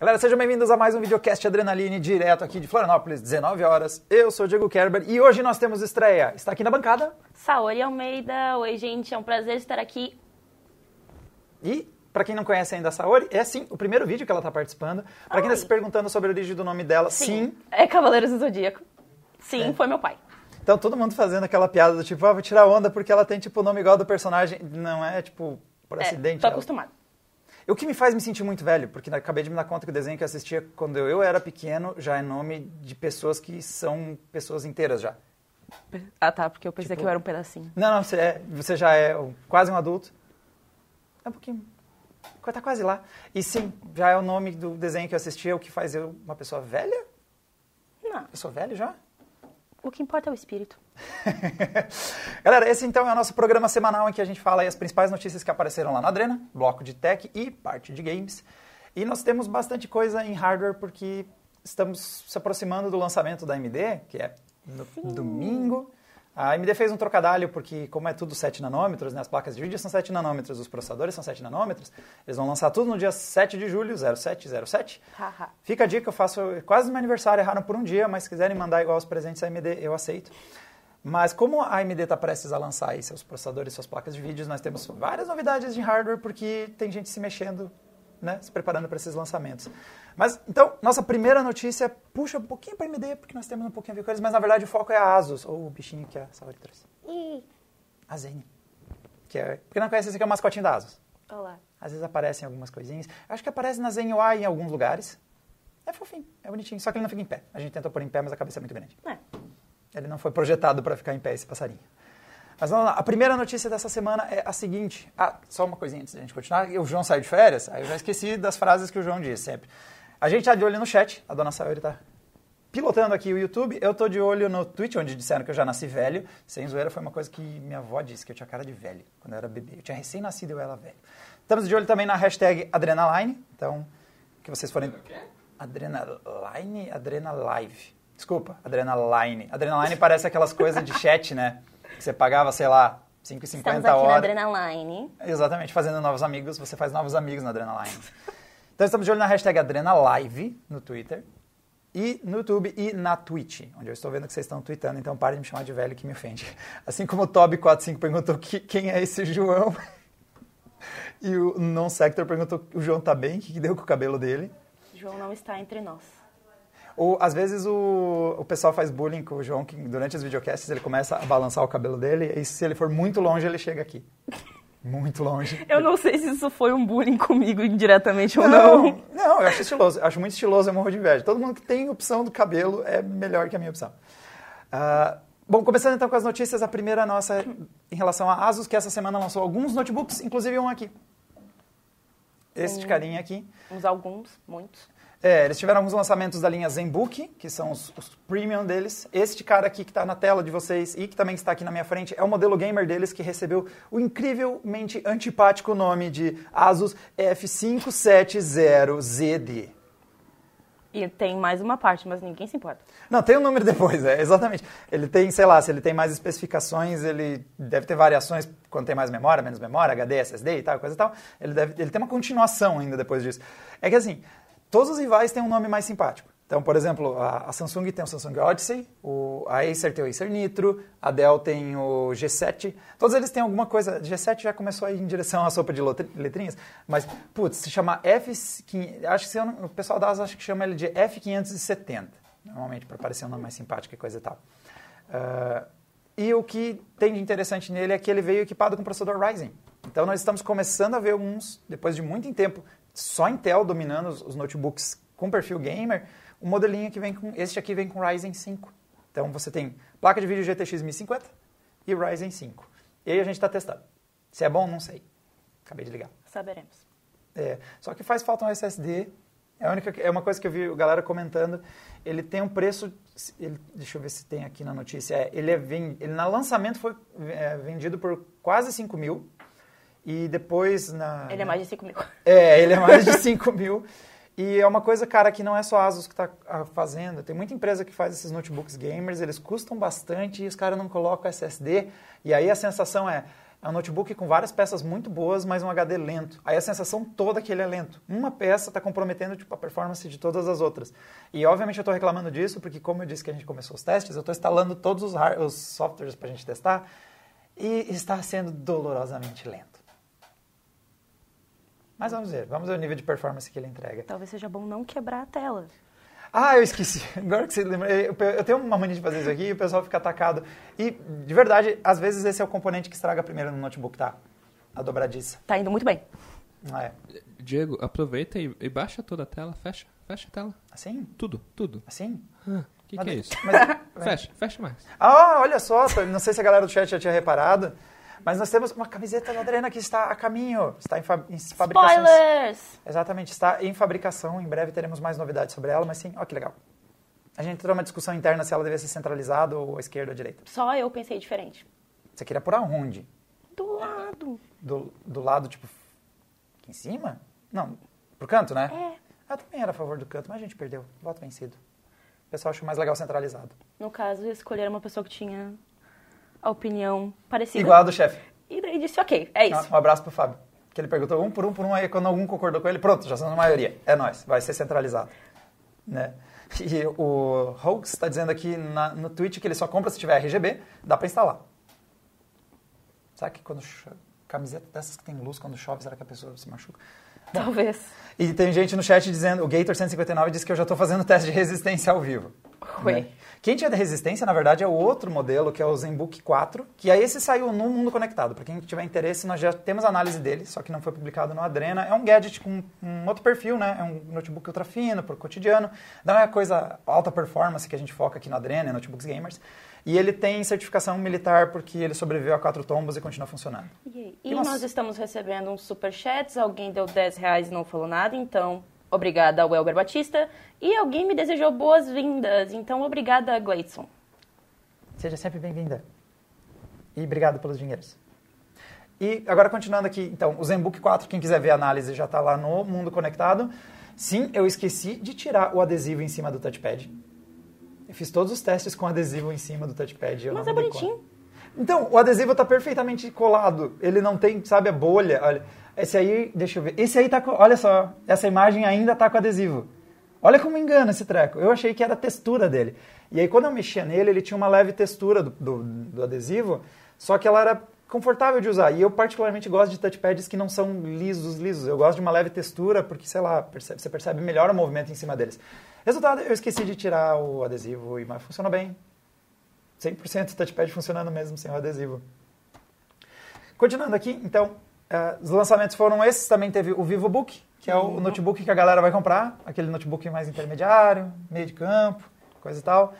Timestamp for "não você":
37.92-38.16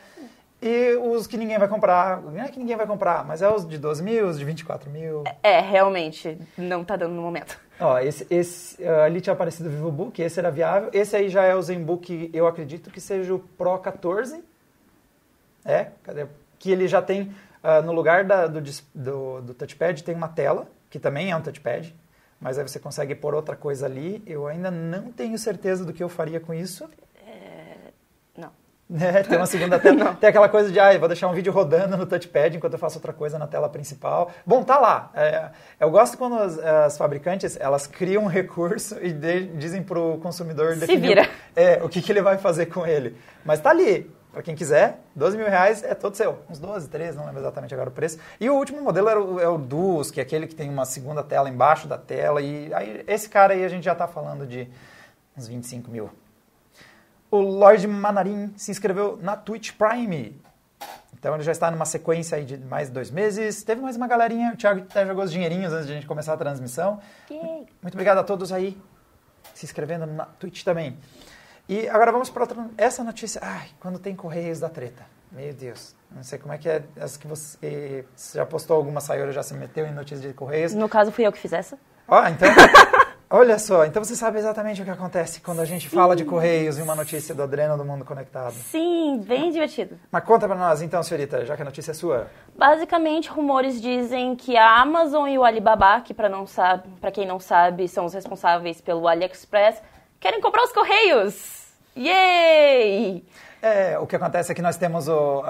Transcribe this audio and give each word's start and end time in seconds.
E 0.61 0.93
os 0.95 1.25
que 1.25 1.37
ninguém 1.37 1.57
vai 1.57 1.67
comprar, 1.67 2.21
não 2.21 2.39
é 2.39 2.47
que 2.49 2.59
ninguém 2.59 2.75
vai 2.77 2.85
comprar, 2.85 3.25
mas 3.25 3.41
é 3.41 3.49
os 3.51 3.67
de 3.67 3.79
12 3.79 4.03
mil, 4.03 4.27
os 4.27 4.37
de 4.37 4.45
24 4.45 4.89
mil. 4.91 5.23
É, 5.41 5.59
realmente, 5.59 6.37
não 6.55 6.83
tá 6.83 6.95
dando 6.95 7.15
no 7.15 7.21
momento. 7.21 7.57
Ó, 7.79 7.97
esse, 7.97 8.27
esse, 8.29 8.83
eh, 8.83 9.03
ali 9.03 9.19
tinha 9.21 9.33
aparecido 9.33 9.67
o 9.69 9.71
VivoBook, 9.71 10.21
esse 10.21 10.37
era 10.39 10.51
viável. 10.51 10.91
Esse 10.93 11.15
aí 11.15 11.29
já 11.29 11.43
é 11.43 11.55
o 11.55 11.61
ZenBook, 11.63 12.29
eu 12.31 12.45
acredito 12.45 12.91
que 12.91 13.01
seja 13.01 13.33
o 13.33 13.39
Pro 13.39 13.75
14. 13.79 14.43
É, 15.65 15.87
cadê? 16.03 16.27
Que 16.59 16.71
ele 16.71 16.87
já 16.87 17.01
tem, 17.01 17.33
ah, 17.63 17.81
no 17.81 17.91
lugar 17.91 18.23
da- 18.23 18.45
do, 18.45 18.61
do, 18.93 19.41
do 19.41 19.53
touchpad, 19.55 20.03
tem 20.03 20.13
uma 20.13 20.27
tela, 20.27 20.67
que 20.91 20.99
também 20.99 21.31
é 21.31 21.35
um 21.35 21.41
touchpad. 21.41 21.95
Mas 22.39 22.59
aí 22.59 22.67
você 22.67 22.79
consegue 22.79 23.15
pôr 23.15 23.33
outra 23.33 23.55
coisa 23.55 23.87
ali. 23.87 24.21
Eu 24.27 24.45
ainda 24.47 24.69
não 24.69 25.11
tenho 25.11 25.37
certeza 25.39 25.83
do 25.83 25.91
que 25.93 26.03
eu 26.03 26.09
faria 26.09 26.39
com 26.39 26.53
isso. 26.53 26.87
É, 28.99 29.23
tem 29.23 29.37
uma 29.37 29.45
segunda 29.45 29.79
tela. 29.79 30.15
Tem 30.19 30.29
aquela 30.29 30.49
coisa 30.49 30.71
de, 30.71 30.79
ah, 30.79 30.97
vou 30.97 31.07
deixar 31.07 31.27
um 31.27 31.33
vídeo 31.33 31.53
rodando 31.53 31.95
no 31.95 32.05
touchpad 32.05 32.57
enquanto 32.57 32.73
eu 32.73 32.79
faço 32.79 32.97
outra 32.97 33.13
coisa 33.13 33.39
na 33.39 33.47
tela 33.47 33.69
principal. 33.69 34.31
Bom, 34.45 34.63
tá 34.63 34.77
lá. 34.77 35.09
É, 35.13 35.49
eu 35.79 35.89
gosto 35.89 36.17
quando 36.17 36.35
as, 36.35 36.57
as 36.59 36.97
fabricantes, 36.97 37.57
elas 37.59 37.87
criam 37.87 38.23
um 38.23 38.27
recurso 38.27 38.97
e 39.01 39.13
de- 39.13 39.47
dizem 39.57 39.81
pro 39.81 40.17
consumidor... 40.21 40.73
Se 40.73 40.81
definir 40.81 41.07
vira. 41.07 41.29
É, 41.55 41.81
o 41.83 41.87
que, 41.87 42.01
que 42.01 42.11
ele 42.11 42.21
vai 42.21 42.37
fazer 42.37 42.65
com 42.65 42.85
ele. 42.85 43.15
Mas 43.45 43.59
tá 43.61 43.69
ali. 43.69 44.11
Pra 44.33 44.41
quem 44.41 44.55
quiser, 44.55 44.99
12 45.13 45.35
mil 45.37 45.47
reais 45.47 45.83
é 45.83 45.93
todo 45.93 46.15
seu. 46.15 46.39
Uns 46.49 46.57
12, 46.57 46.87
13, 46.87 47.17
não 47.17 47.25
lembro 47.25 47.41
exatamente 47.41 47.73
agora 47.73 47.89
o 47.89 47.91
preço. 47.93 48.17
E 48.39 48.49
o 48.49 48.55
último 48.55 48.81
modelo 48.81 49.09
era 49.09 49.21
o, 49.21 49.39
é 49.41 49.47
o 49.47 49.57
Duos, 49.57 50.09
que 50.09 50.21
é 50.21 50.23
aquele 50.23 50.47
que 50.47 50.55
tem 50.55 50.69
uma 50.69 50.85
segunda 50.85 51.21
tela 51.21 51.49
embaixo 51.49 51.85
da 51.85 51.97
tela. 51.97 52.41
E 52.41 52.73
aí, 52.73 53.03
esse 53.07 53.27
cara 53.27 53.53
aí 53.53 53.65
a 53.65 53.67
gente 53.67 53.83
já 53.83 53.93
tá 53.93 54.07
falando 54.07 54.47
de 54.47 54.69
uns 55.37 55.49
25 55.49 55.91
mil. 55.91 56.09
O 57.31 57.39
Lord 57.39 57.87
Manarim 57.87 58.53
se 58.57 58.69
inscreveu 58.71 59.17
na 59.21 59.37
Twitch 59.37 59.71
Prime. 59.71 60.39
Então 61.17 61.33
ele 61.33 61.43
já 61.43 61.53
está 61.53 61.71
numa 61.71 61.85
sequência 61.85 62.37
aí 62.37 62.43
de 62.43 62.57
mais 62.57 62.89
dois 62.89 63.09
meses. 63.09 63.63
Teve 63.63 63.79
mais 63.79 63.95
uma 63.95 64.07
galerinha. 64.07 64.51
O 64.53 64.57
Thiago 64.57 64.81
até 64.81 65.05
jogou 65.05 65.23
os 65.23 65.31
dinheirinhos 65.31 65.71
antes 65.71 65.87
de 65.87 65.93
a 65.93 65.95
gente 65.95 66.07
começar 66.07 66.33
a 66.33 66.37
transmissão. 66.37 66.99
Yay. 67.29 67.67
Muito 67.81 67.93
obrigado 67.93 68.17
a 68.17 68.23
todos 68.23 68.51
aí 68.51 68.77
se 69.53 69.65
inscrevendo 69.65 70.05
na 70.05 70.25
Twitch 70.25 70.63
também. 70.63 70.97
E 71.69 71.87
agora 71.87 72.11
vamos 72.11 72.29
para 72.29 72.43
outra. 72.43 72.69
Essa 72.77 73.03
notícia. 73.03 73.39
Ai, 73.41 73.69
quando 73.79 73.97
tem 73.97 74.13
Correios 74.13 74.59
da 74.59 74.67
treta. 74.67 75.05
Meu 75.31 75.53
Deus. 75.53 75.95
Não 76.11 76.23
sei 76.23 76.37
como 76.37 76.53
é 76.53 76.57
que 76.57 76.67
é. 76.67 76.83
As 76.99 77.15
que 77.15 77.27
você, 77.27 78.03
você 78.13 78.37
já 78.37 78.45
postou 78.45 78.75
alguma 78.75 78.99
Sayori 78.99 79.31
já 79.31 79.41
se 79.41 79.53
meteu 79.53 79.85
em 79.85 79.93
notícias 79.93 80.21
de 80.21 80.33
Correios. 80.33 80.73
No 80.73 80.89
caso, 80.89 81.11
fui 81.11 81.25
eu 81.25 81.31
que 81.31 81.39
fiz 81.39 81.53
essa. 81.53 81.79
Ó, 82.07 82.27
então. 82.27 82.49
Olha 83.33 83.57
só, 83.57 83.85
então 83.85 84.03
você 84.03 84.13
sabe 84.13 84.39
exatamente 84.39 84.81
o 84.81 84.83
que 84.83 84.91
acontece 84.91 85.39
quando 85.39 85.61
a 85.61 85.65
gente 85.65 85.87
fala 85.87 86.17
de 86.17 86.25
Correios 86.25 86.77
e 86.77 86.81
uma 86.81 86.93
notícia 86.93 87.33
do 87.33 87.41
Adreno 87.41 87.77
do 87.77 87.85
Mundo 87.85 88.03
Conectado. 88.03 88.51
Sim, 88.51 89.23
bem 89.25 89.49
divertido. 89.51 89.97
Mas 90.11 90.25
conta 90.25 90.47
pra 90.47 90.57
nós 90.57 90.81
então, 90.81 91.01
senhorita, 91.01 91.45
já 91.45 91.55
que 91.55 91.61
a 91.61 91.65
notícia 91.65 91.91
é 91.91 91.93
sua. 91.93 92.27
Basicamente, 92.57 93.29
rumores 93.29 93.81
dizem 93.81 94.35
que 94.35 94.57
a 94.57 94.81
Amazon 94.81 95.29
e 95.29 95.37
o 95.37 95.45
Alibaba, 95.45 96.01
que 96.01 96.13
para 96.13 96.27
não 96.27 96.45
sabe, 96.45 96.89
para 96.99 97.09
quem 97.09 97.25
não 97.25 97.39
sabe, 97.39 97.87
são 97.87 98.03
os 98.03 98.13
responsáveis 98.13 98.81
pelo 98.81 99.07
AliExpress, 99.07 99.81
querem 100.19 100.41
comprar 100.41 100.63
os 100.63 100.73
correios. 100.73 101.67
Yay! 101.95 103.23
É, 103.61 103.99
o 103.99 104.07
que 104.07 104.15
acontece 104.15 104.51
é 104.51 104.55
que 104.55 104.61
nós 104.61 104.75
temos 104.75 105.07
o 105.07 105.43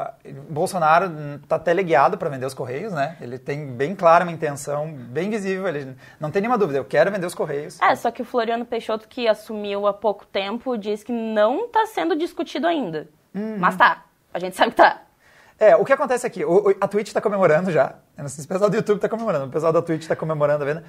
Bolsonaro 0.49 1.09
está 1.41 1.57
teleguiado 1.57 2.17
para 2.17 2.27
vender 2.29 2.45
os 2.45 2.53
Correios, 2.53 2.91
né? 2.91 3.15
Ele 3.21 3.39
tem 3.39 3.65
bem 3.65 3.95
clara 3.95 4.25
uma 4.25 4.33
intenção, 4.33 4.91
bem 4.91 5.29
visível, 5.29 5.65
ele 5.67 5.95
não 6.19 6.29
tem 6.29 6.41
nenhuma 6.41 6.57
dúvida, 6.57 6.77
eu 6.79 6.83
quero 6.83 7.09
vender 7.09 7.25
os 7.25 7.33
Correios. 7.33 7.79
É, 7.81 7.95
só 7.95 8.11
que 8.11 8.21
o 8.21 8.25
Floriano 8.25 8.65
Peixoto, 8.65 9.07
que 9.07 9.29
assumiu 9.29 9.87
há 9.87 9.93
pouco 9.93 10.25
tempo, 10.25 10.77
diz 10.77 11.03
que 11.03 11.11
não 11.13 11.67
está 11.67 11.85
sendo 11.85 12.13
discutido 12.17 12.67
ainda. 12.67 13.07
Uhum. 13.33 13.55
Mas 13.57 13.77
tá, 13.77 14.03
a 14.33 14.39
gente 14.39 14.57
sabe 14.57 14.71
que 14.71 14.77
tá. 14.77 15.03
É, 15.57 15.75
o 15.77 15.85
que 15.85 15.93
acontece 15.93 16.27
aqui, 16.27 16.43
o- 16.43 16.69
o- 16.69 16.75
a 16.81 16.87
Twitch 16.89 17.07
está 17.07 17.21
comemorando 17.21 17.71
já, 17.71 17.95
eu 18.17 18.23
não 18.23 18.29
sei 18.29 18.41
se 18.41 18.45
o 18.45 18.49
pessoal 18.49 18.69
do 18.69 18.75
YouTube 18.75 18.97
está 18.97 19.07
comemorando, 19.07 19.45
o 19.45 19.49
pessoal 19.49 19.71
da 19.71 19.81
Twitch 19.81 20.01
está 20.01 20.17
comemorando 20.17 20.63
a 20.63 20.67
venda, 20.67 20.83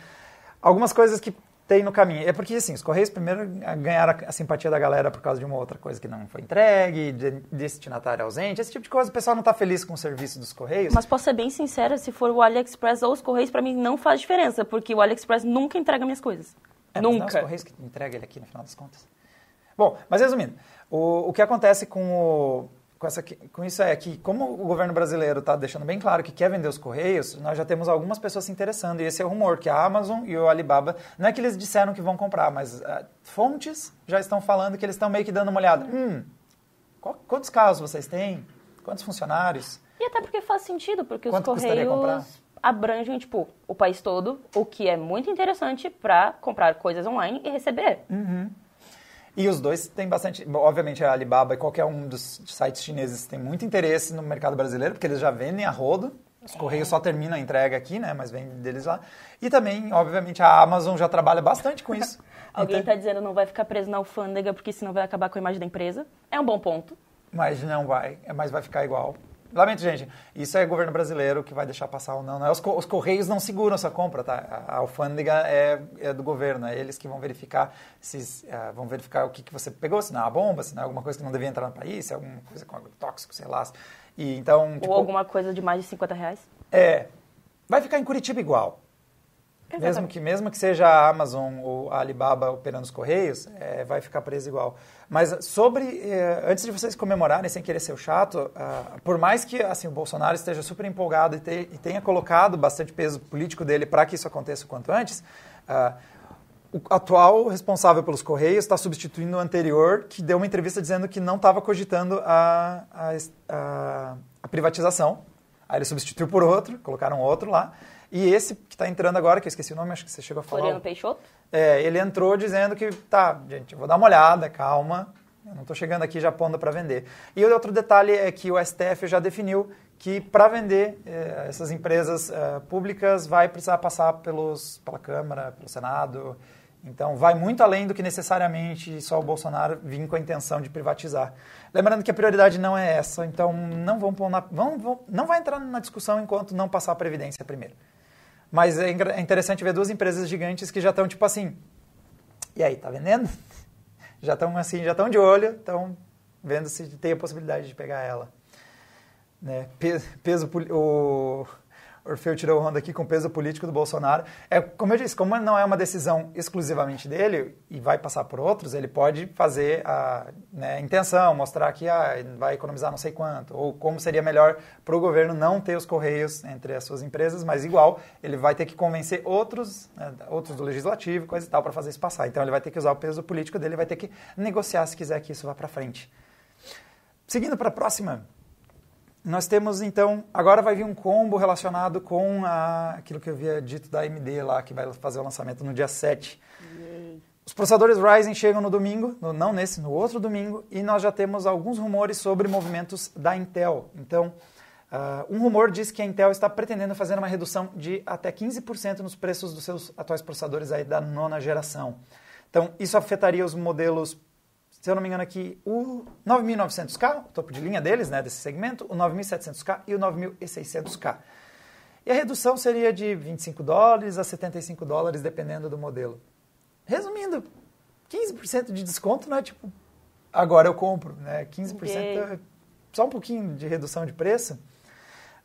algumas 0.60 0.92
coisas 0.92 1.20
que 1.20 1.32
tem 1.66 1.82
no 1.82 1.92
caminho. 1.92 2.28
É 2.28 2.32
porque, 2.32 2.54
assim, 2.54 2.74
os 2.74 2.82
Correios 2.82 3.08
primeiro 3.08 3.48
ganharam 3.78 4.18
a 4.26 4.32
simpatia 4.32 4.70
da 4.70 4.78
galera 4.78 5.10
por 5.10 5.20
causa 5.20 5.38
de 5.38 5.44
uma 5.46 5.56
outra 5.56 5.78
coisa 5.78 6.00
que 6.00 6.08
não 6.08 6.26
foi 6.26 6.40
entregue, 6.40 7.12
de 7.12 7.30
destinatário 7.52 8.24
ausente, 8.24 8.60
esse 8.60 8.70
tipo 8.70 8.82
de 8.82 8.90
coisa. 8.90 9.10
O 9.10 9.12
pessoal 9.12 9.34
não 9.34 9.40
está 9.40 9.54
feliz 9.54 9.84
com 9.84 9.94
o 9.94 9.96
serviço 9.96 10.38
dos 10.38 10.52
Correios. 10.52 10.92
Mas 10.94 11.06
posso 11.06 11.24
ser 11.24 11.32
bem 11.32 11.50
sincera, 11.50 11.96
se 11.96 12.12
for 12.12 12.30
o 12.30 12.42
AliExpress 12.42 13.02
ou 13.02 13.12
os 13.12 13.22
Correios, 13.22 13.50
pra 13.50 13.62
mim 13.62 13.74
não 13.74 13.96
faz 13.96 14.20
diferença, 14.20 14.64
porque 14.64 14.94
o 14.94 15.00
AliExpress 15.00 15.44
nunca 15.44 15.78
entrega 15.78 16.04
minhas 16.04 16.20
coisas. 16.20 16.54
É, 16.94 17.00
mas 17.00 17.02
não 17.02 17.10
é 17.10 17.14
os 17.14 17.20
nunca. 17.20 17.40
Correios 17.40 17.62
que 17.62 17.72
entregam 17.82 18.16
ele 18.16 18.24
aqui 18.24 18.40
no 18.40 18.46
final 18.46 18.62
das 18.62 18.74
contas. 18.74 19.06
Bom, 19.76 19.96
mas 20.08 20.20
resumindo, 20.20 20.54
o, 20.90 21.28
o 21.28 21.32
que 21.32 21.40
acontece 21.40 21.86
com, 21.86 22.12
o, 22.12 22.68
com, 23.02 23.06
essa, 23.08 23.20
com 23.52 23.64
isso 23.64 23.82
é 23.82 23.96
que, 23.96 24.16
como 24.18 24.44
o 24.54 24.58
governo 24.58 24.94
brasileiro 24.94 25.40
está 25.40 25.56
deixando 25.56 25.84
bem 25.84 25.98
claro 25.98 26.22
que 26.22 26.30
quer 26.30 26.48
vender 26.48 26.68
os 26.68 26.78
Correios, 26.78 27.34
nós 27.40 27.58
já 27.58 27.64
temos 27.64 27.88
algumas 27.88 28.16
pessoas 28.16 28.44
se 28.44 28.52
interessando. 28.52 29.00
E 29.00 29.04
esse 29.04 29.20
é 29.20 29.24
o 29.24 29.28
rumor, 29.28 29.58
que 29.58 29.68
a 29.68 29.84
Amazon 29.84 30.20
e 30.24 30.36
o 30.38 30.48
Alibaba, 30.48 30.94
não 31.18 31.28
é 31.28 31.32
que 31.32 31.40
eles 31.40 31.58
disseram 31.58 31.92
que 31.92 32.00
vão 32.00 32.16
comprar, 32.16 32.52
mas 32.52 32.80
ah, 32.82 33.04
fontes 33.24 33.92
já 34.06 34.20
estão 34.20 34.40
falando 34.40 34.78
que 34.78 34.84
eles 34.86 34.94
estão 34.94 35.10
meio 35.10 35.24
que 35.24 35.32
dando 35.32 35.48
uma 35.48 35.58
olhada. 35.58 35.84
Hum, 35.84 36.22
qual- 37.00 37.18
quantos 37.26 37.50
carros 37.50 37.80
vocês 37.80 38.06
têm? 38.06 38.46
Quantos 38.84 39.02
funcionários? 39.02 39.80
E 39.98 40.04
até 40.04 40.20
porque 40.20 40.40
faz 40.40 40.62
sentido, 40.62 41.04
porque 41.04 41.28
Quanto 41.28 41.50
os? 41.52 41.60
Correios 41.60 42.40
abrangem, 42.62 43.18
tipo, 43.18 43.48
o 43.66 43.74
país 43.74 44.00
todo, 44.00 44.40
o 44.54 44.64
que 44.64 44.88
é 44.88 44.96
muito 44.96 45.28
interessante 45.28 45.90
pra 45.90 46.32
comprar 46.40 46.76
coisas 46.76 47.04
online 47.04 47.40
e 47.44 47.50
receber. 47.50 48.04
E 49.36 49.48
os 49.48 49.60
dois 49.60 49.88
têm 49.88 50.08
bastante. 50.08 50.46
Obviamente, 50.54 51.02
a 51.02 51.12
Alibaba 51.12 51.54
e 51.54 51.56
qualquer 51.56 51.84
um 51.86 52.06
dos 52.06 52.40
sites 52.46 52.82
chineses 52.82 53.26
tem 53.26 53.38
muito 53.38 53.64
interesse 53.64 54.12
no 54.12 54.22
mercado 54.22 54.54
brasileiro, 54.56 54.94
porque 54.94 55.06
eles 55.06 55.20
já 55.20 55.30
vendem 55.30 55.64
a 55.64 55.70
rodo. 55.70 56.12
Os 56.44 56.54
Correios 56.56 56.88
só 56.88 56.98
terminam 56.98 57.34
a 57.34 57.38
entrega 57.38 57.76
aqui, 57.76 57.98
né? 58.00 58.12
Mas 58.12 58.30
vem 58.30 58.48
deles 58.60 58.84
lá. 58.84 59.00
E 59.40 59.48
também, 59.48 59.92
obviamente, 59.92 60.42
a 60.42 60.60
Amazon 60.60 60.96
já 60.98 61.08
trabalha 61.08 61.40
bastante 61.40 61.82
com 61.84 61.94
isso. 61.94 62.18
Alguém 62.52 62.80
Então- 62.80 62.92
tá 62.92 62.98
dizendo 62.98 63.20
não 63.20 63.32
vai 63.32 63.46
ficar 63.46 63.64
preso 63.64 63.88
na 63.88 63.96
alfândega, 63.96 64.52
porque 64.52 64.72
senão 64.72 64.92
vai 64.92 65.04
acabar 65.04 65.30
com 65.30 65.38
a 65.38 65.40
imagem 65.40 65.60
da 65.60 65.64
empresa. 65.66 66.04
É 66.30 66.38
um 66.38 66.44
bom 66.44 66.58
ponto. 66.58 66.98
Mas 67.32 67.62
não 67.62 67.86
vai, 67.86 68.18
é, 68.24 68.32
mas 68.32 68.50
vai 68.50 68.60
ficar 68.60 68.84
igual. 68.84 69.14
Lamento, 69.52 69.82
gente. 69.82 70.08
Isso 70.34 70.56
é 70.56 70.64
governo 70.64 70.92
brasileiro 70.92 71.42
que 71.44 71.52
vai 71.52 71.66
deixar 71.66 71.86
passar 71.88 72.14
ou 72.14 72.22
não. 72.22 72.38
não 72.38 72.46
é 72.46 72.50
os, 72.50 72.58
co- 72.60 72.76
os 72.76 72.86
Correios 72.86 73.28
não 73.28 73.38
seguram 73.38 73.74
essa 73.74 73.90
compra, 73.90 74.24
tá? 74.24 74.64
A, 74.66 74.74
a 74.74 74.76
alfândega 74.78 75.46
é, 75.46 75.80
é 76.00 76.12
do 76.14 76.22
governo, 76.22 76.66
é 76.66 76.78
eles 76.78 76.96
que 76.96 77.06
vão 77.06 77.18
verificar 77.20 77.74
se 78.00 78.48
ah, 78.50 78.72
vão 78.74 78.86
verificar 78.86 79.24
o 79.26 79.30
que, 79.30 79.42
que 79.42 79.52
você 79.52 79.70
pegou, 79.70 80.00
se 80.00 80.12
não 80.12 80.20
é 80.20 80.24
uma 80.24 80.30
bomba, 80.30 80.62
se 80.62 80.74
não 80.74 80.82
é 80.82 80.84
alguma 80.84 81.02
coisa 81.02 81.18
que 81.18 81.24
não 81.24 81.32
devia 81.32 81.48
entrar 81.48 81.66
no 81.66 81.72
país, 81.74 82.06
se 82.06 82.12
é 82.12 82.16
alguma 82.16 82.40
coisa 82.48 82.64
com 82.64 82.76
agrotóxico, 82.76 83.34
sei 83.34 83.46
lá. 83.46 83.62
E 84.16 84.36
então, 84.38 84.74
tipo, 84.78 84.88
Ou 84.90 84.96
alguma 84.98 85.24
coisa 85.24 85.52
de 85.54 85.60
mais 85.62 85.82
de 85.82 85.86
50 85.88 86.14
reais. 86.14 86.38
é, 86.70 87.06
vai 87.68 87.80
ficar 87.80 87.98
em 87.98 88.04
Curitiba 88.04 88.40
igual. 88.40 88.80
Mesmo 89.78 90.06
que, 90.06 90.20
mesmo 90.20 90.50
que 90.50 90.58
seja 90.58 90.86
a 90.86 91.08
Amazon 91.08 91.58
ou 91.62 91.90
a 91.92 92.00
Alibaba 92.00 92.50
operando 92.50 92.84
os 92.84 92.90
Correios, 92.90 93.48
é, 93.58 93.84
vai 93.84 94.00
ficar 94.00 94.20
preso 94.22 94.48
igual. 94.48 94.76
Mas 95.08 95.44
sobre, 95.44 96.00
é, 96.08 96.42
antes 96.46 96.64
de 96.64 96.70
vocês 96.70 96.94
comemorarem, 96.94 97.48
sem 97.48 97.62
querer 97.62 97.80
ser 97.80 97.92
o 97.92 97.96
chato, 97.96 98.50
ah, 98.54 98.96
por 99.04 99.18
mais 99.18 99.44
que 99.44 99.62
assim, 99.62 99.88
o 99.88 99.90
Bolsonaro 99.90 100.34
esteja 100.34 100.62
super 100.62 100.84
empolgado 100.86 101.36
e, 101.36 101.40
te- 101.40 101.68
e 101.72 101.78
tenha 101.78 102.00
colocado 102.00 102.56
bastante 102.56 102.92
peso 102.92 103.18
político 103.20 103.64
dele 103.64 103.86
para 103.86 104.04
que 104.06 104.14
isso 104.14 104.26
aconteça 104.28 104.64
o 104.64 104.68
quanto 104.68 104.90
antes, 104.92 105.22
ah, 105.68 105.94
o 106.72 106.80
atual 106.88 107.48
responsável 107.48 108.02
pelos 108.02 108.22
Correios 108.22 108.64
está 108.64 108.76
substituindo 108.78 109.36
o 109.36 109.40
anterior, 109.40 110.04
que 110.08 110.22
deu 110.22 110.38
uma 110.38 110.46
entrevista 110.46 110.80
dizendo 110.80 111.06
que 111.06 111.20
não 111.20 111.36
estava 111.36 111.60
cogitando 111.60 112.20
a, 112.24 112.84
a, 112.90 113.10
a- 113.48 114.14
a 114.42 114.48
privatização. 114.48 115.20
Aí 115.68 115.78
ele 115.78 115.84
substituiu 115.84 116.28
por 116.28 116.42
outro, 116.42 116.78
colocaram 116.78 117.20
outro 117.20 117.50
lá. 117.50 117.72
E 118.12 118.28
esse 118.28 118.54
que 118.54 118.74
está 118.74 118.86
entrando 118.86 119.16
agora, 119.16 119.40
que 119.40 119.46
eu 119.46 119.48
esqueci 119.48 119.72
o 119.72 119.76
nome, 119.76 119.90
acho 119.90 120.04
que 120.04 120.10
você 120.10 120.20
chegou 120.20 120.42
a 120.42 120.44
falar. 120.44 120.60
Floriano 120.60 120.82
Peixoto. 120.82 121.22
É, 121.50 121.82
ele 121.82 121.98
entrou 121.98 122.36
dizendo 122.36 122.76
que, 122.76 122.90
tá, 122.92 123.40
gente, 123.48 123.72
eu 123.72 123.78
vou 123.78 123.88
dar 123.88 123.96
uma 123.96 124.04
olhada, 124.04 124.50
calma, 124.50 125.14
eu 125.46 125.54
não 125.54 125.62
estou 125.62 125.74
chegando 125.74 126.02
aqui 126.02 126.20
já 126.20 126.30
pondo 126.30 126.58
para 126.58 126.70
vender. 126.70 127.06
E 127.34 127.42
o 127.42 127.50
outro 127.50 127.72
detalhe 127.72 128.12
é 128.12 128.30
que 128.30 128.52
o 128.52 128.62
STF 128.62 129.06
já 129.06 129.18
definiu 129.18 129.70
que 129.98 130.20
para 130.20 130.46
vender 130.48 131.00
eh, 131.06 131.46
essas 131.48 131.70
empresas 131.70 132.28
eh, 132.28 132.60
públicas 132.68 133.26
vai 133.26 133.48
precisar 133.48 133.78
passar 133.78 134.12
pelos, 134.14 134.78
pela 134.84 134.98
Câmara, 134.98 135.52
pelo 135.52 135.68
Senado. 135.68 136.36
Então 136.84 137.16
vai 137.16 137.34
muito 137.34 137.62
além 137.62 137.86
do 137.86 137.94
que 137.94 138.02
necessariamente 138.02 139.00
só 139.00 139.18
o 139.18 139.22
Bolsonaro 139.22 139.78
vir 139.82 140.06
com 140.06 140.16
a 140.16 140.18
intenção 140.18 140.60
de 140.60 140.68
privatizar. 140.68 141.32
Lembrando 141.72 142.02
que 142.02 142.10
a 142.10 142.14
prioridade 142.14 142.58
não 142.58 142.76
é 142.76 142.94
essa, 142.94 143.24
então 143.24 143.52
não 143.52 143.98
vão 143.98 144.12
pôr 144.12 144.28
na, 144.28 144.40
vão, 144.40 144.78
vão, 144.78 145.00
não 145.08 145.26
vai 145.26 145.38
entrar 145.38 145.60
na 145.60 145.78
discussão 145.78 146.20
enquanto 146.20 146.54
não 146.54 146.68
passar 146.68 146.92
a 146.92 146.96
Previdência 146.96 147.44
primeiro. 147.44 147.74
Mas 148.52 148.78
é 148.78 148.90
é 148.90 149.20
interessante 149.20 149.64
ver 149.64 149.72
duas 149.72 149.88
empresas 149.90 150.28
gigantes 150.28 150.70
que 150.70 150.80
já 150.80 150.90
estão 150.90 151.08
tipo 151.08 151.24
assim. 151.24 151.56
E 152.54 152.62
aí, 152.62 152.76
tá 152.76 152.90
vendendo? 152.90 153.28
Já 154.20 154.34
estão 154.34 154.56
assim, 154.56 154.84
já 154.84 154.92
estão 154.92 155.10
de 155.10 155.18
olho, 155.18 155.50
estão 155.56 155.96
vendo 156.44 156.68
se 156.68 156.86
tem 156.98 157.10
a 157.10 157.16
possibilidade 157.16 157.66
de 157.66 157.74
pegar 157.74 158.02
ela. 158.02 158.32
Né? 159.40 159.66
Pe- 159.80 160.00
Peso, 160.22 160.46
poli- 160.46 160.70
o 160.70 161.44
Orfeu 162.04 162.34
tirou 162.34 162.60
onda 162.60 162.80
aqui 162.80 162.92
com 162.92 163.04
o 163.04 163.06
peso 163.06 163.30
político 163.30 163.66
do 163.66 163.72
Bolsonaro. 163.72 164.24
É, 164.50 164.60
como 164.60 164.92
eu 164.92 164.96
disse, 164.96 165.14
como 165.14 165.38
não 165.38 165.56
é 165.56 165.64
uma 165.64 165.76
decisão 165.76 166.30
exclusivamente 166.34 167.08
dele 167.08 167.56
e 167.70 167.78
vai 167.78 167.96
passar 167.96 168.24
por 168.24 168.40
outros, 168.40 168.74
ele 168.74 168.88
pode 168.88 169.26
fazer 169.34 169.86
a 169.86 170.26
né, 170.52 170.80
intenção, 170.80 171.34
mostrar 171.34 171.72
que 171.72 171.88
ah, 171.88 172.16
vai 172.36 172.54
economizar 172.54 172.90
não 172.90 172.98
sei 172.98 173.12
quanto, 173.12 173.56
ou 173.56 173.72
como 173.72 174.00
seria 174.00 174.20
melhor 174.20 174.56
para 174.84 174.96
o 174.96 175.00
governo 175.00 175.32
não 175.32 175.60
ter 175.60 175.76
os 175.76 175.86
correios 175.86 176.42
entre 176.44 176.74
as 176.74 176.82
suas 176.82 177.02
empresas, 177.02 177.44
mas 177.44 177.64
igual 177.64 178.00
ele 178.22 178.36
vai 178.36 178.54
ter 178.54 178.66
que 178.66 178.74
convencer 178.74 179.22
outros, 179.24 179.88
né, 179.96 180.12
outros 180.28 180.56
do 180.56 180.64
legislativo, 180.64 181.26
coisa 181.26 181.46
e 181.46 181.50
tal, 181.50 181.62
para 181.62 181.72
fazer 181.72 181.90
isso 181.90 182.00
passar. 182.00 182.26
Então 182.26 182.42
ele 182.42 182.50
vai 182.50 182.60
ter 182.60 182.72
que 182.72 182.78
usar 182.78 182.90
o 182.90 182.96
peso 182.96 183.22
político 183.22 183.58
dele, 183.58 183.76
vai 183.76 183.86
ter 183.86 183.96
que 183.96 184.10
negociar 184.36 184.84
se 184.86 184.96
quiser 184.96 185.20
que 185.20 185.30
isso 185.30 185.46
vá 185.46 185.54
para 185.54 185.68
frente. 185.68 186.12
Seguindo 187.28 187.56
para 187.56 187.68
a 187.68 187.72
próxima, 187.72 188.26
nós 189.24 189.46
temos 189.46 189.80
então, 189.80 190.24
agora 190.34 190.60
vai 190.62 190.74
vir 190.74 190.84
um 190.84 190.94
combo 190.94 191.36
relacionado 191.36 192.00
com 192.00 192.44
a, 192.44 192.94
aquilo 192.98 193.20
que 193.20 193.30
eu 193.30 193.34
havia 193.34 193.62
dito 193.62 193.88
da 193.88 194.00
AMD 194.00 194.42
lá, 194.42 194.62
que 194.62 194.74
vai 194.74 194.92
fazer 194.94 195.20
o 195.20 195.22
lançamento 195.22 195.62
no 195.64 195.72
dia 195.72 195.86
7. 195.88 196.40
Os 197.44 197.52
processadores 197.52 197.98
Ryzen 197.98 198.34
chegam 198.34 198.60
no 198.60 198.70
domingo, 198.70 199.16
no- 199.20 199.32
não 199.32 199.52
nesse, 199.52 199.80
no 199.80 199.90
outro 199.90 200.18
domingo, 200.20 200.64
e 200.70 200.82
nós 200.82 201.02
já 201.02 201.10
temos 201.12 201.46
alguns 201.46 201.78
rumores 201.78 202.18
sobre 202.18 202.46
movimentos 202.48 203.10
da 203.16 203.36
Intel. 203.36 203.90
Então, 203.96 204.32
ah, 204.90 205.24
um 205.28 205.40
rumor 205.40 205.70
diz 205.70 205.90
que 205.90 206.00
a 206.02 206.04
Intel 206.04 206.30
está 206.30 206.48
pretendendo 206.48 206.94
fazer 206.94 207.18
uma 207.18 207.26
redução 207.26 207.70
de 207.76 208.02
até 208.06 208.30
15% 208.30 209.00
nos 209.00 209.14
preços 209.14 209.52
dos 209.54 209.64
seus 209.64 209.92
atuais 209.96 210.22
processadores 210.22 210.70
aí 210.70 210.84
da 210.84 211.00
nona 211.00 211.40
geração. 211.40 211.96
Então, 212.48 212.70
isso 212.78 212.96
afetaria 212.96 213.44
os 213.44 213.54
modelos 213.54 214.16
se 214.82 214.90
eu 214.90 214.96
não 214.96 215.00
me 215.00 215.06
engano 215.06 215.22
aqui, 215.22 215.56
o 215.64 216.04
9900K, 216.26 217.20
o 217.20 217.28
topo 217.28 217.52
de 217.52 217.60
linha 217.60 217.80
deles, 217.80 218.10
né, 218.10 218.20
desse 218.20 218.38
segmento, 218.38 218.84
o 218.86 218.96
9700K 218.96 219.82
e 219.86 219.94
o 219.94 219.98
9600K. 219.98 221.18
E 222.04 222.10
a 222.10 222.14
redução 222.14 222.56
seria 222.56 222.92
de 222.92 223.14
25 223.14 223.62
dólares 223.62 224.18
a 224.18 224.24
75 224.24 224.84
dólares, 224.84 225.22
dependendo 225.22 225.70
do 225.70 225.78
modelo. 225.78 226.20
Resumindo, 226.84 227.44
15% 228.10 228.72
de 228.72 228.82
desconto 228.82 229.30
não 229.30 229.36
é 229.36 229.42
tipo, 229.42 229.72
agora 230.32 230.66
eu 230.66 230.74
compro, 230.74 231.14
né? 231.14 231.44
15% 231.44 231.94
é 231.94 232.38
só 232.92 233.06
um 233.06 233.08
pouquinho 233.08 233.54
de 233.54 233.68
redução 233.68 234.04
de 234.04 234.12
preço, 234.12 234.58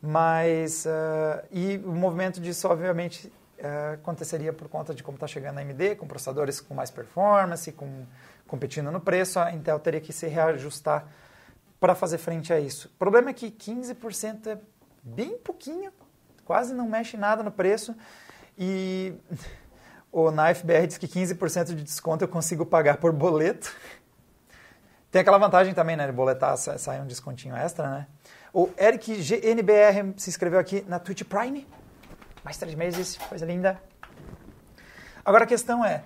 mas, 0.02 0.84
ah, 0.84 1.44
e 1.52 1.76
o 1.84 1.92
movimento 1.92 2.40
disso, 2.40 2.66
obviamente, 2.66 3.32
ah, 3.62 3.92
aconteceria 3.94 4.52
por 4.52 4.68
conta 4.68 4.92
de 4.92 5.04
como 5.04 5.14
está 5.14 5.28
chegando 5.28 5.58
a 5.58 5.60
AMD, 5.60 5.94
com 5.94 6.08
processadores 6.08 6.60
com 6.60 6.74
mais 6.74 6.90
performance, 6.90 7.70
com, 7.70 8.04
competindo 8.48 8.90
no 8.90 9.00
preço, 9.00 9.38
a 9.38 9.52
Intel 9.52 9.78
teria 9.78 10.00
que 10.00 10.12
se 10.12 10.26
reajustar 10.26 11.06
para 11.78 11.94
fazer 11.94 12.18
frente 12.18 12.52
a 12.52 12.58
isso. 12.58 12.88
O 12.88 12.98
problema 12.98 13.30
é 13.30 13.32
que 13.32 13.50
15% 13.50 14.48
é 14.48 14.58
bem 15.02 15.38
pouquinho, 15.38 15.92
quase 16.44 16.74
não 16.74 16.88
mexe 16.88 17.16
nada 17.16 17.42
no 17.44 17.52
preço, 17.52 17.94
e 18.58 19.14
o 20.10 20.30
NifeBR 20.32 20.86
diz 20.88 20.98
que 20.98 21.06
15% 21.06 21.66
de 21.66 21.84
desconto 21.84 22.24
eu 22.24 22.28
consigo 22.28 22.66
pagar 22.66 22.96
por 22.96 23.12
boleto. 23.12 23.72
Tem 25.10 25.20
aquela 25.22 25.38
vantagem 25.38 25.72
também, 25.72 25.96
né? 25.96 26.06
De 26.06 26.12
boletar, 26.12 26.56
sa- 26.56 26.76
sai 26.76 27.00
um 27.00 27.06
descontinho 27.06 27.54
extra, 27.56 27.88
né? 27.88 28.06
O 28.52 28.68
Eric 28.78 29.14
GNBR 29.22 30.14
se 30.16 30.28
inscreveu 30.28 30.58
aqui 30.58 30.84
na 30.88 30.98
Twitch 30.98 31.22
Prime. 31.22 31.66
Mais 32.42 32.56
três 32.56 32.74
meses, 32.74 33.16
coisa 33.28 33.46
linda. 33.46 33.80
Agora 35.24 35.44
a 35.44 35.46
questão 35.46 35.84
é, 35.84 36.02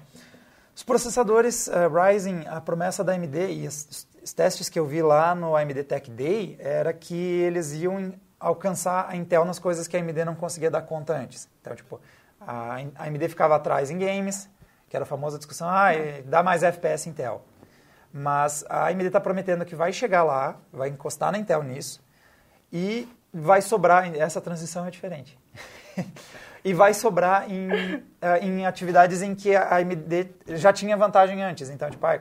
Os 0.74 0.82
processadores 0.82 1.66
uh, 1.66 1.88
Ryzen, 1.92 2.46
a 2.48 2.60
promessa 2.60 3.04
da 3.04 3.12
AMD 3.12 3.52
e 3.52 3.68
os, 3.68 4.06
os 4.22 4.32
testes 4.32 4.68
que 4.68 4.78
eu 4.78 4.86
vi 4.86 5.02
lá 5.02 5.34
no 5.34 5.54
AMD 5.54 5.84
Tech 5.84 6.10
Day 6.10 6.56
era 6.58 6.92
que 6.92 7.14
eles 7.14 7.72
iam 7.72 8.14
alcançar 8.40 9.06
a 9.08 9.14
Intel 9.14 9.44
nas 9.44 9.58
coisas 9.58 9.86
que 9.86 9.96
a 9.96 10.00
AMD 10.00 10.24
não 10.24 10.34
conseguia 10.34 10.70
dar 10.70 10.82
conta 10.82 11.14
antes. 11.14 11.48
Então, 11.60 11.74
tipo, 11.76 12.00
a, 12.40 12.76
a 12.96 13.04
AMD 13.04 13.28
ficava 13.28 13.54
atrás 13.54 13.90
em 13.90 13.98
games, 13.98 14.48
que 14.88 14.96
era 14.96 15.04
a 15.04 15.06
famosa 15.06 15.38
discussão, 15.38 15.68
ah, 15.68 15.90
dá 16.24 16.42
mais 16.42 16.62
FPS 16.62 17.08
Intel. 17.08 17.44
Mas 18.12 18.64
a 18.68 18.88
AMD 18.88 19.06
está 19.06 19.20
prometendo 19.20 19.64
que 19.64 19.74
vai 19.74 19.92
chegar 19.92 20.22
lá, 20.22 20.56
vai 20.72 20.88
encostar 20.88 21.32
na 21.32 21.38
Intel 21.38 21.62
nisso, 21.62 22.02
e 22.72 23.08
vai 23.32 23.62
sobrar, 23.62 24.14
essa 24.14 24.40
transição 24.40 24.86
é 24.86 24.90
diferente. 24.90 25.38
e 26.64 26.72
vai 26.72 26.94
sobrar 26.94 27.50
em, 27.50 27.68
uh, 27.68 28.02
em 28.42 28.66
atividades 28.66 29.22
em 29.22 29.34
que 29.34 29.54
a 29.54 29.76
AMD 29.76 30.30
já 30.48 30.72
tinha 30.72 30.96
vantagem 30.96 31.42
antes. 31.42 31.70
Então, 31.70 31.90
tipo, 31.90 32.04
ah, 32.06 32.20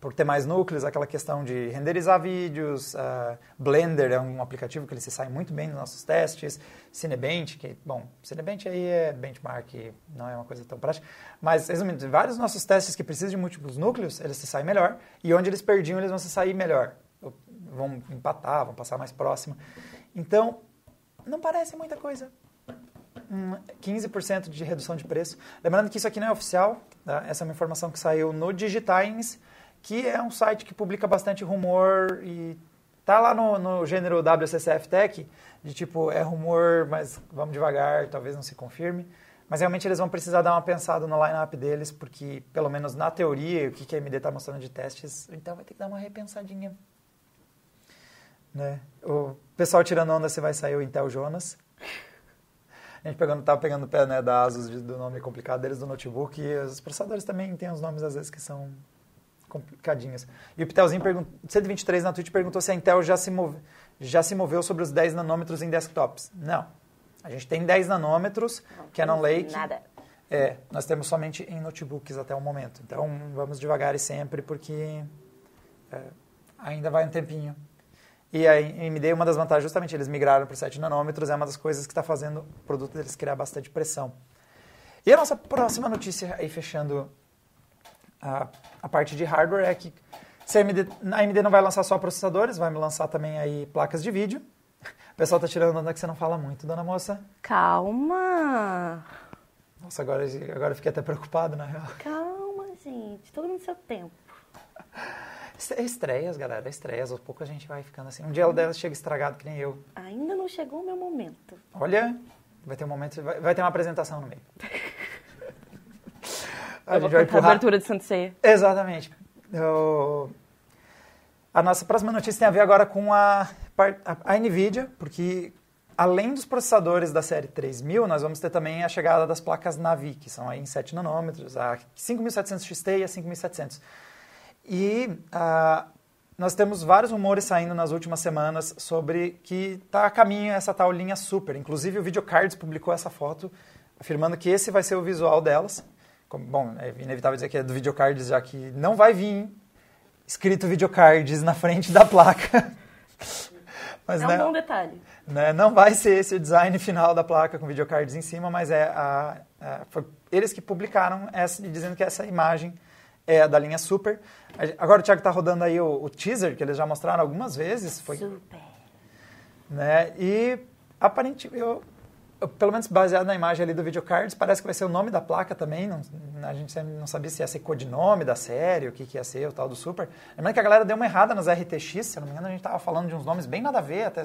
por 0.00 0.14
ter 0.14 0.24
mais 0.24 0.46
núcleos, 0.46 0.82
aquela 0.82 1.06
questão 1.06 1.44
de 1.44 1.68
renderizar 1.68 2.18
vídeos, 2.20 2.94
uh, 2.94 3.36
Blender 3.58 4.12
é 4.12 4.18
um 4.18 4.40
aplicativo 4.40 4.86
que 4.86 4.94
ele 4.94 5.00
se 5.00 5.10
sai 5.10 5.28
muito 5.28 5.52
bem 5.52 5.68
nos 5.68 5.76
nossos 5.76 6.02
testes, 6.02 6.58
Cinebench, 6.90 7.58
que, 7.58 7.76
bom, 7.84 8.06
Cinebench 8.22 8.66
aí 8.66 8.82
é 8.82 9.12
benchmark, 9.12 9.92
não 10.08 10.26
é 10.26 10.34
uma 10.36 10.44
coisa 10.44 10.64
tão 10.64 10.78
prática, 10.78 11.06
mas, 11.40 11.68
resumindo, 11.68 12.08
vários 12.08 12.38
nossos 12.38 12.64
testes 12.64 12.96
que 12.96 13.04
precisam 13.04 13.28
de 13.28 13.36
múltiplos 13.36 13.76
núcleos, 13.76 14.20
eles 14.20 14.38
se 14.38 14.46
saem 14.46 14.64
melhor, 14.64 14.96
e 15.22 15.34
onde 15.34 15.50
eles 15.50 15.60
perdiam, 15.60 15.98
eles 15.98 16.08
vão 16.10 16.18
se 16.18 16.30
sair 16.30 16.54
melhor, 16.54 16.94
vão 17.70 18.02
empatar, 18.10 18.64
vão 18.64 18.74
passar 18.74 18.96
mais 18.96 19.12
próximo. 19.12 19.54
Então, 20.16 20.60
não 21.26 21.40
parece 21.40 21.76
muita 21.76 21.96
coisa. 21.96 22.32
15% 23.82 24.48
de 24.48 24.64
redução 24.64 24.96
de 24.96 25.04
preço. 25.04 25.36
Lembrando 25.62 25.90
que 25.90 25.98
isso 25.98 26.06
aqui 26.06 26.20
não 26.20 26.28
é 26.28 26.32
oficial, 26.32 26.80
tá? 27.04 27.24
essa 27.26 27.42
é 27.42 27.44
uma 27.44 27.52
informação 27.52 27.90
que 27.90 27.98
saiu 27.98 28.32
no 28.32 28.52
Digitimes, 28.52 29.40
que 29.82 30.06
é 30.06 30.20
um 30.22 30.30
site 30.30 30.64
que 30.64 30.74
publica 30.74 31.06
bastante 31.06 31.42
rumor 31.44 32.20
e 32.22 32.58
tá 33.04 33.18
lá 33.18 33.34
no, 33.34 33.58
no 33.58 33.86
gênero 33.86 34.20
WCCF 34.20 34.88
Tech, 34.88 35.26
de 35.62 35.74
tipo, 35.74 36.10
é 36.10 36.22
rumor, 36.22 36.86
mas 36.88 37.20
vamos 37.32 37.52
devagar, 37.52 38.08
talvez 38.08 38.34
não 38.34 38.42
se 38.42 38.54
confirme. 38.54 39.06
Mas 39.48 39.60
realmente 39.60 39.86
eles 39.88 39.98
vão 39.98 40.08
precisar 40.08 40.42
dar 40.42 40.52
uma 40.52 40.62
pensada 40.62 41.08
no 41.08 41.26
line-up 41.26 41.56
deles, 41.56 41.90
porque, 41.90 42.40
pelo 42.52 42.70
menos 42.70 42.94
na 42.94 43.10
teoria, 43.10 43.68
o 43.68 43.72
que 43.72 43.96
a 43.96 43.98
AMD 43.98 44.16
está 44.16 44.30
mostrando 44.30 44.60
de 44.60 44.68
testes, 44.68 45.28
então 45.32 45.56
vai 45.56 45.64
ter 45.64 45.74
que 45.74 45.80
dar 45.80 45.88
uma 45.88 45.98
repensadinha. 45.98 46.72
Né? 48.54 48.78
O 49.02 49.34
pessoal 49.56 49.82
tirando 49.82 50.10
onda 50.10 50.28
se 50.28 50.40
vai 50.40 50.54
sair 50.54 50.76
o 50.76 50.82
Intel 50.82 51.10
Jonas. 51.10 51.58
A 53.04 53.08
gente 53.08 53.16
pegando, 53.16 53.42
tava 53.42 53.60
pegando 53.60 53.84
o 53.84 53.88
pé 53.88 54.04
né, 54.06 54.20
da 54.20 54.42
Asus 54.42 54.68
do 54.68 54.98
nome 54.98 55.20
complicado 55.20 55.60
deles 55.60 55.78
do 55.78 55.86
notebook. 55.86 56.40
E 56.40 56.56
os 56.58 56.80
processadores 56.80 57.24
também 57.24 57.56
têm 57.56 57.70
uns 57.70 57.80
nomes 57.80 58.02
às 58.02 58.14
vezes 58.14 58.30
que 58.30 58.40
são 58.40 58.70
complicadinhos. 59.48 60.26
E 60.56 60.62
o 60.62 60.66
Pitelzinho, 60.66 61.02
123 61.48 62.04
na 62.04 62.12
Twitch, 62.12 62.30
perguntou 62.30 62.60
se 62.60 62.70
a 62.70 62.74
Intel 62.74 63.02
já 63.02 63.16
se, 63.16 63.30
move, 63.30 63.58
já 63.98 64.22
se 64.22 64.34
moveu 64.34 64.62
sobre 64.62 64.82
os 64.82 64.92
10 64.92 65.14
nanômetros 65.14 65.62
em 65.62 65.70
desktops. 65.70 66.30
Não. 66.34 66.66
A 67.24 67.30
gente 67.30 67.46
tem 67.46 67.64
10 67.66 67.88
nanômetros, 67.88 68.62
Canon 68.94 69.20
Lake. 69.20 69.52
Nada. 69.52 69.82
É, 70.30 70.56
nós 70.70 70.86
temos 70.86 71.08
somente 71.08 71.42
em 71.42 71.60
notebooks 71.60 72.16
até 72.16 72.34
o 72.34 72.40
momento. 72.40 72.80
Então, 72.84 73.08
vamos 73.34 73.58
devagar 73.58 73.94
e 73.94 73.98
sempre, 73.98 74.40
porque 74.40 75.02
é, 75.90 76.00
ainda 76.56 76.88
vai 76.88 77.04
um 77.04 77.10
tempinho 77.10 77.56
e 78.32 78.46
a 78.46 78.52
AMD, 78.52 79.12
uma 79.12 79.24
das 79.24 79.36
vantagens, 79.36 79.64
justamente, 79.64 79.94
eles 79.94 80.06
migraram 80.06 80.46
para 80.46 80.54
7 80.54 80.80
nanômetros, 80.80 81.30
é 81.30 81.34
uma 81.34 81.46
das 81.46 81.56
coisas 81.56 81.86
que 81.86 81.90
está 81.90 82.02
fazendo 82.02 82.40
o 82.40 82.64
produto 82.64 82.92
deles 82.92 83.16
criar 83.16 83.34
bastante 83.34 83.68
pressão. 83.68 84.12
E 85.04 85.12
a 85.12 85.16
nossa 85.16 85.34
próxima 85.34 85.88
notícia, 85.88 86.36
aí 86.38 86.48
fechando 86.48 87.10
a, 88.22 88.46
a 88.80 88.88
parte 88.88 89.16
de 89.16 89.24
hardware, 89.24 89.64
é 89.64 89.74
que 89.74 89.92
a 90.54 90.58
AMD, 90.60 90.88
a 91.12 91.20
AMD 91.20 91.42
não 91.42 91.50
vai 91.50 91.60
lançar 91.60 91.82
só 91.82 91.98
processadores, 91.98 92.56
vai 92.56 92.72
lançar 92.72 93.08
também 93.08 93.38
aí 93.38 93.66
placas 93.66 94.02
de 94.02 94.10
vídeo. 94.10 94.40
O 95.12 95.14
pessoal 95.16 95.38
está 95.38 95.48
tirando 95.48 95.76
onda 95.76 95.92
que 95.92 95.98
você 95.98 96.06
não 96.06 96.14
fala 96.14 96.38
muito, 96.38 96.66
dona 96.66 96.84
moça. 96.84 97.20
Calma! 97.42 99.04
Nossa, 99.80 100.02
agora, 100.02 100.24
agora 100.54 100.72
eu 100.72 100.76
fiquei 100.76 100.90
até 100.90 101.02
preocupado, 101.02 101.56
na 101.56 101.64
real. 101.64 101.86
Calma, 101.98 102.66
gente. 102.82 103.32
Todo 103.32 103.48
mundo 103.48 103.62
seu 103.62 103.74
tempo. 103.74 104.12
Estreias, 105.78 106.36
galera, 106.38 106.68
estreias. 106.68 107.10
Aos 107.10 107.20
poucos 107.20 107.48
a 107.48 107.52
gente 107.52 107.68
vai 107.68 107.82
ficando 107.82 108.08
assim. 108.08 108.24
Um 108.24 108.32
dia 108.32 108.50
dela 108.52 108.72
chega 108.72 108.94
estragado 108.94 109.36
que 109.36 109.44
nem 109.44 109.58
eu. 109.58 109.78
Ainda 109.94 110.34
não 110.34 110.48
chegou 110.48 110.80
o 110.80 110.86
meu 110.86 110.96
momento. 110.96 111.58
Olha, 111.74 112.16
vai 112.64 112.76
ter 112.76 112.84
um 112.84 112.88
momento, 112.88 113.22
vai, 113.22 113.38
vai 113.40 113.54
ter 113.54 113.60
uma 113.60 113.68
apresentação 113.68 114.20
no 114.22 114.26
meio. 114.26 114.40
a 116.86 116.96
eu 116.96 117.00
gente 117.02 117.12
vai 117.12 117.22
empurrar. 117.24 117.44
a 117.44 117.48
abertura 117.48 117.78
de 117.78 117.84
Santo 117.84 118.04
Ceia. 118.04 118.34
Exatamente. 118.42 119.12
Eu... 119.52 120.30
A 121.52 121.62
nossa 121.62 121.84
próxima 121.84 122.10
notícia 122.12 122.38
tem 122.38 122.48
a 122.48 122.52
ver 122.52 122.60
agora 122.60 122.86
com 122.86 123.12
a, 123.12 123.50
a, 124.04 124.16
a 124.24 124.38
NVIDIA, 124.38 124.88
porque 124.98 125.52
além 125.98 126.32
dos 126.32 126.46
processadores 126.46 127.12
da 127.12 127.20
série 127.20 127.48
3000, 127.48 128.06
nós 128.06 128.22
vamos 128.22 128.38
ter 128.40 128.48
também 128.48 128.82
a 128.84 128.88
chegada 128.88 129.26
das 129.26 129.40
placas 129.40 129.76
Navi, 129.76 130.14
que 130.14 130.30
são 130.30 130.48
aí 130.48 130.60
em 130.60 130.64
7 130.64 130.94
nanômetros, 130.94 131.56
a 131.56 131.76
5700 131.94 132.64
XT 132.64 132.98
e 132.98 133.04
a 133.04 133.08
5700. 133.08 133.80
E 134.72 135.08
uh, 135.34 135.84
nós 136.38 136.54
temos 136.54 136.84
vários 136.84 137.10
rumores 137.10 137.42
saindo 137.42 137.74
nas 137.74 137.90
últimas 137.90 138.20
semanas 138.20 138.72
sobre 138.78 139.32
que 139.42 139.80
está 139.84 140.06
a 140.06 140.10
caminho 140.10 140.52
essa 140.52 140.72
tal 140.72 140.92
linha 140.92 141.16
Super. 141.16 141.56
Inclusive 141.56 141.98
o 141.98 142.02
Videocards 142.04 142.54
publicou 142.54 142.94
essa 142.94 143.10
foto 143.10 143.50
afirmando 143.98 144.36
que 144.36 144.48
esse 144.48 144.70
vai 144.70 144.84
ser 144.84 144.94
o 144.94 145.02
visual 145.02 145.40
delas. 145.40 145.84
Bom, 146.32 146.76
é 146.78 146.94
inevitável 147.02 147.34
dizer 147.34 147.48
que 147.48 147.58
é 147.58 147.64
do 147.64 147.74
Videocards, 147.74 148.28
já 148.28 148.40
que 148.40 148.56
não 148.70 148.94
vai 148.94 149.12
vir 149.12 149.48
escrito 150.24 150.68
Videocards 150.68 151.42
na 151.42 151.52
frente 151.52 151.90
da 151.90 152.04
placa. 152.04 152.72
Mas, 154.06 154.22
é 154.22 154.24
um 154.24 154.28
né, 154.28 154.38
bom 154.38 154.52
detalhe. 154.52 155.02
Né, 155.26 155.52
não 155.52 155.74
vai 155.74 155.94
ser 155.94 156.18
esse 156.18 156.36
o 156.36 156.40
design 156.40 156.78
final 156.78 157.12
da 157.12 157.24
placa 157.24 157.58
com 157.58 157.66
videocards 157.66 158.16
em 158.16 158.20
cima, 158.20 158.50
mas 158.50 158.68
é 158.68 158.84
a, 158.84 159.40
a 159.60 159.84
foi 159.88 160.04
eles 160.32 160.52
que 160.52 160.60
publicaram 160.60 161.28
essa, 161.32 161.62
dizendo 161.62 161.94
que 161.94 162.02
essa 162.02 162.26
imagem 162.26 162.74
é 163.34 163.46
da 163.46 163.58
linha 163.58 163.78
Super. 163.78 164.20
Agora 164.78 165.00
o 165.00 165.02
Thiago 165.02 165.20
está 165.20 165.30
rodando 165.30 165.64
aí 165.64 165.80
o, 165.80 166.04
o, 166.04 166.10
teaser, 166.10 166.56
que 166.56 166.62
eles 166.62 166.76
já 166.76 166.84
mostraram 166.84 167.22
algumas 167.22 167.54
vezes. 167.54 168.00
Foi, 168.00 168.16
Super. 168.16 168.58
Né? 169.68 170.12
E 170.18 170.58
aparentemente, 171.00 171.58
eu, 171.58 171.82
eu, 172.40 172.48
pelo 172.48 172.72
menos 172.72 172.86
baseado 172.86 173.26
na 173.26 173.34
imagem 173.34 173.62
ali 173.62 173.72
do 173.72 173.82
videocards, 173.82 174.34
parece 174.34 174.60
que 174.60 174.66
vai 174.66 174.74
ser 174.74 174.84
o 174.84 174.88
nome 174.88 175.10
da 175.10 175.20
placa 175.20 175.54
também. 175.54 175.86
Não, 175.86 176.00
a 176.42 176.52
gente 176.54 176.78
não 176.82 177.06
sabia 177.06 177.30
se 177.30 177.42
ia 177.42 177.46
ser 177.46 177.60
codinome 177.60 178.24
da 178.24 178.34
série, 178.34 178.88
o 178.88 178.92
que, 178.92 179.06
que 179.06 179.16
ia 179.16 179.24
ser, 179.24 179.48
o 179.48 179.52
tal 179.52 179.68
do 179.68 179.76
Super. 179.76 180.08
Lembrando 180.36 180.54
que 180.54 180.60
a 180.60 180.62
galera 180.62 180.84
deu 180.84 180.96
uma 180.96 181.06
errada 181.06 181.34
nas 181.34 181.46
RTX, 181.48 182.06
se 182.06 182.18
não 182.18 182.26
me 182.26 182.32
engano, 182.32 182.48
a 182.48 182.50
gente 182.50 182.60
estava 182.60 182.78
falando 182.78 183.08
de 183.08 183.14
uns 183.14 183.24
nomes 183.24 183.46
bem 183.46 183.62
nada 183.62 183.78
a 183.78 183.82
ver, 183.82 184.04
até, 184.04 184.22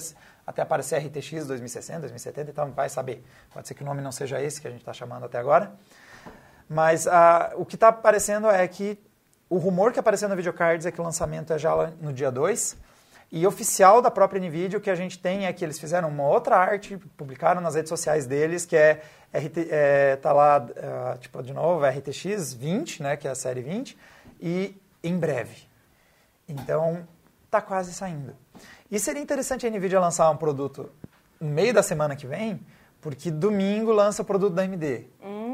até 0.47 0.61
aparecer 0.61 0.97
RTX 0.97 1.45
2060, 1.45 1.99
2070 1.99 2.49
e 2.49 2.53
tal, 2.53 2.69
vai 2.71 2.89
saber. 2.89 3.23
Pode 3.53 3.67
ser 3.67 3.73
que 3.73 3.83
o 3.83 3.85
nome 3.85 4.01
não 4.01 4.11
seja 4.11 4.41
esse 4.41 4.59
que 4.59 4.67
a 4.67 4.71
gente 4.71 4.81
está 4.81 4.93
chamando 4.93 5.25
até 5.25 5.37
agora. 5.37 5.73
Mas 6.67 7.07
ah, 7.07 7.53
o 7.55 7.65
que 7.65 7.75
está 7.75 7.89
aparecendo 7.89 8.49
é 8.49 8.67
que 8.67 8.97
o 9.49 9.57
rumor 9.57 9.91
que 9.91 9.99
apareceu 9.99 10.27
no 10.27 10.35
Videocards 10.35 10.85
é 10.85 10.91
que 10.91 10.99
o 10.99 11.03
lançamento 11.03 11.53
é 11.53 11.57
já 11.57 11.91
no 12.01 12.11
dia 12.11 12.31
2. 12.31 12.77
E 13.31 13.45
oficial 13.45 14.01
da 14.01 14.11
própria 14.11 14.39
NVIDIA, 14.39 14.77
o 14.77 14.81
que 14.81 14.89
a 14.89 14.95
gente 14.95 15.19
tem 15.19 15.45
é 15.45 15.53
que 15.53 15.63
eles 15.63 15.79
fizeram 15.79 16.09
uma 16.09 16.23
outra 16.23 16.57
arte, 16.57 16.97
publicaram 17.17 17.59
nas 17.59 17.75
redes 17.75 17.89
sociais 17.89 18.25
deles, 18.25 18.65
que 18.65 18.75
é, 18.75 19.01
RT, 19.33 19.67
é 19.69 20.15
tá 20.17 20.31
lá, 20.31 20.59
uh, 20.59 21.17
tipo, 21.17 21.41
de 21.43 21.51
novo, 21.51 21.85
RTX 21.85 22.53
20, 22.53 23.03
né, 23.03 23.17
que 23.17 23.27
é 23.27 23.31
a 23.31 23.35
série 23.35 23.61
20, 23.61 23.97
e 24.39 24.79
em 25.03 25.17
breve. 25.17 25.67
Então, 26.47 27.07
tá 27.49 27.61
quase 27.61 27.93
saindo. 27.93 28.35
E 28.89 28.99
seria 28.99 29.21
interessante 29.21 29.65
a 29.65 29.69
NVIDIA 29.69 29.99
lançar 29.99 30.29
um 30.29 30.37
produto 30.37 30.89
no 31.39 31.49
meio 31.49 31.73
da 31.73 31.83
semana 31.83 32.15
que 32.15 32.27
vem, 32.27 32.59
porque 33.01 33.29
domingo 33.31 33.91
lança 33.91 34.21
o 34.21 34.25
produto 34.25 34.53
da 34.53 34.61
AMD. 34.61 35.07
Hum. 35.23 35.44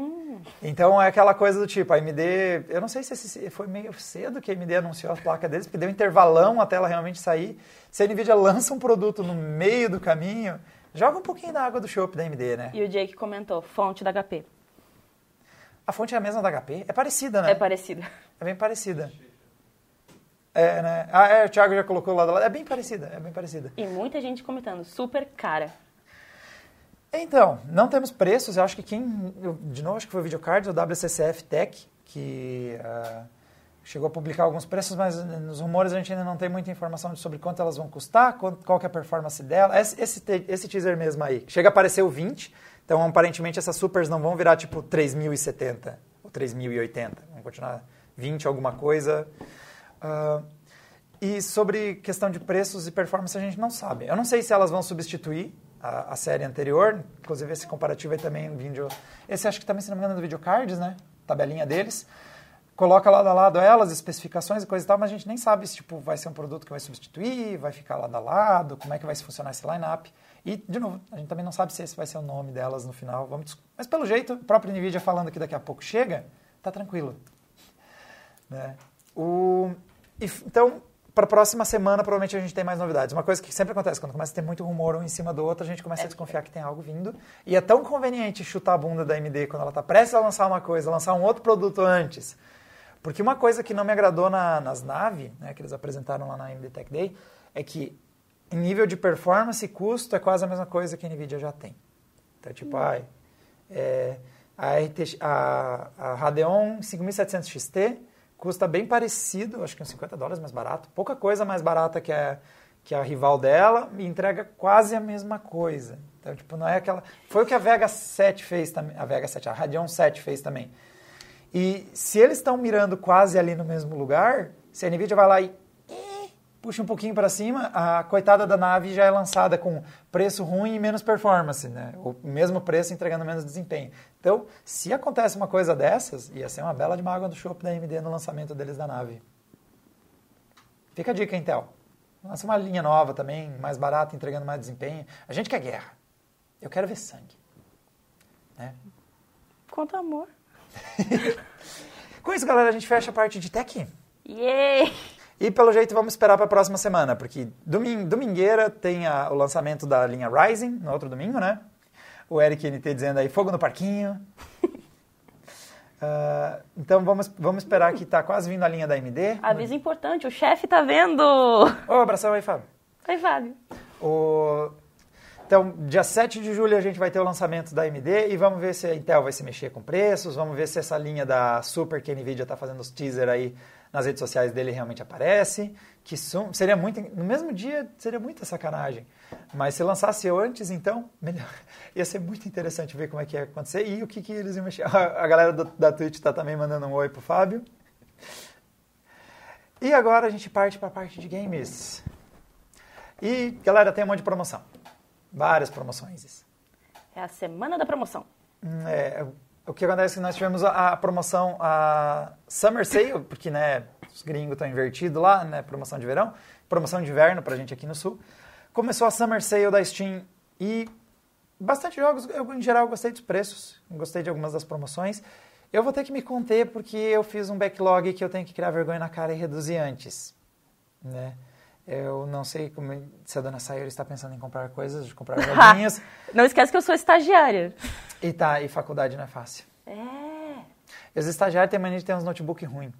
Então 0.62 1.00
é 1.00 1.08
aquela 1.08 1.34
coisa 1.34 1.58
do 1.58 1.66
tipo, 1.66 1.92
a 1.92 1.96
AMD, 1.96 2.20
eu 2.68 2.80
não 2.80 2.88
sei 2.88 3.02
se 3.02 3.50
foi 3.50 3.66
meio 3.66 3.92
cedo 3.94 4.40
que 4.40 4.50
a 4.50 4.54
AMD 4.54 4.74
anunciou 4.74 5.12
a 5.12 5.16
placa 5.16 5.48
deles, 5.48 5.66
porque 5.66 5.78
deu 5.78 5.88
um 5.88 5.92
intervalão 5.92 6.60
até 6.60 6.76
ela 6.76 6.88
realmente 6.88 7.18
sair. 7.18 7.58
Se 7.90 8.02
a 8.02 8.06
NVIDIA 8.06 8.34
lança 8.34 8.72
um 8.72 8.78
produto 8.78 9.22
no 9.22 9.34
meio 9.34 9.90
do 9.90 10.00
caminho, 10.00 10.60
joga 10.94 11.18
um 11.18 11.22
pouquinho 11.22 11.52
da 11.52 11.62
água 11.62 11.80
do 11.80 11.88
chopp 11.88 12.16
da 12.16 12.22
AMD, 12.22 12.56
né? 12.56 12.70
E 12.72 12.82
o 12.82 12.88
Jake 12.88 13.14
comentou, 13.14 13.60
fonte 13.62 14.02
da 14.04 14.12
HP. 14.12 14.44
A 15.86 15.92
fonte 15.92 16.14
é 16.14 16.18
a 16.18 16.20
mesma 16.20 16.40
da 16.40 16.50
HP? 16.50 16.84
É 16.86 16.92
parecida, 16.92 17.42
né? 17.42 17.50
É 17.50 17.54
parecida. 17.54 18.02
É 18.40 18.44
bem 18.44 18.54
parecida. 18.54 19.12
É, 20.54 20.82
né? 20.82 21.08
Ah, 21.12 21.28
é, 21.28 21.46
o 21.46 21.48
Thiago 21.48 21.74
já 21.74 21.82
colocou 21.82 22.14
lá 22.14 22.26
do 22.26 22.32
lado. 22.32 22.44
É 22.44 22.48
bem 22.48 22.64
parecida, 22.64 23.10
é 23.14 23.18
bem 23.18 23.32
parecida. 23.32 23.72
E 23.76 23.86
muita 23.86 24.20
gente 24.20 24.42
comentando, 24.42 24.84
super 24.84 25.26
cara. 25.36 25.72
Então, 27.12 27.60
não 27.66 27.88
temos 27.88 28.10
preços. 28.10 28.56
Eu 28.56 28.64
acho 28.64 28.74
que 28.74 28.82
quem, 28.82 29.34
de 29.64 29.82
novo, 29.82 29.96
acho 29.96 30.06
que 30.06 30.12
foi 30.12 30.22
o 30.22 30.24
Videocards, 30.24 30.68
o 30.68 30.72
WCCF 30.72 31.44
Tech, 31.44 31.86
que 32.06 32.78
uh, 32.80 33.26
chegou 33.84 34.06
a 34.06 34.10
publicar 34.10 34.44
alguns 34.44 34.64
preços, 34.64 34.96
mas 34.96 35.22
nos 35.22 35.60
rumores 35.60 35.92
a 35.92 35.98
gente 35.98 36.10
ainda 36.12 36.24
não 36.24 36.36
tem 36.36 36.48
muita 36.48 36.70
informação 36.70 37.14
sobre 37.14 37.38
quanto 37.38 37.60
elas 37.60 37.76
vão 37.76 37.86
custar, 37.88 38.38
qual, 38.38 38.52
qual 38.64 38.80
é 38.82 38.86
a 38.86 38.90
performance 38.90 39.42
dela. 39.42 39.78
Esse, 39.78 40.00
esse, 40.00 40.22
esse, 40.48 40.68
teaser 40.68 40.96
mesmo 40.96 41.22
aí. 41.22 41.44
Chega 41.48 41.68
a 41.68 41.70
aparecer 41.70 42.02
o 42.02 42.08
20, 42.08 42.52
então 42.84 43.02
aparentemente 43.04 43.58
essas 43.58 43.76
supers 43.76 44.08
não 44.08 44.20
vão 44.20 44.34
virar 44.34 44.56
tipo 44.56 44.82
3070 44.82 45.98
ou 46.24 46.30
3080. 46.30 47.22
Vão 47.32 47.42
continuar 47.42 47.84
20 48.16 48.46
alguma 48.46 48.72
coisa. 48.72 49.28
Uh, 50.02 50.42
e 51.20 51.42
sobre 51.42 51.96
questão 51.96 52.30
de 52.30 52.40
preços 52.40 52.86
e 52.86 52.90
performance 52.90 53.36
a 53.36 53.40
gente 53.40 53.60
não 53.60 53.70
sabe. 53.70 54.06
Eu 54.06 54.16
não 54.16 54.24
sei 54.24 54.42
se 54.42 54.52
elas 54.52 54.70
vão 54.70 54.82
substituir 54.82 55.54
a, 55.82 56.12
a 56.12 56.16
série 56.16 56.44
anterior, 56.44 57.02
inclusive 57.18 57.52
esse 57.52 57.66
comparativo 57.66 58.12
aí 58.12 58.18
também 58.18 58.48
no 58.48 58.56
vídeo. 58.56 58.86
Esse 59.28 59.48
acho 59.48 59.58
que 59.58 59.66
também, 59.66 59.82
se 59.82 59.90
não 59.90 59.96
me 59.96 60.00
engano, 60.00 60.14
é 60.14 60.16
do 60.16 60.22
videocards, 60.22 60.78
né? 60.78 60.96
Tabelinha 61.26 61.66
deles. 61.66 62.06
Coloca 62.76 63.10
lado 63.10 63.28
a 63.28 63.32
lado 63.32 63.58
elas, 63.58 63.92
especificações 63.92 64.62
e 64.62 64.66
coisa 64.66 64.84
e 64.84 64.88
tal, 64.88 64.96
mas 64.96 65.10
a 65.10 65.14
gente 65.14 65.28
nem 65.28 65.36
sabe 65.36 65.66
se 65.66 65.76
tipo, 65.76 65.98
vai 65.98 66.16
ser 66.16 66.28
um 66.28 66.32
produto 66.32 66.64
que 66.64 66.70
vai 66.70 66.80
substituir, 66.80 67.56
vai 67.58 67.70
ficar 67.70 67.96
lado 67.96 68.14
a 68.14 68.18
lado, 68.18 68.76
como 68.76 68.94
é 68.94 68.98
que 68.98 69.04
vai 69.04 69.14
funcionar 69.14 69.50
esse 69.50 69.66
line-up. 69.66 70.12
E, 70.44 70.56
de 70.56 70.80
novo, 70.80 71.00
a 71.10 71.18
gente 71.18 71.28
também 71.28 71.44
não 71.44 71.52
sabe 71.52 71.72
se 71.72 71.82
esse 71.82 71.94
vai 71.94 72.06
ser 72.06 72.18
o 72.18 72.22
nome 72.22 72.50
delas 72.50 72.84
no 72.86 72.92
final. 72.92 73.26
Vamos 73.26 73.58
Mas, 73.76 73.86
pelo 73.86 74.06
jeito, 74.06 74.34
o 74.34 74.44
próprio 74.44 74.72
NVIDIA 74.72 75.00
falando 75.00 75.30
que 75.30 75.38
daqui 75.38 75.54
a 75.54 75.60
pouco 75.60 75.82
chega, 75.84 76.24
tá 76.62 76.70
tranquilo. 76.70 77.14
Né? 78.48 78.76
O... 79.14 79.72
Então, 80.20 80.82
para 81.14 81.24
a 81.24 81.26
próxima 81.26 81.64
semana, 81.64 82.02
provavelmente 82.02 82.36
a 82.36 82.40
gente 82.40 82.54
tem 82.54 82.64
mais 82.64 82.78
novidades. 82.78 83.12
Uma 83.12 83.22
coisa 83.22 83.42
que 83.42 83.54
sempre 83.54 83.72
acontece, 83.72 84.00
quando 84.00 84.12
começa 84.12 84.32
a 84.32 84.34
ter 84.34 84.42
muito 84.42 84.64
rumor 84.64 84.96
um 84.96 85.02
em 85.02 85.08
cima 85.08 85.32
do 85.32 85.44
outro, 85.44 85.62
a 85.62 85.66
gente 85.66 85.82
começa 85.82 86.02
é. 86.02 86.04
a 86.04 86.08
desconfiar 86.08 86.42
que 86.42 86.50
tem 86.50 86.62
algo 86.62 86.80
vindo. 86.80 87.14
E 87.44 87.54
é 87.54 87.60
tão 87.60 87.84
conveniente 87.84 88.42
chutar 88.42 88.74
a 88.74 88.78
bunda 88.78 89.04
da 89.04 89.14
AMD 89.14 89.46
quando 89.46 89.62
ela 89.62 89.70
está 89.70 89.82
prestes 89.82 90.14
a 90.14 90.20
lançar 90.20 90.46
uma 90.46 90.60
coisa, 90.60 90.90
lançar 90.90 91.12
um 91.14 91.22
outro 91.22 91.42
produto 91.42 91.82
antes. 91.82 92.36
Porque 93.02 93.20
uma 93.20 93.34
coisa 93.34 93.62
que 93.62 93.74
não 93.74 93.84
me 93.84 93.92
agradou 93.92 94.30
na, 94.30 94.60
nas 94.60 94.82
naves, 94.82 95.30
né, 95.38 95.52
que 95.52 95.60
eles 95.60 95.72
apresentaram 95.72 96.28
lá 96.28 96.36
na 96.36 96.46
AMD 96.46 96.70
Tech 96.70 96.90
Day, 96.90 97.14
é 97.54 97.62
que 97.62 97.98
em 98.50 98.56
nível 98.56 98.86
de 98.86 98.96
performance 98.96 99.64
e 99.64 99.68
custo 99.68 100.16
é 100.16 100.18
quase 100.18 100.44
a 100.44 100.48
mesma 100.48 100.66
coisa 100.66 100.96
que 100.96 101.04
a 101.04 101.08
NVIDIA 101.08 101.38
já 101.38 101.52
tem. 101.52 101.74
Então, 102.40 102.52
tipo, 102.52 102.76
uhum. 102.76 102.82
ai, 102.82 103.04
é, 103.70 104.16
a, 104.56 104.78
RT, 104.78 105.16
a, 105.20 105.88
a 105.98 106.14
Radeon 106.14 106.80
5700 106.82 107.48
XT 107.48 107.98
custa 108.42 108.66
bem 108.66 108.84
parecido, 108.84 109.62
acho 109.62 109.76
que 109.76 109.84
uns 109.84 109.88
50 109.90 110.16
dólares 110.16 110.40
mais 110.40 110.50
barato, 110.50 110.88
pouca 110.96 111.14
coisa 111.14 111.44
mais 111.44 111.62
barata 111.62 112.00
que 112.00 112.10
a, 112.10 112.38
que 112.82 112.92
a 112.92 113.00
rival 113.00 113.38
dela, 113.38 113.88
e 113.96 114.04
entrega 114.04 114.50
quase 114.58 114.96
a 114.96 115.00
mesma 115.00 115.38
coisa. 115.38 116.00
Então, 116.18 116.34
tipo, 116.34 116.56
não 116.56 116.66
é 116.66 116.78
aquela... 116.78 117.04
Foi 117.28 117.44
o 117.44 117.46
que 117.46 117.54
a 117.54 117.58
Vega 117.58 117.86
7 117.86 118.42
fez 118.42 118.72
também, 118.72 118.96
a 118.98 119.04
Vega 119.04 119.28
7, 119.28 119.48
a 119.48 119.52
Radeon 119.52 119.86
7 119.86 120.20
fez 120.20 120.40
também. 120.40 120.72
E 121.54 121.88
se 121.94 122.18
eles 122.18 122.38
estão 122.38 122.56
mirando 122.56 122.96
quase 122.96 123.38
ali 123.38 123.54
no 123.54 123.64
mesmo 123.64 123.96
lugar, 123.96 124.50
se 124.72 124.84
a 124.86 124.90
NVIDIA 124.90 125.14
vai 125.14 125.28
lá 125.28 125.40
e 125.40 125.54
puxa 126.62 126.80
um 126.80 126.86
pouquinho 126.86 127.12
para 127.12 127.28
cima, 127.28 127.70
a 127.74 128.04
coitada 128.04 128.46
da 128.46 128.56
nave 128.56 128.94
já 128.94 129.04
é 129.04 129.10
lançada 129.10 129.58
com 129.58 129.82
preço 130.12 130.44
ruim 130.44 130.76
e 130.76 130.78
menos 130.78 131.02
performance, 131.02 131.68
né? 131.68 131.92
O 131.96 132.14
mesmo 132.22 132.60
preço 132.60 132.94
entregando 132.94 133.24
menos 133.24 133.44
desempenho. 133.44 133.90
Então, 134.20 134.46
se 134.64 134.92
acontece 134.92 135.36
uma 135.36 135.48
coisa 135.48 135.74
dessas, 135.74 136.30
ia 136.30 136.48
ser 136.48 136.62
uma 136.62 136.72
bela 136.72 136.94
de 136.96 137.02
uma 137.02 137.12
água 137.12 137.28
do 137.28 137.34
chope 137.34 137.64
da 137.64 137.70
AMD 137.70 138.00
no 138.00 138.10
lançamento 138.10 138.54
deles 138.54 138.76
da 138.76 138.86
nave. 138.86 139.20
Fica 140.94 141.10
a 141.10 141.14
dica, 141.14 141.36
Intel. 141.36 141.68
Lança 142.22 142.46
uma 142.46 142.56
linha 142.56 142.82
nova 142.82 143.12
também, 143.12 143.50
mais 143.58 143.76
barata, 143.76 144.14
entregando 144.14 144.46
mais 144.46 144.60
desempenho. 144.60 145.04
A 145.26 145.32
gente 145.32 145.50
quer 145.50 145.58
guerra. 145.58 145.92
Eu 146.60 146.70
quero 146.70 146.86
ver 146.86 146.94
sangue. 146.94 147.36
Né? 148.56 148.72
Quanto 149.68 149.96
amor. 149.96 150.28
Com 152.22 152.32
isso, 152.32 152.46
galera, 152.46 152.68
a 152.68 152.72
gente 152.72 152.86
fecha 152.86 153.10
a 153.10 153.14
parte 153.14 153.40
de 153.40 153.50
tech. 153.50 153.88
Yay! 154.28 154.92
E 155.42 155.50
pelo 155.50 155.72
jeito 155.72 155.92
vamos 155.92 156.12
esperar 156.12 156.36
para 156.36 156.44
a 156.44 156.48
próxima 156.48 156.78
semana, 156.78 157.16
porque 157.16 157.48
domingo, 157.66 158.08
domingueira 158.08 158.70
tem 158.70 159.08
a, 159.08 159.28
o 159.28 159.34
lançamento 159.34 159.84
da 159.84 160.06
linha 160.06 160.28
Rising, 160.28 160.70
no 160.70 160.92
outro 160.92 161.08
domingo, 161.08 161.40
né? 161.40 161.58
O 162.30 162.40
Eric 162.40 162.70
NT 162.70 162.94
dizendo 162.94 163.18
aí, 163.18 163.28
fogo 163.28 163.50
no 163.50 163.58
parquinho. 163.58 164.24
uh, 164.62 166.62
então 166.78 167.04
vamos, 167.04 167.26
vamos 167.36 167.64
esperar 167.64 167.92
que 167.92 168.04
está 168.04 168.22
quase 168.22 168.48
vindo 168.48 168.62
a 168.62 168.68
linha 168.68 168.86
da 168.86 168.94
AMD. 168.94 169.40
Aviso 169.42 169.74
importante, 169.74 170.28
o 170.28 170.30
chefe 170.30 170.66
está 170.66 170.80
vendo! 170.82 171.20
Ô, 171.88 171.94
abração 171.94 172.32
aí, 172.32 172.40
Fábio. 172.40 172.66
Oi, 173.08 173.18
Fábio. 173.18 173.56
O... 174.00 174.70
Então, 175.44 175.74
dia 175.76 176.04
7 176.04 176.40
de 176.40 176.54
julho 176.54 176.76
a 176.76 176.80
gente 176.80 177.00
vai 177.00 177.10
ter 177.10 177.18
o 177.18 177.24
lançamento 177.24 177.74
da 177.74 177.82
AMD 177.82 178.28
e 178.28 178.36
vamos 178.36 178.60
ver 178.60 178.76
se 178.76 178.86
a 178.86 178.94
Intel 178.94 179.24
vai 179.24 179.32
se 179.32 179.42
mexer 179.42 179.70
com 179.70 179.82
preços, 179.82 180.36
vamos 180.36 180.56
ver 180.56 180.68
se 180.68 180.78
essa 180.78 180.96
linha 180.96 181.26
da 181.26 181.60
Super 181.62 182.00
que 182.00 182.12
a 182.12 182.14
NVIDIA 182.14 182.44
está 182.44 182.56
fazendo 182.56 182.78
os 182.78 182.90
teaser 182.90 183.28
aí 183.28 183.56
nas 183.92 184.06
redes 184.06 184.20
sociais 184.20 184.52
dele 184.52 184.70
realmente 184.70 185.02
aparece, 185.02 185.74
que 186.02 186.16
sum, 186.16 186.52
seria 186.52 186.74
muito, 186.74 187.00
no 187.14 187.24
mesmo 187.24 187.52
dia 187.52 187.88
seria 187.98 188.18
muita 188.18 188.44
sacanagem. 188.44 189.06
Mas 189.52 189.74
se 189.74 189.82
lançasse 189.82 190.28
antes, 190.28 190.70
então, 190.70 191.10
melhor. 191.20 191.48
ia 191.94 192.04
ser 192.04 192.18
muito 192.18 192.48
interessante 192.48 192.96
ver 192.96 193.08
como 193.08 193.20
é 193.20 193.26
que 193.26 193.36
ia 193.36 193.42
acontecer 193.42 193.86
e 193.86 194.02
o 194.02 194.06
que, 194.06 194.22
que 194.22 194.32
eles 194.32 194.56
iam 194.56 194.64
mexer. 194.64 194.84
A, 194.88 195.26
galera 195.26 195.52
do, 195.52 195.64
da 195.64 195.92
Twitch 195.92 196.14
está 196.14 196.32
também 196.32 196.56
mandando 196.56 196.86
um 196.86 196.92
oi 196.92 197.08
pro 197.08 197.20
Fábio. 197.20 197.62
E 199.80 199.92
agora 199.92 200.26
a 200.26 200.30
gente 200.30 200.48
parte 200.48 200.78
para 200.78 200.88
a 200.88 200.90
parte 200.90 201.20
de 201.20 201.28
games. 201.28 202.02
E, 203.20 203.50
galera, 203.62 203.92
tem 203.92 204.04
um 204.04 204.06
monte 204.06 204.18
de 204.18 204.24
promoção. 204.24 204.62
Várias 205.32 205.70
promoções. 205.70 206.44
É 207.14 207.22
a 207.22 207.28
semana 207.28 207.76
da 207.76 207.84
promoção. 207.84 208.24
É, 208.86 209.26
o 209.66 209.72
que 209.72 209.84
acontece 209.84 210.14
é 210.14 210.16
que 210.16 210.22
nós 210.22 210.34
tivemos 210.34 210.64
a, 210.64 210.88
a 210.88 210.96
promoção, 210.96 211.56
a 211.60 212.32
Summer 212.48 212.84
Sale, 212.84 213.20
porque 213.28 213.50
né, 213.50 213.84
os 214.12 214.22
gringos 214.22 214.52
estão 214.52 214.66
invertidos 214.66 215.22
lá, 215.22 215.44
né, 215.44 215.62
promoção 215.62 215.98
de 215.98 216.06
verão, 216.06 216.34
promoção 216.68 217.00
de 217.00 217.10
inverno 217.10 217.42
para 217.42 217.54
a 217.54 217.56
gente 217.56 217.72
aqui 217.72 217.86
no 217.86 217.94
Sul. 217.94 218.18
Começou 218.72 219.06
a 219.06 219.10
Summer 219.10 219.42
Sale 219.42 219.70
da 219.70 219.84
Steam 219.84 220.22
e 220.58 220.88
bastante 221.60 221.96
jogos, 221.96 222.28
eu, 222.30 222.52
em 222.52 222.60
geral 222.60 222.88
gostei 222.88 223.12
dos 223.12 223.20
preços, 223.20 223.80
gostei 223.90 224.22
de 224.22 224.28
algumas 224.28 224.52
das 224.52 224.64
promoções. 224.64 225.22
Eu 225.72 225.82
vou 225.82 225.92
ter 225.92 226.04
que 226.04 226.12
me 226.12 226.20
conter 226.20 226.66
porque 226.66 226.96
eu 226.96 227.22
fiz 227.22 227.48
um 227.48 227.56
backlog 227.56 228.12
que 228.12 228.22
eu 228.22 228.28
tenho 228.28 228.44
que 228.44 228.52
criar 228.52 228.70
vergonha 228.70 228.98
na 228.98 229.08
cara 229.08 229.32
e 229.32 229.36
reduzir 229.36 229.76
antes, 229.76 230.34
né? 231.02 231.34
Eu 231.94 232.26
não 232.26 232.42
sei 232.42 232.70
como, 232.70 233.06
se 233.22 233.38
a 233.38 233.42
dona 233.42 233.58
Sayuri 233.58 233.88
está 233.88 234.02
pensando 234.02 234.34
em 234.34 234.38
comprar 234.38 234.70
coisas, 234.70 235.06
de 235.06 235.14
comprar 235.14 235.38
joguinhos. 235.44 236.00
não 236.32 236.42
esquece 236.42 236.72
que 236.72 236.78
eu 236.78 236.80
sou 236.80 236.94
estagiária. 236.94 237.74
E 238.22 238.32
tá, 238.32 238.62
e 238.62 238.68
faculdade 238.68 239.14
não 239.14 239.24
é 239.24 239.26
fácil. 239.26 239.66
É. 239.86 239.92
E 241.14 241.20
os 241.20 241.26
estagiários 241.26 241.70
têm 241.70 241.78
mania 241.78 241.98
de 241.98 242.04
ter 242.04 242.14
uns 242.14 242.24
notebook 242.24 242.64
ruim. 242.64 242.94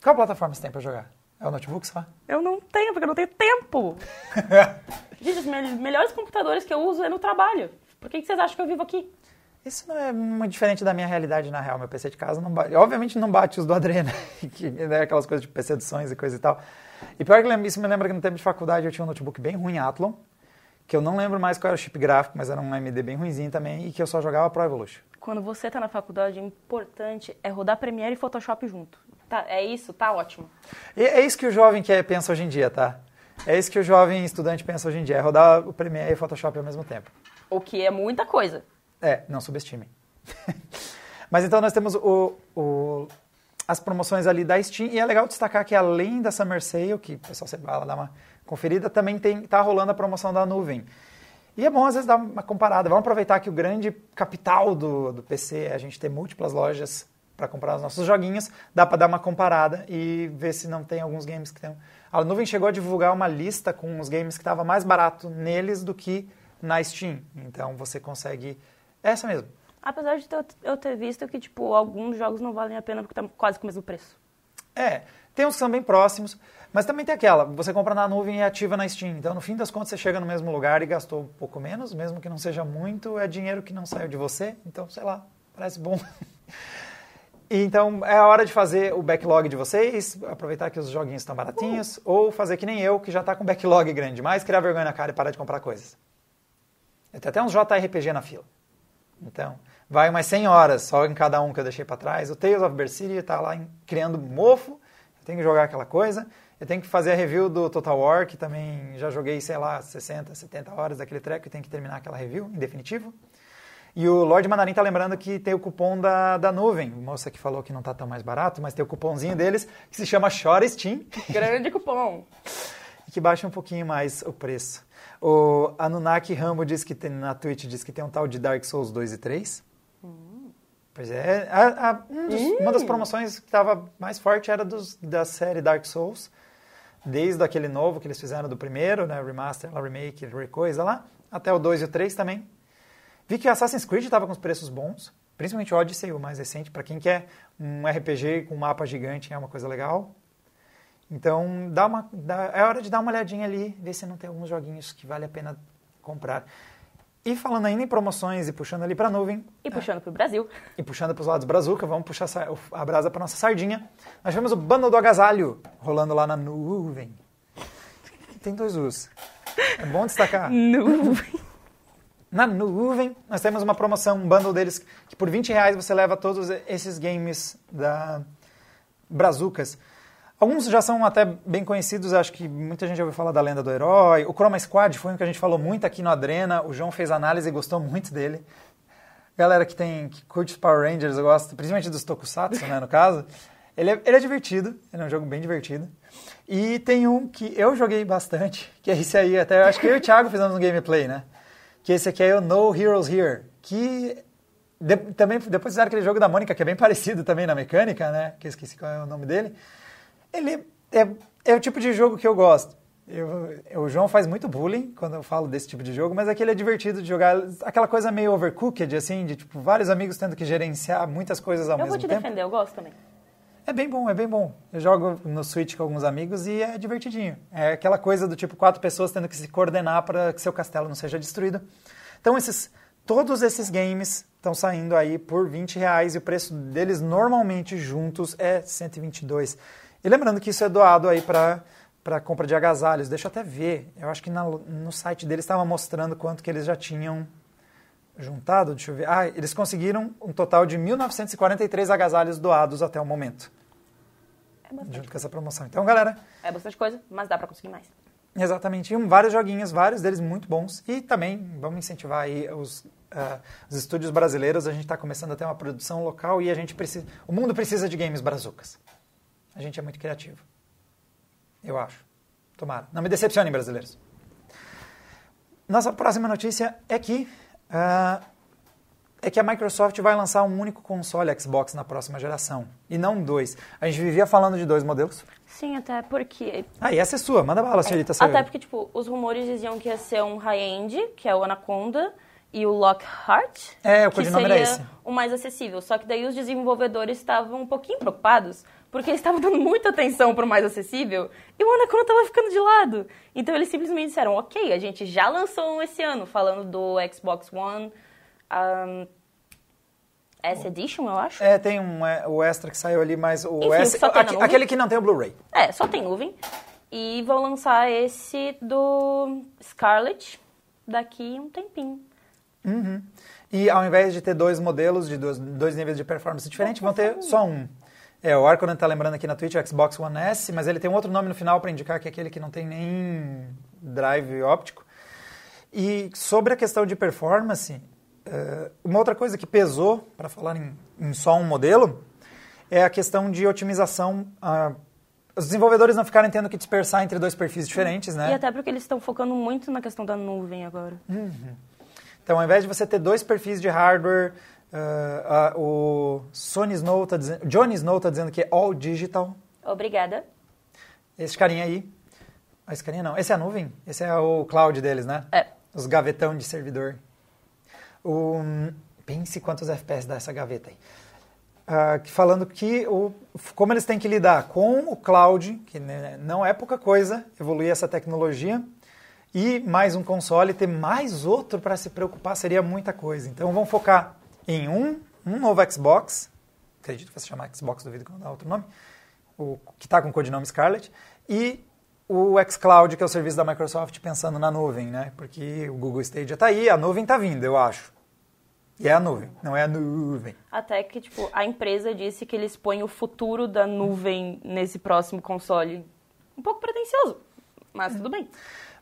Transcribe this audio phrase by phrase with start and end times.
[0.00, 1.10] Qual plataforma você tem para jogar?
[1.40, 2.06] É o notebook só?
[2.28, 3.96] Eu não tenho, porque eu não tenho tempo.
[5.20, 7.72] Gente, os melhores computadores que eu uso é no trabalho.
[7.98, 9.12] Por que vocês acham que eu vivo aqui?
[9.64, 11.78] Isso não é muito diferente da minha realidade, na real.
[11.78, 12.74] Meu PC de casa não bate.
[12.74, 14.12] Obviamente não bate os do Adrena,
[14.54, 16.60] que é aquelas coisas de PC de sonhos e coisa e tal.
[17.18, 19.40] E pior que isso me lembra que no tempo de faculdade eu tinha um notebook
[19.40, 20.14] bem ruim, Athlon,
[20.86, 23.16] que eu não lembro mais qual era o chip gráfico, mas era um AMD bem
[23.16, 25.00] ruimzinho também, e que eu só jogava Pro Evolution.
[25.20, 28.98] Quando você está na faculdade, o importante é rodar Premiere e Photoshop junto.
[29.28, 30.50] Tá, é isso, tá ótimo.
[30.96, 32.98] E é isso que o jovem quer, pensa hoje em dia, tá?
[33.46, 36.14] É isso que o jovem estudante pensa hoje em dia, é rodar o Premiere e
[36.14, 37.10] o Photoshop ao mesmo tempo.
[37.48, 38.64] O que é muita coisa.
[39.02, 39.88] É, não subestimem.
[41.28, 43.08] Mas então nós temos o, o,
[43.66, 47.14] as promoções ali da Steam, e é legal destacar que além da Summer Sale, que
[47.14, 48.10] o pessoal sempre vai lá dar uma
[48.46, 50.84] conferida, também tem, tá rolando a promoção da nuvem.
[51.56, 52.88] E é bom às vezes dar uma comparada.
[52.88, 57.06] Vamos aproveitar que o grande capital do, do PC é a gente ter múltiplas lojas
[57.36, 61.00] para comprar os nossos joguinhos, dá para dar uma comparada e ver se não tem
[61.00, 61.76] alguns games que tem.
[62.12, 65.82] A nuvem chegou a divulgar uma lista com os games que estava mais barato neles
[65.82, 66.28] do que
[66.60, 67.20] na Steam.
[67.34, 68.56] Então você consegue
[69.02, 69.48] essa mesmo.
[69.82, 70.28] Apesar de
[70.62, 73.66] eu ter visto que tipo alguns jogos não valem a pena porque tá quase com
[73.66, 74.20] o mesmo preço.
[74.74, 75.02] É,
[75.34, 76.38] tem uns que são bem próximos,
[76.72, 79.16] mas também tem aquela, você compra na nuvem e ativa na Steam.
[79.18, 81.92] Então, no fim das contas, você chega no mesmo lugar e gastou um pouco menos,
[81.92, 84.56] mesmo que não seja muito, é dinheiro que não saiu de você.
[84.64, 85.98] Então, sei lá, parece bom.
[87.50, 91.34] então, é a hora de fazer o backlog de vocês, aproveitar que os joguinhos estão
[91.34, 92.02] baratinhos, uh.
[92.04, 94.92] ou fazer que nem eu, que já está com backlog grande demais, criar vergonha na
[94.92, 95.98] cara e parar de comprar coisas.
[97.10, 98.44] Tem até uns JRPG na fila.
[99.26, 99.58] Então,
[99.88, 102.30] vai umas 100 horas só em cada um que eu deixei para trás.
[102.30, 106.26] O Tales of Berseria está lá em, criando mofo, eu tenho que jogar aquela coisa.
[106.60, 109.82] Eu tenho que fazer a review do Total War, que também já joguei, sei lá,
[109.82, 113.12] 60, 70 horas daquele treco e tenho que terminar aquela review em definitivo.
[113.96, 116.88] E o Lord Mandarim tá lembrando que tem o cupom da, da nuvem.
[116.88, 119.96] Moça que falou que não tá tão mais barato, mas tem o cupomzinho deles que
[119.96, 121.00] se chama Chora Steam.
[121.28, 122.24] Grande cupom.
[123.12, 124.86] que baixa um pouquinho mais o preço.
[125.24, 128.64] O Anunnaki Rambo diz que tem, na Twitch diz que tem um tal de Dark
[128.64, 129.62] Souls 2 e 3.
[130.02, 130.50] Hum.
[130.92, 132.56] Pois é, a, a, um dos, hum.
[132.58, 136.28] uma das promoções que estava mais forte era dos, da série Dark Souls,
[137.06, 141.58] desde aquele novo que eles fizeram do primeiro, né, remaster, remake, coisa lá, até o
[141.60, 142.44] 2 e o 3 também.
[143.28, 146.68] Vi que Assassin's Creed estava com os preços bons, principalmente o Odyssey, o mais recente,
[146.68, 147.28] para quem quer
[147.60, 150.16] um RPG com um mapa gigante, é uma coisa legal.
[151.12, 154.28] Então, dá uma, dá, é hora de dar uma olhadinha ali, ver se não tem
[154.28, 155.58] alguns joguinhos que vale a pena
[156.00, 156.46] comprar.
[157.22, 159.44] E falando ainda em promoções e puxando ali para a nuvem.
[159.62, 160.48] E puxando é, para o Brasil.
[160.76, 162.26] E puxando para os lados brazuca, vamos puxar
[162.72, 163.90] a brasa para nossa sardinha.
[164.24, 167.14] Nós tivemos o bando do agasalho rolando lá na nuvem.
[168.42, 169.10] Tem dois U's.
[169.78, 170.50] É bom destacar.
[170.50, 171.40] Nuvem.
[172.30, 176.16] Na nuvem, nós temos uma promoção, um bundle deles, que por 20 reais você leva
[176.16, 178.22] todos esses games da
[179.10, 179.76] Brazucas.
[180.42, 183.62] Alguns já são até bem conhecidos, acho que muita gente já ouviu falar da Lenda
[183.62, 184.24] do Herói.
[184.24, 186.90] O Chroma Squad foi um que a gente falou muito aqui no Adrena, o João
[186.90, 188.44] fez análise e gostou muito dele.
[189.38, 193.24] Galera que tem que curte Power Rangers, eu gosto, principalmente dos Tokusatsu, né, no caso.
[193.76, 195.88] Ele é, ele é divertido, ele é um jogo bem divertido.
[196.46, 199.94] E tem um que eu joguei bastante, que é esse aí, até acho que eu
[199.94, 201.22] e o Thiago fizemos um gameplay, né?
[201.82, 204.18] Que esse aqui é o No Heroes Here, que
[204.78, 208.10] de, também depois fizeram aquele jogo da Mônica, que é bem parecido também na mecânica,
[208.10, 208.34] né?
[208.38, 209.54] Que eu esqueci qual é o nome dele.
[210.32, 211.08] Ele é,
[211.44, 212.76] é o tipo de jogo que eu gosto.
[213.06, 216.52] Eu, o João faz muito bullying quando eu falo desse tipo de jogo, mas aquele
[216.52, 217.36] é divertido de jogar.
[217.62, 221.78] Aquela coisa meio overcooked, assim, de tipo, vários amigos tendo que gerenciar muitas coisas ao
[221.78, 222.06] eu mesmo tempo.
[222.06, 222.92] Eu vou te defender, eu gosto também.
[223.64, 224.52] É bem bom, é bem bom.
[224.72, 227.36] Eu jogo no Switch com alguns amigos e é divertidinho.
[227.52, 230.88] É aquela coisa do tipo quatro pessoas tendo que se coordenar para que seu castelo
[230.88, 231.60] não seja destruído.
[232.20, 232.70] Então esses,
[233.06, 238.34] todos esses games estão saindo aí por 20 reais e o preço deles normalmente juntos
[238.36, 239.56] é 122
[240.02, 241.62] e lembrando que isso é doado aí para
[242.02, 243.08] para compra de agasalhos.
[243.08, 243.92] Deixa eu até ver.
[243.96, 247.26] Eu acho que na, no site deles estava mostrando quanto que eles já tinham
[248.18, 248.74] juntado.
[248.74, 249.08] Deixa eu ver.
[249.08, 253.52] Ah, eles conseguiram um total de 1.943 agasalhos doados até o momento.
[254.64, 254.96] É bastante.
[254.96, 255.66] Junto com essa promoção.
[255.66, 256.18] Então, galera...
[256.42, 257.86] É bastante coisa, mas dá para conseguir mais.
[258.34, 258.92] Exatamente.
[258.92, 260.82] E vários joguinhos, vários deles muito bons.
[260.88, 264.66] E também vamos incentivar aí os, uh, os estúdios brasileiros.
[264.66, 267.06] A gente está começando a ter uma produção local e a gente precisa...
[267.28, 268.78] O mundo precisa de games brazucas.
[269.54, 270.38] A gente é muito criativo.
[271.62, 272.04] Eu acho.
[272.56, 272.88] Tomara.
[272.92, 273.98] Não me decepcionem, brasileiros.
[275.68, 277.28] Nossa próxima notícia é que,
[277.70, 278.24] uh,
[279.20, 282.68] é que a Microsoft vai lançar um único console Xbox na próxima geração.
[282.90, 283.56] E não dois.
[283.80, 285.24] A gente vivia falando de dois modelos.
[285.46, 286.64] Sim, até porque...
[286.80, 287.42] Ah, e essa é sua.
[287.42, 288.12] Manda bala, senhorita.
[288.12, 291.44] É, até porque, tipo, os rumores diziam que ia ser um high-end, que é o
[291.44, 292.12] Anaconda,
[292.52, 295.80] e o Lockhart, é, o que seria o mais acessível.
[295.80, 300.34] Só que daí os desenvolvedores estavam um pouquinho preocupados, porque eles estavam dando muita atenção
[300.34, 303.06] para o mais acessível e o Anaconda estava ficando de lado.
[303.34, 307.50] Então eles simplesmente disseram, ok, a gente já lançou um esse ano, falando do Xbox
[307.50, 307.90] One
[308.52, 309.06] um,
[310.42, 311.42] S Edition, eu acho.
[311.42, 314.66] É, tem um, é, o extra que saiu ali, mas o Enfim, S, aqu, aquele
[314.66, 315.34] que não tem o Blu-ray.
[315.50, 316.34] É, só tem nuvem.
[316.90, 320.38] E vão lançar esse do Scarlet
[320.86, 321.98] daqui um tempinho.
[322.62, 323.02] Uhum.
[323.50, 326.92] E ao invés de ter dois modelos de dois, dois níveis de performance diferentes, vão
[326.92, 327.66] ter só um.
[328.22, 330.88] É, o Arconan está lembrando aqui na Twitch o Xbox One S, mas ele tem
[330.88, 333.48] um outro nome no final para indicar que é aquele que não tem nem
[333.80, 334.86] drive óptico.
[335.72, 340.78] E sobre a questão de performance, uh, uma outra coisa que pesou, para falar em,
[341.00, 342.04] em, só um modelo,
[342.70, 344.28] é a questão de otimização.
[344.40, 344.76] Uh,
[345.34, 348.30] os desenvolvedores não ficarem tendo que dispersar entre dois perfis diferentes, né?
[348.30, 350.94] E até porque eles estão focando muito na questão da nuvem agora.
[351.08, 351.56] Uhum.
[352.22, 354.32] Então, ao invés de você ter dois perfis de hardware
[354.72, 359.36] Uh, uh, o Sony Snow tá dizendo, Johnny Snow está dizendo que é all digital.
[359.62, 360.24] Obrigada.
[361.18, 361.86] Esse carinha aí.
[362.66, 363.18] Ah, esse carinha não.
[363.18, 363.70] Esse é a nuvem?
[363.86, 365.26] Esse é o cloud deles, né?
[365.30, 365.48] É.
[365.74, 366.96] Os gavetão de servidor.
[368.02, 368.40] O,
[369.04, 370.76] pense quantos FPS dá essa gaveta aí.
[371.62, 373.12] Uh, falando que o,
[373.54, 377.70] como eles têm que lidar com o cloud, que né, não é pouca coisa evoluir
[377.70, 378.62] essa tecnologia,
[379.34, 383.28] e mais um console, ter mais outro para se preocupar seria muita coisa.
[383.28, 386.30] Então vão focar em um, um novo Xbox,
[386.80, 388.64] acredito que vai se chamar Xbox, duvido que não dá outro nome,
[389.38, 390.92] o, que está com o codinome Scarlet,
[391.28, 391.64] e
[392.08, 395.12] o xCloud, que é o serviço da Microsoft pensando na nuvem, né?
[395.16, 397.92] Porque o Google Stadia está aí, a nuvem está vindo, eu acho.
[398.78, 400.34] E é a nuvem, não é a nuvem.
[400.50, 405.22] Até que, tipo, a empresa disse que eles põem o futuro da nuvem nesse próximo
[405.22, 405.86] console.
[406.36, 407.18] Um pouco pretencioso,
[407.72, 408.28] mas tudo bem.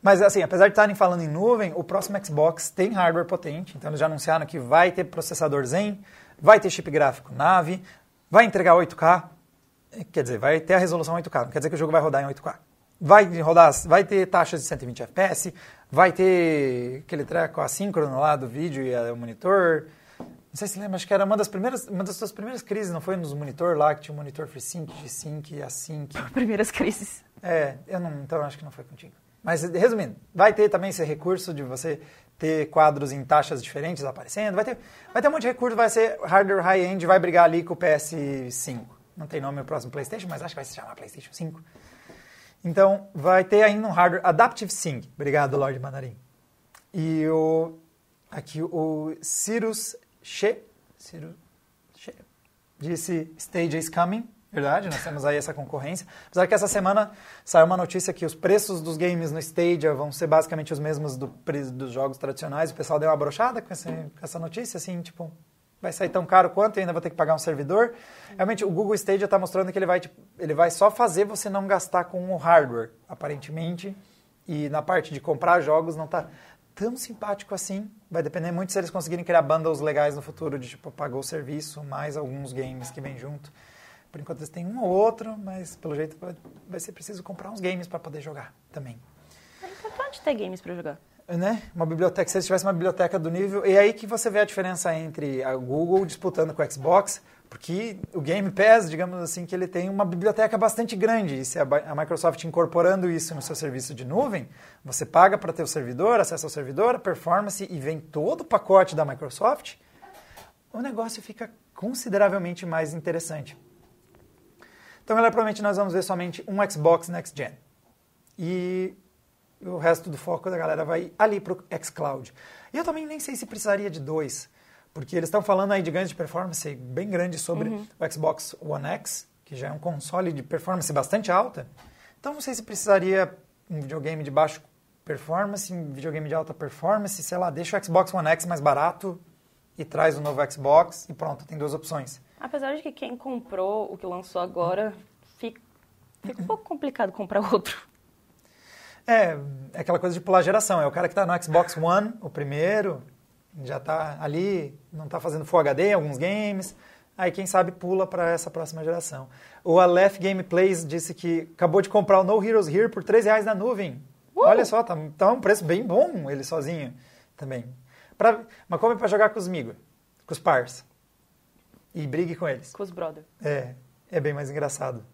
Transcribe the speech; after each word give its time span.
Mas 0.03 0.23
assim, 0.23 0.43
apesar 0.43 0.67
de 0.67 0.73
estarem 0.73 0.95
falando 0.95 1.23
em 1.23 1.29
nuvem, 1.29 1.73
o 1.77 1.85
próximo 1.85 2.19
Xbox 2.25 2.71
tem 2.71 2.93
hardware 2.93 3.27
potente, 3.27 3.77
então 3.77 3.91
eles 3.91 4.01
já 4.01 4.07
anunciaram 4.07 4.47
que 4.47 4.59
vai 4.59 4.91
ter 4.91 5.05
processador 5.05 5.65
Zen, 5.67 6.03
vai 6.41 6.59
ter 6.59 6.71
chip 6.71 6.91
gráfico 6.91 7.35
Nave, 7.35 7.83
vai 8.31 8.45
entregar 8.45 8.75
8K, 8.75 9.25
quer 10.11 10.23
dizer, 10.23 10.39
vai 10.39 10.59
ter 10.61 10.75
a 10.75 10.79
resolução 10.79 11.15
8K, 11.17 11.45
não 11.45 11.51
quer 11.51 11.59
dizer 11.59 11.69
que 11.69 11.75
o 11.75 11.79
jogo 11.79 11.93
vai 11.93 12.01
rodar 12.01 12.23
em 12.23 12.33
8K. 12.33 12.55
Vai 13.03 13.41
rodar, 13.41 13.73
vai 13.87 14.05
ter 14.05 14.27
taxas 14.27 14.61
de 14.61 14.67
120 14.67 15.03
FPS, 15.05 15.55
vai 15.91 16.13
ter 16.13 17.03
aquele 17.07 17.25
treco 17.25 17.61
assíncrono 17.61 18.21
lá 18.21 18.37
do 18.37 18.47
vídeo 18.47 18.83
e 18.83 18.95
o 19.11 19.17
monitor. 19.17 19.87
Não 20.19 20.55
sei 20.55 20.69
se 20.69 20.79
lembra, 20.79 20.97
acho 20.97 21.07
que 21.07 21.15
era 21.15 21.25
uma 21.25 21.37
das 21.37 21.49
primeiras, 21.49 21.87
uma 21.89 22.05
das 22.05 22.17
suas 22.17 22.31
primeiras 22.31 22.61
crises, 22.61 22.93
não 22.93 23.01
foi 23.01 23.17
nos 23.17 23.33
monitor 23.33 23.77
lá 23.77 23.95
que 23.95 24.03
tinha 24.03 24.13
um 24.13 24.17
monitor 24.17 24.47
FreeSync, 24.47 24.93
G-Sync 25.01 25.55
e 25.55 25.63
Async. 25.63 26.13
Primeiras 26.33 26.71
crises. 26.71 27.25
É, 27.43 27.77
eu 27.87 27.99
não, 28.01 28.11
então 28.23 28.43
acho 28.43 28.59
que 28.59 28.65
não 28.65 28.71
foi 28.71 28.85
contigo. 28.85 29.15
Mas 29.42 29.62
resumindo, 29.62 30.16
vai 30.35 30.53
ter 30.53 30.68
também 30.68 30.90
esse 30.90 31.03
recurso 31.05 31.55
de 31.55 31.62
você 31.62 32.00
ter 32.38 32.70
quadros 32.70 33.12
em 33.12 33.24
taxas 33.24 33.62
diferentes 33.62 34.05
aparecendo, 34.05 34.55
vai 34.55 34.64
ter, 34.64 34.79
vai 35.12 35.20
ter 35.20 35.29
um 35.29 35.31
monte 35.31 35.42
de 35.42 35.48
recurso, 35.48 35.76
vai 35.76 35.90
ser 35.90 36.18
hardware 36.24 36.62
high-end, 36.62 37.07
vai 37.07 37.18
brigar 37.18 37.44
ali 37.44 37.62
com 37.62 37.74
o 37.74 37.76
PS5. 37.76 38.81
Não 39.16 39.26
tem 39.26 39.40
nome 39.40 39.61
o 39.61 39.64
próximo 39.64 39.92
PlayStation, 39.92 40.26
mas 40.29 40.40
acho 40.40 40.55
que 40.55 40.57
vai 40.57 40.64
se 40.64 40.74
chamar 40.74 40.94
PlayStation 40.94 41.33
5. 41.33 41.62
Então, 42.64 43.09
vai 43.14 43.44
ter 43.44 43.62
ainda 43.62 43.87
um 43.87 43.90
hardware 43.90 44.24
Adaptive 44.24 44.70
Sync. 44.70 45.09
Obrigado, 45.14 45.57
Lord 45.57 45.79
Mandarim. 45.79 46.16
E 46.92 47.26
o 47.29 47.79
aqui 48.31 48.62
o 48.62 49.14
Cyrus 49.22 49.96
She, 50.22 50.62
Cyrus 50.96 51.35
She 51.96 52.14
disse 52.79 53.33
Stage 53.37 53.76
is 53.76 53.88
coming. 53.88 54.29
Verdade, 54.53 54.89
nós 54.89 55.03
temos 55.05 55.25
aí 55.25 55.37
essa 55.37 55.55
concorrência. 55.55 56.07
Apesar 56.27 56.47
que 56.47 56.55
essa 56.55 56.67
semana 56.67 57.13
saiu 57.45 57.67
uma 57.67 57.77
notícia 57.77 58.13
que 58.13 58.27
os 58.27 58.35
preços 58.35 58.81
dos 58.81 58.97
games 58.97 59.31
no 59.31 59.39
Stadia 59.39 59.95
vão 59.95 60.11
ser 60.11 60.27
basicamente 60.27 60.73
os 60.73 60.81
mesmos 60.81 61.17
do, 61.17 61.33
dos 61.73 61.93
jogos 61.93 62.19
tradicionais. 62.19 62.73
O 62.73 62.75
pessoal 62.75 62.99
deu 62.99 63.09
uma 63.09 63.17
brochada 63.17 63.63
com, 63.63 63.69
com 63.69 64.11
essa 64.21 64.41
notícia, 64.41 64.77
assim, 64.77 65.01
tipo, 65.03 65.31
vai 65.81 65.93
sair 65.93 66.09
tão 66.09 66.27
caro 66.27 66.51
quanto 66.51 66.79
e 66.79 66.81
ainda 66.81 66.93
vou 66.93 67.01
ter 67.01 67.11
que 67.11 67.17
pagar 67.17 67.35
um 67.35 67.39
servidor. 67.39 67.95
Realmente, 68.37 68.65
o 68.65 68.71
Google 68.71 68.95
Stadia 68.97 69.25
está 69.25 69.39
mostrando 69.39 69.71
que 69.71 69.79
ele 69.79 69.87
vai, 69.87 70.01
tipo, 70.01 70.21
ele 70.37 70.53
vai 70.53 70.71
só 70.71 70.91
fazer 70.91 71.25
você 71.25 71.49
não 71.49 71.69
gastar 71.69 72.05
com 72.05 72.33
o 72.33 72.37
hardware, 72.37 72.91
aparentemente. 73.09 73.97
E 74.49 74.69
na 74.69 74.83
parte 74.83 75.15
de 75.15 75.21
comprar 75.21 75.61
jogos 75.61 75.95
não 75.95 76.07
está 76.07 76.27
tão 76.75 76.97
simpático 76.97 77.55
assim. 77.55 77.89
Vai 78.11 78.21
depender 78.23 78.51
muito 78.51 78.73
se 78.73 78.79
eles 78.79 78.91
conseguirem 78.91 79.25
criar 79.25 79.43
bundles 79.43 79.79
legais 79.81 80.17
no 80.17 80.23
futuro, 80.23 80.59
de 80.59 80.71
tipo, 80.71 80.91
pagou 80.91 81.21
o 81.21 81.25
serviço, 81.25 81.85
mais 81.85 82.17
alguns 82.17 82.53
games 82.53 82.91
que 82.91 83.01
vem 83.01 83.17
junto. 83.17 83.53
Por 84.11 84.20
enquanto 84.20 84.38
eles 84.40 84.49
têm 84.49 84.66
um 84.66 84.83
ou 84.83 84.88
outro, 84.88 85.37
mas 85.38 85.77
pelo 85.77 85.94
jeito 85.94 86.16
vai, 86.20 86.35
vai 86.68 86.81
ser 86.81 86.92
preciso 86.92 87.23
comprar 87.23 87.51
uns 87.51 87.61
games 87.61 87.87
para 87.87 87.99
poder 87.99 88.20
jogar 88.20 88.55
também. 88.73 89.01
É 89.62 89.68
importante 89.68 90.20
ter 90.23 90.35
games 90.35 90.61
para 90.61 90.75
jogar. 90.75 91.01
Né? 91.29 91.62
Uma 91.77 91.87
biblioteca, 91.87 92.29
se 92.29 92.37
eles 92.37 92.46
tivessem 92.46 92.66
uma 92.66 92.73
biblioteca 92.73 93.18
do 93.18 93.31
nível. 93.31 93.64
E 93.64 93.73
é 93.73 93.79
aí 93.79 93.92
que 93.92 94.07
você 94.07 94.29
vê 94.29 94.40
a 94.40 94.44
diferença 94.44 94.92
entre 94.92 95.44
a 95.44 95.55
Google 95.55 96.05
disputando 96.05 96.53
com 96.53 96.61
o 96.61 96.70
Xbox, 96.73 97.23
porque 97.49 97.99
o 98.12 98.20
Game 98.20 98.51
Pass, 98.51 98.90
digamos 98.90 99.20
assim, 99.20 99.46
que 99.46 99.55
ele 99.55 99.68
tem 99.68 99.88
uma 99.88 100.05
biblioteca 100.05 100.59
bastante 100.59 100.96
grande. 100.96 101.40
E 101.40 101.44
se 101.44 101.59
a, 101.59 101.64
Microsoft 101.94 102.42
incorporando 102.44 103.09
isso 103.09 103.33
no 103.35 103.42
seu 103.42 103.55
serviço 103.55 103.94
de 103.94 104.05
nuvem, 104.05 104.49
você 104.85 105.07
paga 105.07 105.38
para 105.38 105.53
ter 105.53 105.62
o 105.62 105.68
servidor, 105.68 106.18
acesso 106.18 106.46
ao 106.46 106.51
servidor, 106.51 106.99
performance 106.99 107.66
e 107.70 107.79
vem 107.79 108.01
todo 108.01 108.40
o 108.40 108.44
pacote 108.44 108.96
da 108.96 109.05
Microsoft, 109.05 109.77
o 110.73 110.81
negócio 110.81 111.23
fica 111.23 111.51
consideravelmente 111.75 112.66
mais 112.66 112.92
interessante. 112.92 113.57
Então, 115.11 115.16
galera, 115.16 115.33
provavelmente 115.33 115.61
nós 115.61 115.77
vamos 115.77 115.92
ver 115.92 116.05
somente 116.05 116.44
um 116.46 116.59
Xbox 116.70 117.09
Next 117.09 117.37
Gen. 117.37 117.51
E 118.38 118.94
o 119.61 119.77
resto 119.77 120.09
do 120.09 120.16
foco 120.16 120.49
da 120.49 120.57
galera 120.57 120.85
vai 120.85 121.11
ali 121.18 121.40
para 121.40 121.53
o 121.53 121.64
xCloud. 121.83 122.33
E 122.73 122.79
eu 122.79 122.85
também 122.85 123.05
nem 123.05 123.18
sei 123.18 123.35
se 123.35 123.44
precisaria 123.44 123.90
de 123.90 123.99
dois, 123.99 124.49
porque 124.94 125.16
eles 125.16 125.27
estão 125.27 125.42
falando 125.42 125.73
aí 125.73 125.83
de 125.83 125.90
ganhos 125.90 126.11
de 126.11 126.14
performance 126.14 126.77
bem 126.77 127.11
grandes 127.11 127.40
sobre 127.40 127.70
uhum. 127.70 127.85
o 127.99 128.12
Xbox 128.12 128.55
One 128.61 128.87
X, 128.87 129.27
que 129.44 129.57
já 129.57 129.66
é 129.66 129.73
um 129.73 129.81
console 129.81 130.33
de 130.33 130.44
performance 130.44 130.92
bastante 130.92 131.33
alta. 131.33 131.66
Então, 132.20 132.33
não 132.33 132.40
sei 132.40 132.55
se 132.55 132.62
precisaria 132.62 133.37
um 133.68 133.81
videogame 133.81 134.23
de 134.23 134.31
baixo 134.31 134.62
performance, 135.05 135.73
um 135.73 135.92
videogame 135.92 136.29
de 136.29 136.37
alta 136.37 136.55
performance, 136.55 137.20
sei 137.20 137.37
lá, 137.37 137.51
deixa 137.51 137.77
o 137.77 137.85
Xbox 137.85 138.14
One 138.14 138.29
X 138.29 138.46
mais 138.46 138.61
barato 138.61 139.20
e 139.77 139.85
traz 139.85 140.16
o 140.16 140.20
novo 140.20 140.40
Xbox 140.49 141.09
e 141.09 141.12
pronto, 141.14 141.44
tem 141.44 141.59
duas 141.59 141.75
opções. 141.75 142.20
Apesar 142.40 142.74
de 142.74 142.83
que 142.83 142.90
quem 142.90 143.18
comprou 143.18 143.92
o 143.92 143.98
que 143.98 144.07
lançou 144.07 144.40
agora, 144.40 144.94
fica, 145.37 145.61
fica 146.24 146.42
um 146.42 146.46
pouco 146.46 146.64
complicado 146.64 147.12
comprar 147.12 147.40
outro. 147.53 147.79
É, 149.07 149.37
é 149.74 149.81
aquela 149.81 149.98
coisa 149.98 150.14
de 150.14 150.20
pular 150.22 150.40
geração. 150.40 150.81
É 150.81 150.87
o 150.87 150.90
cara 150.90 151.07
que 151.07 151.12
está 151.12 151.26
no 151.26 151.42
Xbox 151.42 151.76
One, 151.76 152.14
o 152.22 152.31
primeiro, 152.31 153.03
já 153.62 153.76
está 153.76 154.16
ali, 154.22 154.74
não 154.90 155.05
está 155.05 155.20
fazendo 155.20 155.44
Full 155.44 155.61
HD 155.61 155.90
em 155.90 155.92
alguns 155.92 156.16
games. 156.16 156.74
Aí, 157.16 157.31
quem 157.31 157.46
sabe, 157.46 157.72
pula 157.72 158.07
para 158.07 158.31
essa 158.31 158.50
próxima 158.50 158.83
geração. 158.83 159.29
O 159.62 159.79
Aleph 159.79 160.18
Gameplays 160.18 160.87
disse 160.87 161.12
que 161.12 161.50
acabou 161.53 161.83
de 161.83 161.90
comprar 161.90 162.20
o 162.20 162.24
No 162.24 162.42
Heroes 162.42 162.66
Here 162.66 162.88
por 162.88 163.05
3 163.05 163.26
reais 163.26 163.44
na 163.44 163.55
nuvem. 163.55 164.03
Uh! 164.35 164.44
Olha 164.44 164.64
só, 164.64 164.83
tá, 164.83 164.96
tá 165.18 165.31
um 165.31 165.40
preço 165.40 165.62
bem 165.62 165.87
bom 165.87 166.31
ele 166.31 166.42
sozinho 166.42 166.94
também. 167.37 167.66
Pra, 168.16 168.40
mas 168.66 168.81
como 168.81 168.94
é 168.94 168.96
para 168.96 169.09
jogar 169.09 169.29
com 169.29 169.38
os 169.38 169.46
amigos, 169.46 169.74
com 170.26 170.33
os 170.33 170.38
pars 170.38 170.88
e 171.94 172.07
brigue 172.07 172.35
com 172.37 172.48
eles. 172.48 172.72
Com 172.72 172.83
os 172.83 172.90
brother. 172.90 173.24
É, 173.42 173.74
é 174.11 174.20
bem 174.20 174.33
mais 174.33 174.50
engraçado. 174.50 175.05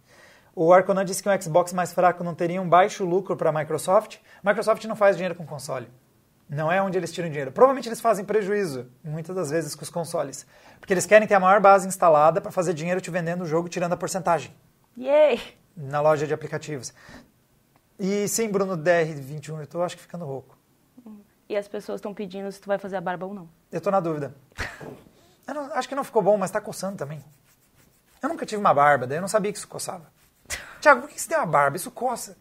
O 0.54 0.72
Arconan 0.72 1.04
disse 1.04 1.22
que 1.22 1.28
um 1.28 1.40
Xbox 1.40 1.72
mais 1.72 1.92
fraco 1.92 2.24
não 2.24 2.34
teria 2.34 2.62
um 2.62 2.68
baixo 2.68 3.04
lucro 3.04 3.36
para 3.36 3.50
a 3.50 3.52
Microsoft. 3.52 4.18
Microsoft 4.42 4.84
não 4.86 4.96
faz 4.96 5.16
dinheiro 5.16 5.34
com 5.34 5.46
console. 5.46 5.86
Não 6.48 6.70
é 6.70 6.80
onde 6.80 6.96
eles 6.96 7.12
tiram 7.12 7.28
dinheiro. 7.28 7.52
Provavelmente 7.52 7.88
eles 7.88 8.00
fazem 8.00 8.24
prejuízo, 8.24 8.86
muitas 9.04 9.34
das 9.34 9.50
vezes, 9.50 9.74
com 9.74 9.82
os 9.82 9.90
consoles. 9.90 10.46
Porque 10.78 10.94
eles 10.94 11.04
querem 11.04 11.26
ter 11.26 11.34
a 11.34 11.40
maior 11.40 11.60
base 11.60 11.86
instalada 11.86 12.40
para 12.40 12.52
fazer 12.52 12.72
dinheiro 12.72 13.00
te 13.00 13.10
vendendo 13.10 13.42
o 13.42 13.46
jogo, 13.46 13.68
tirando 13.68 13.92
a 13.92 13.96
porcentagem. 13.96 14.54
Yay! 14.96 15.40
Na 15.76 16.00
loja 16.00 16.26
de 16.26 16.32
aplicativos. 16.32 16.94
E 17.98 18.28
sim, 18.28 18.48
Bruno 18.48 18.78
DR21, 18.78 19.56
eu 19.56 19.62
estou 19.64 19.82
acho 19.82 19.96
que 19.96 20.02
ficando 20.02 20.24
rouco. 20.24 20.56
E 21.48 21.56
as 21.56 21.68
pessoas 21.68 21.98
estão 21.98 22.14
pedindo 22.14 22.50
se 22.50 22.60
tu 22.60 22.66
vai 22.66 22.78
fazer 22.78 22.96
a 22.96 23.00
barba 23.00 23.26
ou 23.26 23.34
não. 23.34 23.48
Eu 23.70 23.78
estou 23.78 23.92
na 23.92 24.00
dúvida. 24.00 24.34
Não, 25.46 25.72
acho 25.74 25.88
que 25.88 25.94
não 25.94 26.04
ficou 26.04 26.22
bom, 26.22 26.36
mas 26.36 26.50
está 26.50 26.60
coçando 26.60 26.96
também. 26.96 27.24
Eu 28.22 28.28
nunca 28.28 28.44
tive 28.44 28.60
uma 28.60 28.74
barba, 28.74 29.06
daí 29.06 29.18
eu 29.18 29.20
não 29.20 29.28
sabia 29.28 29.52
que 29.52 29.58
isso 29.58 29.68
coçava. 29.68 30.10
Tiago, 30.80 31.02
por 31.02 31.10
que 31.10 31.20
você 31.20 31.28
tem 31.28 31.38
uma 31.38 31.46
barba? 31.46 31.76
Isso 31.76 31.90
coça. 31.90 32.36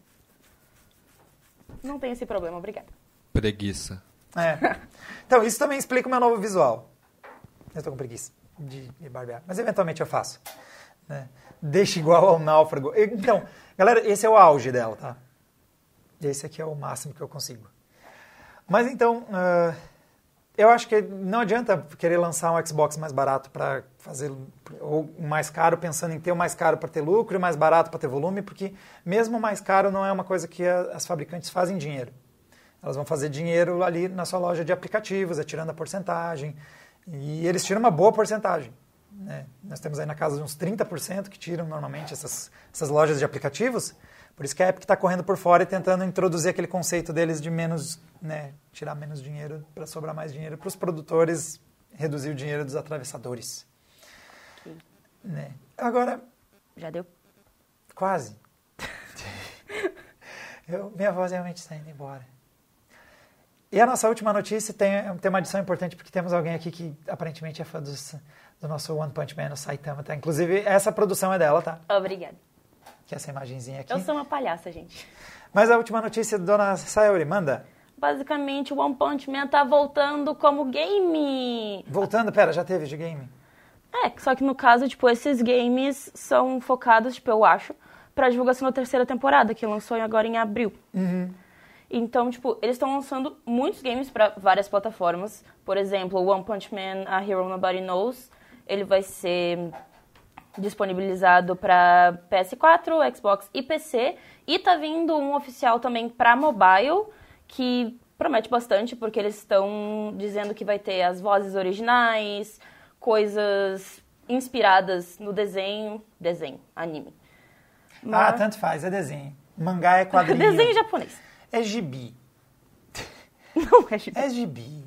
Não 1.82 1.98
tem 1.98 2.12
esse 2.12 2.26
problema, 2.26 2.56
obrigada. 2.56 2.88
Preguiça. 3.32 4.02
É. 4.34 4.78
Então, 5.26 5.42
isso 5.42 5.58
também 5.58 5.78
explica 5.78 6.08
o 6.08 6.10
meu 6.10 6.20
novo 6.20 6.40
visual. 6.40 6.90
Eu 7.74 7.78
estou 7.78 7.92
com 7.92 7.96
preguiça 7.96 8.32
de, 8.58 8.88
de 8.88 9.08
barbear, 9.08 9.42
mas 9.46 9.58
eventualmente 9.58 10.00
eu 10.00 10.06
faço. 10.06 10.40
Né? 11.08 11.28
Deixa 11.60 11.98
igual 11.98 12.26
ao 12.26 12.38
náufrago. 12.38 12.92
Então, 12.96 13.46
galera, 13.76 14.06
esse 14.06 14.26
é 14.26 14.28
o 14.28 14.36
auge 14.36 14.72
dela, 14.72 14.96
tá? 14.96 15.16
Esse 16.20 16.46
aqui 16.46 16.60
é 16.60 16.64
o 16.64 16.74
máximo 16.74 17.14
que 17.14 17.20
eu 17.20 17.28
consigo. 17.28 17.68
Mas 18.66 18.86
então, 18.86 19.18
uh, 19.18 19.76
eu 20.56 20.70
acho 20.70 20.88
que 20.88 21.02
não 21.02 21.40
adianta 21.40 21.86
querer 21.98 22.16
lançar 22.16 22.52
um 22.52 22.66
Xbox 22.66 22.96
mais 22.96 23.12
barato 23.12 23.50
para 23.50 23.82
fazer 23.98 24.32
ou 24.80 25.14
mais 25.18 25.50
caro 25.50 25.76
pensando 25.76 26.14
em 26.14 26.20
ter 26.20 26.32
o 26.32 26.36
mais 26.36 26.54
caro 26.54 26.78
para 26.78 26.88
ter 26.88 27.00
lucro 27.00 27.36
e 27.36 27.38
mais 27.38 27.56
barato 27.56 27.90
para 27.90 28.00
ter 28.00 28.08
volume, 28.08 28.40
porque 28.42 28.72
mesmo 29.04 29.38
mais 29.38 29.60
caro 29.60 29.90
não 29.90 30.04
é 30.04 30.10
uma 30.10 30.24
coisa 30.24 30.48
que 30.48 30.66
a, 30.66 30.80
as 30.92 31.06
fabricantes 31.06 31.50
fazem 31.50 31.76
dinheiro. 31.76 32.12
Elas 32.82 32.96
vão 32.96 33.04
fazer 33.04 33.28
dinheiro 33.28 33.82
ali 33.82 34.08
na 34.08 34.24
sua 34.24 34.38
loja 34.38 34.64
de 34.64 34.72
aplicativos, 34.72 35.38
atirando 35.38 35.70
a 35.70 35.74
porcentagem, 35.74 36.56
e 37.06 37.46
eles 37.46 37.64
tiram 37.64 37.80
uma 37.80 37.90
boa 37.90 38.12
porcentagem. 38.12 38.72
Né? 39.12 39.46
Nós 39.64 39.80
temos 39.80 39.98
aí 39.98 40.06
na 40.06 40.14
casa 40.14 40.36
de 40.36 40.42
uns 40.42 40.56
30% 40.56 41.28
que 41.28 41.38
tiram 41.38 41.66
normalmente 41.66 42.12
essas, 42.12 42.50
essas 42.72 42.88
lojas 42.88 43.18
de 43.18 43.24
aplicativos, 43.24 43.94
por 44.36 44.44
isso 44.44 44.54
que 44.54 44.62
a 44.62 44.68
Epic 44.68 44.82
está 44.82 44.94
correndo 44.94 45.24
por 45.24 45.38
fora 45.38 45.62
e 45.62 45.66
tentando 45.66 46.04
introduzir 46.04 46.50
aquele 46.50 46.66
conceito 46.66 47.10
deles 47.10 47.40
de 47.40 47.50
menos, 47.50 47.98
né, 48.20 48.52
tirar 48.70 48.94
menos 48.94 49.22
dinheiro 49.22 49.66
para 49.74 49.86
sobrar 49.86 50.14
mais 50.14 50.30
dinheiro 50.30 50.58
para 50.58 50.68
os 50.68 50.76
produtores, 50.76 51.58
reduzir 51.94 52.30
o 52.30 52.34
dinheiro 52.34 52.62
dos 52.62 52.76
atravessadores. 52.76 53.66
Né? 55.24 55.52
Agora. 55.78 56.20
Já 56.76 56.90
deu? 56.90 57.06
Quase. 57.94 58.38
Eu, 60.68 60.92
minha 60.94 61.12
voz 61.12 61.32
realmente 61.32 61.56
está 61.56 61.74
indo 61.74 61.88
embora. 61.88 62.26
E 63.72 63.80
a 63.80 63.86
nossa 63.86 64.06
última 64.06 64.34
notícia 64.34 64.74
tem, 64.74 64.90
tem 65.16 65.28
uma 65.30 65.38
adição 65.38 65.60
importante, 65.60 65.96
porque 65.96 66.10
temos 66.10 66.34
alguém 66.34 66.54
aqui 66.54 66.70
que 66.70 66.94
aparentemente 67.08 67.62
é 67.62 67.64
fã 67.64 67.80
dos, 67.80 68.14
do 68.60 68.68
nosso 68.68 68.94
One 68.94 69.12
Punch 69.12 69.34
Man, 69.34 69.52
o 69.52 69.56
Saitama. 69.56 70.02
Tá? 70.02 70.14
Inclusive, 70.14 70.60
essa 70.60 70.92
produção 70.92 71.32
é 71.32 71.38
dela, 71.38 71.62
tá? 71.62 71.80
Obrigada 71.88 72.36
que 73.06 73.14
é 73.14 73.16
essa 73.16 73.30
imagenzinha 73.30 73.80
aqui. 73.80 73.92
Eu 73.92 74.00
sou 74.00 74.14
uma 74.14 74.24
palhaça, 74.24 74.70
gente. 74.72 75.06
Mas 75.52 75.70
a 75.70 75.76
última 75.78 76.00
notícia, 76.02 76.38
dona 76.38 76.76
Sayori, 76.76 77.24
manda. 77.24 77.66
basicamente 77.96 78.74
o 78.74 78.78
One 78.78 78.94
Punch 78.94 79.30
Man 79.30 79.46
tá 79.46 79.64
voltando 79.64 80.34
como 80.34 80.64
game. 80.66 81.84
Voltando, 81.88 82.30
pera, 82.32 82.52
já 82.52 82.64
teve 82.64 82.86
de 82.86 82.96
game? 82.96 83.28
É, 84.04 84.10
só 84.18 84.34
que 84.34 84.44
no 84.44 84.54
caso, 84.54 84.86
tipo, 84.88 85.08
esses 85.08 85.40
games 85.40 86.10
são 86.14 86.60
focados, 86.60 87.14
tipo, 87.14 87.30
eu 87.30 87.44
acho, 87.44 87.74
pra 88.14 88.28
divulgação 88.28 88.68
da 88.68 88.72
terceira 88.72 89.06
temporada, 89.06 89.54
que 89.54 89.64
lançou 89.66 89.96
agora 89.98 90.26
em 90.26 90.36
abril. 90.36 90.72
Então, 91.88 92.30
tipo, 92.30 92.58
eles 92.60 92.74
estão 92.74 92.92
lançando 92.94 93.36
muitos 93.46 93.80
games 93.80 94.10
pra 94.10 94.32
várias 94.36 94.68
plataformas. 94.68 95.44
Por 95.64 95.76
exemplo, 95.76 96.20
o 96.20 96.26
One 96.26 96.44
Punch 96.44 96.74
Man, 96.74 97.04
A 97.06 97.22
Hero 97.24 97.48
Nobody 97.48 97.80
Knows, 97.80 98.30
ele 98.66 98.82
vai 98.84 99.02
ser 99.02 99.70
disponibilizado 100.58 101.54
para 101.56 102.18
PS4, 102.30 103.16
Xbox 103.16 103.50
e 103.52 103.62
PC. 103.62 104.16
E 104.46 104.58
tá 104.58 104.76
vindo 104.76 105.16
um 105.16 105.34
oficial 105.34 105.80
também 105.80 106.08
para 106.08 106.36
mobile, 106.36 107.04
que 107.48 107.98
promete 108.16 108.48
bastante, 108.48 108.96
porque 108.96 109.18
eles 109.18 109.36
estão 109.36 110.14
dizendo 110.16 110.54
que 110.54 110.64
vai 110.64 110.78
ter 110.78 111.02
as 111.02 111.20
vozes 111.20 111.54
originais, 111.54 112.60
coisas 112.98 114.00
inspiradas 114.28 115.18
no 115.18 115.32
desenho, 115.32 116.02
desenho, 116.18 116.60
anime. 116.74 117.14
Ah, 118.02 118.08
Mas- 118.08 118.38
tanto 118.38 118.58
faz, 118.58 118.84
é 118.84 118.90
desenho. 118.90 119.36
Mangá 119.56 119.98
é 119.98 120.04
quadrinho. 120.04 120.38
desenho 120.50 120.74
japonês. 120.74 121.20
É 121.50 121.62
gibi. 121.62 122.14
Não 123.54 123.86
é 123.90 123.98
gibi. 123.98 124.18
É 124.18 124.28
gibi. 124.28 124.84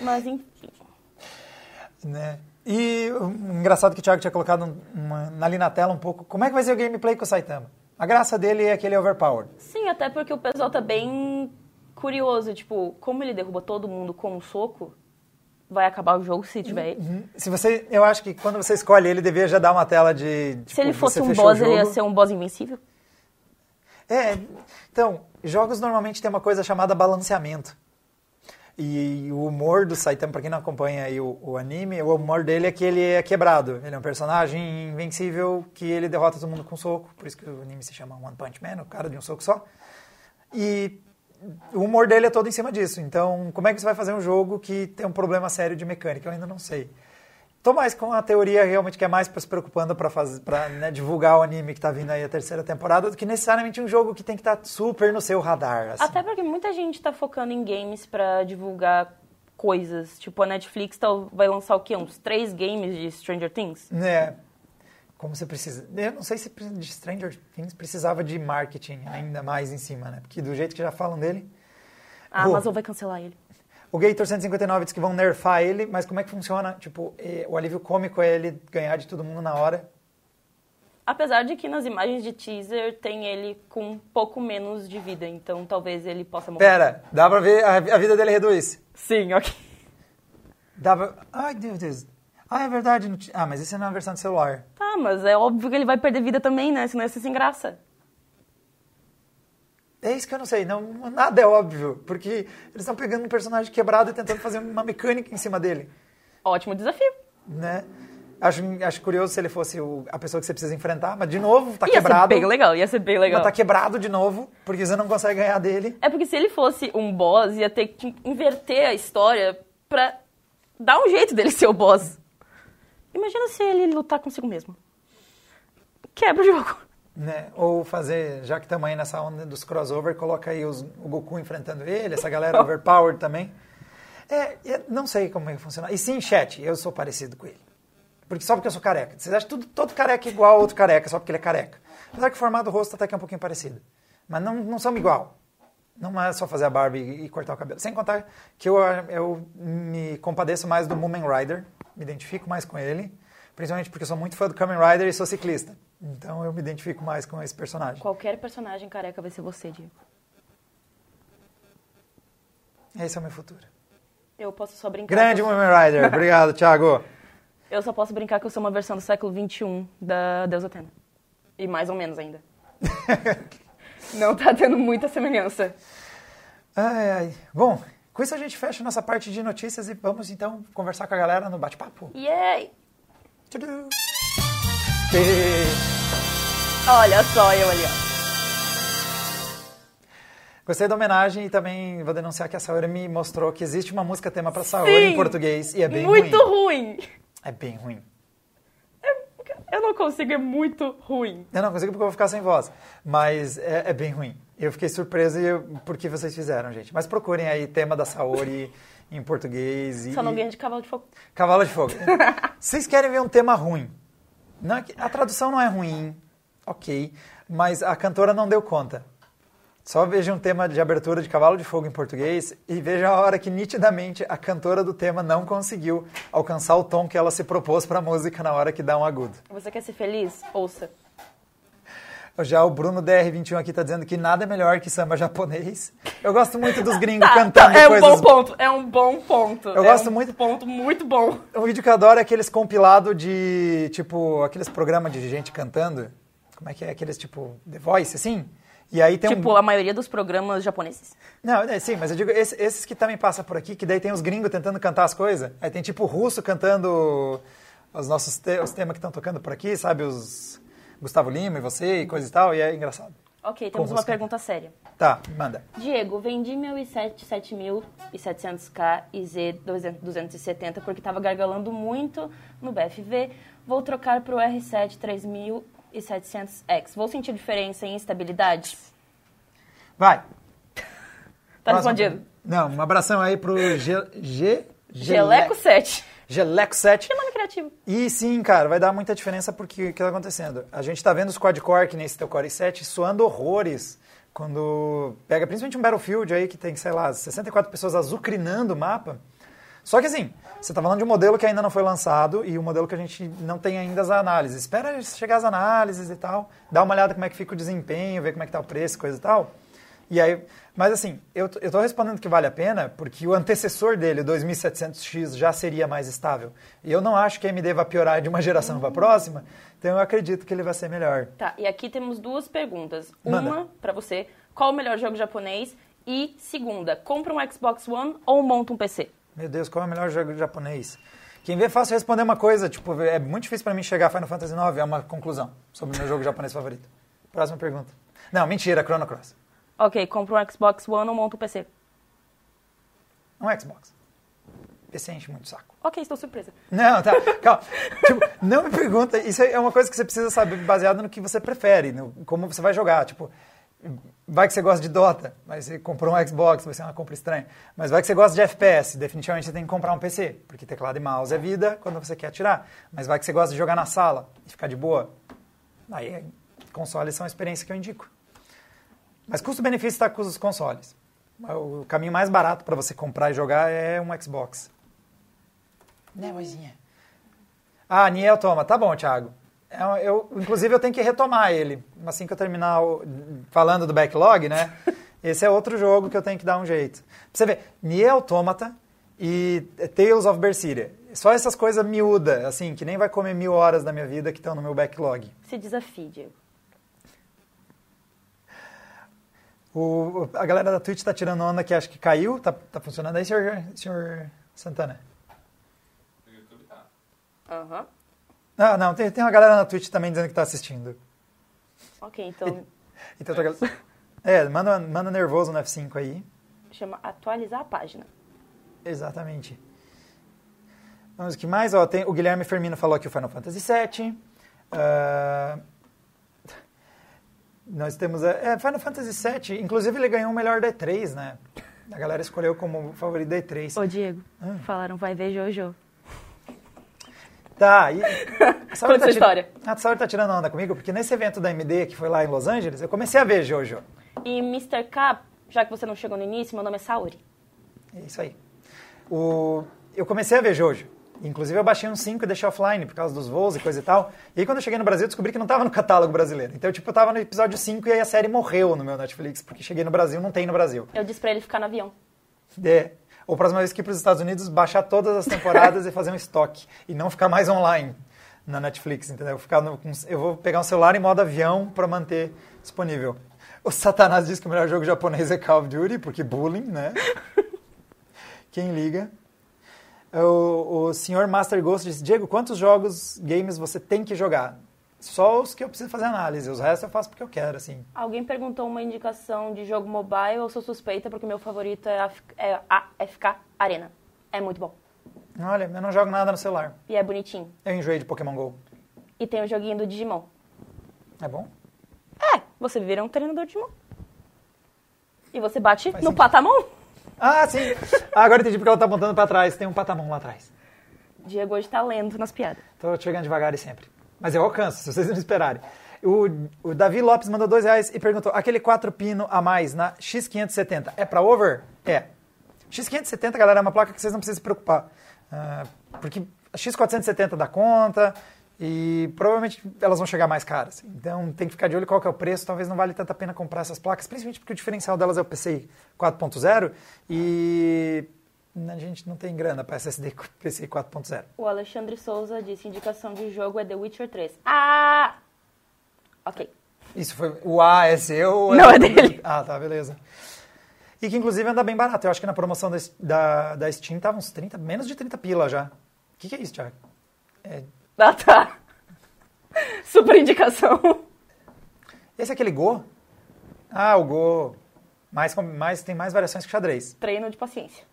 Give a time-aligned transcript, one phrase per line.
[0.00, 0.70] Mas enfim.
[2.02, 2.38] Né?
[2.64, 6.24] E o engraçado que o Thiago tinha colocado um- uma- ali na tela um pouco.
[6.24, 7.70] Como é que vai ser o gameplay com o Saitama?
[7.98, 9.50] A graça dele é que ele é overpowered.
[9.58, 11.50] Sim, até porque o pessoal tá bem
[11.94, 14.94] curioso, tipo, como ele derruba todo mundo com um soco,
[15.70, 17.28] vai acabar o jogo se tiver ele.
[17.36, 20.56] Se você, eu acho que quando você escolhe ele, devia já dar uma tela de.
[20.64, 22.78] tipo, Se ele fosse um boss, ele ia ser um boss invencível?
[24.08, 24.36] É,
[24.90, 27.76] então, jogos normalmente tem uma coisa chamada balanceamento.
[28.78, 32.44] E o humor do Saitama, pra quem não acompanha aí o, o anime, o humor
[32.44, 33.80] dele é que ele é quebrado.
[33.84, 37.10] Ele é um personagem invencível que ele derrota todo mundo com um soco.
[37.16, 39.42] Por isso que o anime se chama One Punch Man, o cara de um soco
[39.42, 39.64] só.
[40.52, 41.00] E
[41.72, 43.00] o humor dele é todo em cima disso.
[43.00, 45.84] Então, como é que você vai fazer um jogo que tem um problema sério de
[45.84, 46.28] mecânica?
[46.28, 46.90] Eu ainda não sei.
[47.62, 50.90] Tô mais com a teoria realmente que é mais se preocupando para fazer, para né,
[50.90, 54.14] divulgar o anime que tá vindo aí a terceira temporada do que necessariamente um jogo
[54.14, 55.90] que tem que estar super no seu radar.
[55.90, 56.02] assim.
[56.04, 59.12] Até porque muita gente tá focando em games pra divulgar
[59.58, 60.18] coisas.
[60.18, 61.94] Tipo, a Netflix tá- vai lançar o quê?
[61.94, 63.92] Uns três games de Stranger Things?
[63.92, 64.32] É.
[65.18, 65.86] Como você precisa.
[65.94, 70.20] Eu não sei se de Stranger Things precisava de marketing ainda mais em cima, né?
[70.22, 71.46] Porque do jeito que já falam dele.
[72.30, 72.44] A.
[72.44, 73.36] Amazon vai cancelar ele.
[73.92, 76.76] O Gator 159 diz que vão nerfar ele, mas como é que funciona?
[76.78, 77.14] Tipo,
[77.48, 79.90] o alívio cômico é ele ganhar de todo mundo na hora.
[81.04, 85.26] Apesar de que nas imagens de teaser tem ele com um pouco menos de vida,
[85.26, 86.64] então talvez ele possa morrer.
[86.64, 88.80] Pera, dá pra ver, a, a vida dele reduz.
[88.94, 89.52] Sim, ok.
[90.76, 91.14] Dá pra...
[91.32, 92.06] Ai, meu Deus.
[92.48, 93.12] Ah, é verdade.
[93.34, 94.64] Ah, mas isso é na versão de celular.
[94.76, 96.86] Tá, mas é óbvio que ele vai perder vida também, né?
[96.86, 97.78] Senão ia ser sem graça.
[100.02, 100.64] É isso que eu não sei.
[100.64, 100.80] Não,
[101.10, 102.02] nada é óbvio.
[102.06, 102.46] Porque eles
[102.76, 105.90] estão pegando um personagem quebrado e tentando fazer uma mecânica em cima dele.
[106.44, 107.12] Ótimo desafio.
[107.46, 107.84] Né?
[108.40, 111.38] Acho, acho curioso se ele fosse o- a pessoa que você precisa enfrentar, mas de
[111.38, 112.32] novo, tá ia quebrado.
[112.32, 113.40] ser bem legal, ia ser bem legal.
[113.40, 115.98] Mas tá quebrado de novo, porque você não consegue ganhar dele.
[116.00, 120.18] É porque se ele fosse um boss, ia ter que inverter a história pra
[120.78, 122.18] dar um jeito dele ser o boss.
[123.12, 124.74] Imagina se ele lutar consigo mesmo.
[126.14, 126.76] Quebra o jogo.
[127.20, 127.48] Né?
[127.54, 131.38] Ou fazer, já que estamos aí nessa onda dos crossover, coloca aí os- o Goku
[131.38, 133.52] enfrentando ele, essa galera overpowered também.
[134.26, 135.92] É, é, não sei como é que funciona.
[135.92, 137.60] E sim, chat, eu sou parecido com ele.
[138.26, 139.18] Porque só porque eu sou careca.
[139.18, 141.78] Vocês acham tudo, todo careca é igual a outro careca, só porque ele é careca.
[142.10, 143.82] Apesar que o formato do rosto até que é um pouquinho parecido.
[144.26, 145.36] Mas não, não somos igual.
[145.98, 147.78] Não é só fazer a barba e, e cortar o cabelo.
[147.80, 148.78] Sem contar que eu,
[149.10, 153.12] eu me compadeço mais do Moomin Rider, me identifico mais com ele,
[153.54, 155.76] principalmente porque eu sou muito fã do Kamen Rider e sou ciclista.
[156.00, 158.00] Então eu me identifico mais com esse personagem.
[158.00, 159.90] Qualquer personagem careca vai ser você, Diego.
[162.98, 163.60] Esse é o meu futuro.
[164.38, 165.14] Eu posso só brincar.
[165.14, 166.06] Grande Moomin Rider.
[166.08, 167.04] Obrigado, Thiago.
[167.70, 170.88] eu só posso brincar que eu sou uma versão do século XXI da deusa Atena.
[171.58, 172.42] E mais ou menos ainda.
[174.14, 175.74] Não tá tendo muita semelhança.
[176.74, 177.34] Ai, ai.
[177.52, 177.80] Bom,
[178.14, 181.18] com isso a gente fecha nossa parte de notícias e vamos então conversar com a
[181.18, 182.10] galera no bate-papo.
[182.14, 182.72] Yay!
[183.50, 183.88] Tchudu.
[186.88, 188.10] Olha só eu ali, ó.
[190.64, 194.04] Gostei da homenagem e também vou denunciar que a Saori me mostrou que existe uma
[194.04, 195.16] música tema para Saori em Sim!
[195.16, 196.92] português e é bem muito ruim.
[196.94, 196.98] ruim.
[197.44, 198.00] É bem ruim.
[199.72, 201.44] Eu não consigo, é muito ruim.
[201.52, 202.70] Eu não consigo porque eu vou ficar sem voz,
[203.04, 204.36] mas é, é bem ruim.
[204.56, 206.94] Eu fiquei surpreso e eu, por que vocês fizeram, gente.
[206.94, 208.72] Mas procurem aí tema da Saori
[209.10, 211.04] em português e Só não ganha de cavalo de fogo.
[211.34, 211.92] Cavalo de Fogo.
[212.60, 213.90] Vocês querem ver um tema ruim?
[214.60, 216.14] Não é a tradução não é ruim,
[216.66, 217.12] ok,
[217.48, 219.04] mas a cantora não deu conta.
[219.82, 223.18] Só veja um tema de abertura de Cavalo de Fogo em português e veja a
[223.18, 227.42] hora que nitidamente a cantora do tema não conseguiu alcançar o tom que ela se
[227.42, 229.36] propôs para a música na hora que dá um agudo.
[229.48, 230.42] Você quer ser feliz?
[230.52, 230.90] Ouça.
[232.44, 235.92] Já o Bruno DR21 aqui tá dizendo que nada é melhor que samba japonês.
[236.22, 238.84] Eu gosto muito dos gringos Tá, cantando tá, é um coisas bom ponto, é um
[238.84, 239.68] bom ponto.
[239.68, 241.38] Eu é gosto um muito- ponto muito bom.
[241.54, 246.10] O vídeo que eu adoro é aqueles compilados de, tipo, aqueles programas de gente cantando.
[246.56, 246.90] Como é que é?
[246.90, 248.44] Aqueles, tipo, The Voice, assim?
[248.92, 249.56] E aí tem Tipo, um...
[249.56, 251.12] a maioria dos programas japoneses.
[251.44, 254.00] Não, é, sim, mas eu digo, esse- esses que também passam por aqui, que daí
[254.00, 255.52] tem os gringos tentando cantar as coisas.
[255.60, 257.40] Aí tem tipo o russo cantando
[257.94, 260.02] os nossos te- os temas que estão tocando por aqui, sabe?
[260.02, 260.60] Os
[261.00, 263.14] Gustavo Lima e você e coisa e tal, e é engraçado.
[263.42, 264.70] Ok, temos uma pergunta séria.
[264.98, 265.64] Tá, manda.
[265.78, 267.24] Diego, vendi meu i7
[268.12, 269.60] 7700K e Z
[270.02, 272.30] 270 porque estava gargalando muito
[272.60, 273.30] no BFV.
[273.66, 274.98] Vou trocar para o R7
[275.94, 276.94] 3700X.
[276.94, 278.76] Vou sentir diferença em estabilidade?
[279.96, 280.18] Vai.
[281.64, 282.26] Tá Próxima respondido.
[282.44, 284.06] Não, um abração aí pro G...
[284.20, 284.66] G...
[284.92, 286.04] Geleco 7.
[286.30, 287.08] Geleco 7.
[287.08, 287.72] Que nome criativo.
[287.84, 290.64] E sim, cara, vai dar muita diferença porque o que está acontecendo.
[290.70, 293.98] A gente está vendo os quad-core, que nesse teu Core i7, suando horrores
[294.32, 299.18] quando pega principalmente um Battlefield aí que tem, sei lá, 64 pessoas azucrinando o mapa.
[299.82, 302.56] Só que assim, você está falando de um modelo que ainda não foi lançado e
[302.56, 304.60] um modelo que a gente não tem ainda as análises.
[304.60, 308.22] Espera chegar as análises e tal, dá uma olhada como é que fica o desempenho,
[308.22, 309.50] ver como é que tá o preço, coisa e tal.
[310.10, 310.42] E aí,
[310.76, 315.36] mas assim, eu, tô respondendo que vale a pena porque o antecessor dele, o 2700X,
[315.36, 316.52] já seria mais estável.
[316.82, 319.44] E eu não acho que a AMD vai piorar de uma geração para a próxima,
[319.78, 321.26] então eu acredito que ele vai ser melhor.
[321.38, 323.12] Tá, e aqui temos duas perguntas.
[323.24, 323.50] Manda.
[323.50, 325.76] Uma para você, qual o melhor jogo japonês?
[326.04, 329.10] E segunda, compra um Xbox One ou monta um PC?
[329.36, 330.98] Meu Deus, qual é o melhor jogo japonês?
[331.44, 334.10] Quem vê é fácil responder uma coisa, tipo, é muito difícil para mim chegar a
[334.10, 336.88] Final Fantasy IX, é uma conclusão sobre o meu jogo japonês favorito.
[337.32, 337.92] Próxima pergunta.
[338.32, 339.39] Não, mentira, Chrono Cross.
[339.80, 341.66] Ok, compra um Xbox One ou monta um PC?
[343.40, 343.94] Um Xbox.
[344.92, 345.74] PC enche muito o saco.
[345.82, 346.52] Ok, estou surpresa.
[346.70, 347.62] Não, tá, calma.
[348.04, 351.18] Tipo, não me pergunta, isso é uma coisa que você precisa saber baseado no que
[351.18, 353.06] você prefere, no como você vai jogar.
[353.06, 353.30] Tipo,
[354.28, 357.14] vai que você gosta de Dota, mas você comprou um Xbox, vai ser uma compra
[357.14, 357.46] estranha.
[357.74, 360.66] Mas vai que você gosta de FPS, definitivamente você tem que comprar um PC, porque
[360.66, 362.68] teclado e mouse é vida quando você quer atirar.
[362.92, 365.08] Mas vai que você gosta de jogar na sala e ficar de boa,
[365.90, 366.22] aí
[366.70, 368.10] consoles são a experiência que eu indico.
[369.30, 370.94] Mas custo-benefício está com os consoles.
[371.42, 374.70] O caminho mais barato para você comprar e jogar é um Xbox.
[376.14, 376.74] Né, vozinha?
[377.88, 378.64] Ah, Nier Toma.
[378.64, 379.32] Tá bom, Thiago.
[379.70, 381.82] Eu, eu- inclusive, eu tenho que retomar ele.
[382.04, 383.02] Assim que eu terminar o-
[383.50, 384.72] falando do backlog, né?
[385.22, 387.02] Esse é outro jogo que eu tenho que dar um jeito.
[387.02, 388.74] Pra você ver, Nier Automata
[389.18, 389.62] e
[389.94, 390.92] Tales of Berseria.
[391.14, 394.38] Só essas coisas miúdas, assim, que nem vai comer mil horas da minha vida que
[394.38, 395.30] estão no meu backlog.
[395.48, 396.32] Se desafie, Diego.
[399.74, 402.38] O, a galera da Twitch tá tirando onda que acho que caiu.
[402.40, 405.00] Tá, tá funcionando aí, senhor, senhor Santana?
[407.48, 407.86] Aham.
[408.56, 410.96] Ah, não, tem, tem uma galera na Twitch também dizendo que tá assistindo.
[412.00, 412.64] Ok, então
[413.18, 413.70] Então, outra gal-
[414.22, 416.24] é, manda, manda nervoso no F5 aí.
[416.70, 418.06] chama atualizar a página.
[418.84, 419.58] Exatamente.
[421.16, 421.74] Vamos, o que mais?
[421.74, 424.18] Ó, tem, o Guilherme Fermino falou aqui o Final Fantasy VII.
[424.72, 425.58] Ah,
[427.72, 428.22] nós temos...
[428.24, 431.38] a- É, Final Fantasy VII, inclusive ele ganhou o melhor da E3, né?
[431.92, 433.80] A galera escolheu como favorito da E3.
[433.80, 434.56] Ô, Diego, Ah.
[434.64, 435.74] falaram vai ver Jojo.
[437.58, 438.00] Tá, e...
[438.78, 439.48] Conta essa tira- história.
[439.66, 442.28] A Sauri tá tirando onda comigo, porque nesse evento da AMD, que foi lá em
[442.28, 443.82] Los Angeles, eu comecei a ver Jojo.
[444.24, 444.84] E Mr.
[444.84, 447.18] K, já que você não chegou no início, meu nome é Saori.
[447.94, 448.34] É isso aí.
[449.10, 449.64] O...
[449.94, 450.86] Eu comecei a ver Jojo.
[451.22, 453.82] Inclusive eu baixei um 5 e deixei offline por causa dos voos e coisa e
[453.82, 454.10] tal.
[454.34, 456.52] E aí quando eu cheguei no Brasil, eu descobri que não estava no catálogo brasileiro.
[456.54, 459.42] Então, tipo, eu tava no episódio 5 e aí a série morreu no meu Netflix,
[459.42, 460.88] porque cheguei no Brasil, não tem no Brasil.
[460.94, 461.92] Eu disse pra ele ficar no avião.
[462.64, 462.92] É.
[463.26, 466.10] Ou próxima vez que ir para os Estados Unidos, baixar todas as temporadas e fazer
[466.10, 466.66] um estoque.
[466.88, 467.94] E não ficar mais online
[468.46, 469.38] na Netflix, entendeu?
[469.38, 473.14] Ficar no- eu vou pegar um celular em modo avião para manter disponível.
[473.62, 476.94] O Satanás diz que o melhor jogo japonês é Call of Duty, porque bullying, né?
[478.50, 479.10] Quem liga?
[480.12, 484.58] O, o senhor Master Ghost disse, Diego, quantos jogos, games você tem que jogar?
[484.98, 487.84] Só os que eu preciso fazer análise, os restos eu faço porque eu quero, assim.
[487.94, 492.22] Alguém perguntou uma indicação de jogo mobile, eu sou suspeita porque meu favorito é, AF
[492.36, 493.90] é AFK Arena.
[494.30, 494.74] É muito bom.
[495.40, 496.74] Olha, eu não jogo nada no celular.
[496.88, 497.50] E é bonitinho.
[497.64, 498.54] Eu enjoei de Pokémon GO.
[499.18, 500.24] E tem o joguinho do Digimon.
[501.22, 501.46] É bom?
[502.34, 503.70] É, você vira um treinador de Digimon.
[505.32, 506.18] E você bate Faz no sentido.
[506.18, 506.64] patamon.
[507.20, 507.74] Ah, sim.
[508.14, 509.56] Ah, agora entendi porque ela tá apontando pra trás.
[509.56, 510.50] Tem um patamão lá atrás.
[511.26, 512.62] Diego hoje tá lento nas piadas.
[512.78, 513.86] Tô chegando devagar e sempre.
[514.18, 515.60] Mas eu alcanço, se vocês não esperarem.
[516.02, 516.26] O,
[516.62, 520.94] o Davi Lopes mandou dois reais e perguntou: aquele 4 pino a mais na X570
[520.96, 521.62] é pra over?
[521.84, 522.04] É.
[522.70, 524.88] X570, galera, é uma placa que vocês não precisam se preocupar.
[525.30, 525.64] Ah,
[526.00, 528.14] porque a X470 dá conta
[528.62, 530.84] e provavelmente elas vão chegar mais caras.
[530.84, 532.44] Então tem que ficar de olho qual que é o preço.
[532.46, 535.24] Talvez não vale tanta pena comprar essas placas, principalmente porque o diferencial delas é o
[535.24, 536.72] PCI 4.0
[537.08, 538.04] e
[538.68, 541.24] a gente não tem grana para SSD PCI 4.0.
[541.38, 544.32] O Alexandre Souza disse: indicação de jogo é The Witcher 3.
[544.44, 545.16] Ah!
[546.24, 546.50] Ok.
[546.94, 548.50] Isso foi o A é seu?
[548.54, 549.20] Não, do- é dele.
[549.24, 549.96] Ah, tá, beleza.
[551.00, 552.06] E que inclusive anda bem barato.
[552.06, 555.16] Eu acho que na promoção da, da, da Steam tava uns 30, menos de 30
[555.16, 555.64] pila já.
[555.64, 555.70] O
[556.18, 556.72] que, que é isso, Thiago?
[557.42, 557.62] É,
[558.02, 558.56] Ah, tá.
[559.84, 560.80] Super indicação.
[562.18, 562.82] esse é aquele Go?
[563.70, 564.56] Ah, o Go.
[565.12, 566.94] Mais, mais, tem mais variações que xadrez.
[566.94, 567.84] Treino de paciência.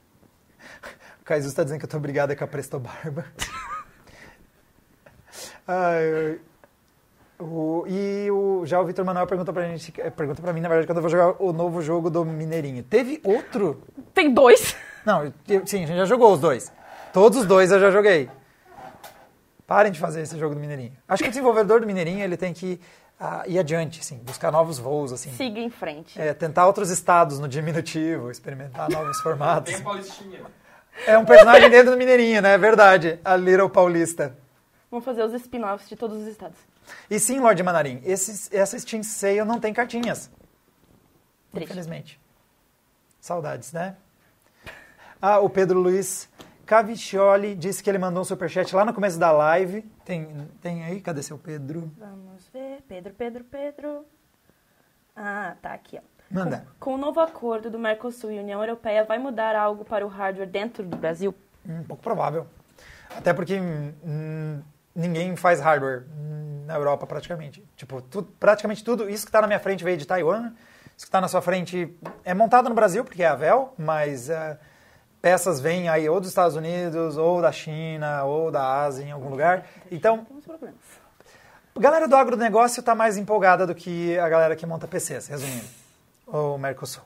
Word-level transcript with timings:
O 1.19 1.25
Caizu 1.27 1.49
está 1.49 1.61
dizendo 1.61 1.79
que 1.79 1.85
eu 1.85 1.89
tô 1.89 1.97
obrigado 1.97 2.33
com 2.37 2.43
a 2.45 2.47
Presto 2.47 2.79
Barba. 2.79 3.25
Ai, 5.67 6.13
ai. 6.13 6.39
O- 7.39 7.83
e 7.85 8.31
o, 8.31 8.65
já 8.65 8.79
o 8.79 8.85
Vitor 8.85 9.03
Manuel 9.05 9.27
perguntou 9.27 9.53
pra 9.53 9.67
gente, 9.67 9.93
eh, 9.99 10.09
pergunta 10.09 10.41
pra 10.41 10.53
mim, 10.53 10.61
na 10.61 10.69
verdade, 10.69 10.87
quando 10.87 10.97
eu 10.97 11.01
vou 11.01 11.09
jogar 11.11 11.35
o 11.43 11.51
novo 11.53 11.81
jogo 11.81 12.09
do 12.09 12.23
Mineirinho. 12.25 12.81
Teve 12.81 13.19
outro? 13.23 13.83
Tem 14.13 14.33
dois. 14.33 14.75
Não, 15.05 15.25
eu- 15.25 15.33
eu- 15.49 15.67
sim, 15.67 15.83
a 15.83 15.87
gente 15.87 15.97
já 15.97 16.05
jogou 16.05 16.33
os 16.33 16.39
dois. 16.39 16.71
Todos 17.13 17.39
os 17.39 17.45
dois 17.45 17.71
eu 17.71 17.79
já 17.79 17.91
joguei. 17.91 18.29
Parem 19.67 19.91
de 19.91 19.99
fazer 19.99 20.21
esse 20.21 20.39
jogo 20.39 20.55
do 20.55 20.61
Mineirinho. 20.61 20.93
Acho 21.05 21.21
que 21.21 21.27
o 21.27 21.31
desenvolvedor 21.31 21.81
do 21.81 21.85
Mineirinho, 21.85 22.23
ele 22.23 22.37
tem 22.37 22.53
que 22.53 22.79
ah, 23.19 23.43
ir 23.45 23.59
adiante, 23.59 23.99
assim, 23.99 24.17
buscar 24.19 24.49
novos 24.49 24.79
voos, 24.79 25.11
assim. 25.11 25.29
Siga 25.33 25.59
em 25.59 25.69
frente. 25.69 26.19
É, 26.19 26.33
tentar 26.33 26.65
outros 26.65 26.89
estados 26.89 27.37
no 27.37 27.49
diminutivo, 27.49 28.31
experimentar 28.31 28.89
novos 28.89 29.19
formatos. 29.19 29.73
Tem 29.73 29.83
Paulistinha. 29.83 30.39
É 31.05 31.17
um 31.17 31.25
personagem 31.25 31.69
dentro 31.69 31.91
do 31.91 31.97
Mineirinho, 31.97 32.41
né? 32.41 32.53
É 32.53 32.57
verdade. 32.57 33.19
A 33.25 33.35
Little 33.35 33.69
Paulista. 33.69 34.37
Vamos 34.89 35.03
fazer 35.03 35.23
os 35.23 35.33
spin-offs 35.33 35.89
de 35.89 35.97
todos 35.97 36.21
os 36.21 36.27
estados. 36.27 36.57
E 37.09 37.19
sim, 37.19 37.39
Lorde 37.41 37.61
Manarim, 37.61 38.01
esses, 38.05 38.49
essa 38.53 38.79
Steam 38.79 39.03
Sale 39.03 39.43
não 39.43 39.59
tem 39.59 39.73
cartinhas. 39.73 40.31
Triste. 41.51 41.65
Infelizmente. 41.65 42.19
Saudades, 43.19 43.73
né? 43.73 43.97
Ah, 45.21 45.39
o 45.39 45.49
Pedro 45.49 45.79
Luiz 45.81 46.29
Caviccioli 46.67 47.55
disse 47.55 47.81
que 47.81 47.89
ele 47.89 47.97
mandou 47.97 48.21
um 48.21 48.25
superchat 48.25 48.75
lá 48.75 48.83
no 48.83 48.93
começo 48.93 49.17
da 49.17 49.31
live. 49.31 49.81
Tem, 50.03 50.27
tem 50.61 50.83
aí? 50.83 50.99
Cadê 50.99 51.23
seu 51.23 51.37
Pedro? 51.37 51.89
Vamos 51.97 52.45
ver. 52.49 52.81
Pedro, 52.87 53.13
Pedro, 53.13 53.43
Pedro. 53.45 54.05
Ah, 55.15 55.55
tá 55.61 55.73
aqui, 55.73 55.97
ó. 55.97 56.01
Manda. 56.29 56.67
Com 56.77 56.95
o 56.95 56.97
novo 56.97 57.21
acordo 57.21 57.71
do 57.71 57.79
Mercosul 57.79 58.31
e 58.31 58.39
União 58.39 58.61
Europeia, 58.61 59.05
vai 59.05 59.17
mudar 59.17 59.55
algo 59.55 59.85
para 59.85 60.05
o 60.05 60.09
hardware 60.09 60.49
dentro 60.49 60.83
do 60.83 60.97
Brasil? 60.97 61.33
Um 61.65 61.83
pouco 61.83 62.03
provável. 62.03 62.45
Até 63.15 63.33
porque 63.33 63.57
hum, 63.59 64.61
ninguém 64.93 65.37
faz 65.37 65.61
hardware 65.61 66.03
hum, 66.19 66.65
na 66.65 66.75
Europa 66.75 67.07
praticamente. 67.07 67.63
Tipo, 67.77 68.01
tu- 68.01 68.23
praticamente 68.23 68.83
tudo, 68.83 69.09
isso 69.09 69.25
que 69.25 69.29
está 69.29 69.39
na 69.39 69.47
minha 69.47 69.59
frente 69.59 69.85
veio 69.85 69.95
de 69.97 70.05
Taiwan, 70.05 70.51
isso 70.97 71.05
que 71.05 71.09
está 71.09 71.21
na 71.21 71.29
sua 71.29 71.41
frente 71.41 71.97
é 72.25 72.33
montado 72.33 72.67
no 72.67 72.75
Brasil, 72.75 73.05
porque 73.05 73.23
é 73.23 73.27
a 73.27 73.35
Vel, 73.35 73.73
mas 73.77 74.29
eh, 74.29 74.57
peças 75.27 75.59
vêm 75.59 75.89
aí 75.89 76.07
ou 76.07 76.21
dos 76.21 76.29
Estados 76.29 76.55
Unidos, 76.55 77.17
ou 77.17 77.41
da 77.41 77.51
China, 77.51 78.23
ou 78.23 78.49
da 78.49 78.81
Ásia, 78.83 79.03
em 79.03 79.11
algum 79.11 79.27
lugar. 79.27 79.65
Então, 79.91 80.23
Temos 80.23 80.45
problemas. 80.45 80.79
a 81.75 81.79
galera 81.81 82.07
do 82.07 82.15
agronegócio 82.15 82.79
está 82.79 82.95
mais 82.95 83.17
empolgada 83.17 83.67
do 83.67 83.75
que 83.75 84.17
a 84.17 84.29
galera 84.29 84.55
que 84.55 84.65
monta 84.65 84.87
PCs, 84.87 85.27
resumindo, 85.27 85.65
o 86.25 86.57
Mercosul. 86.57 87.03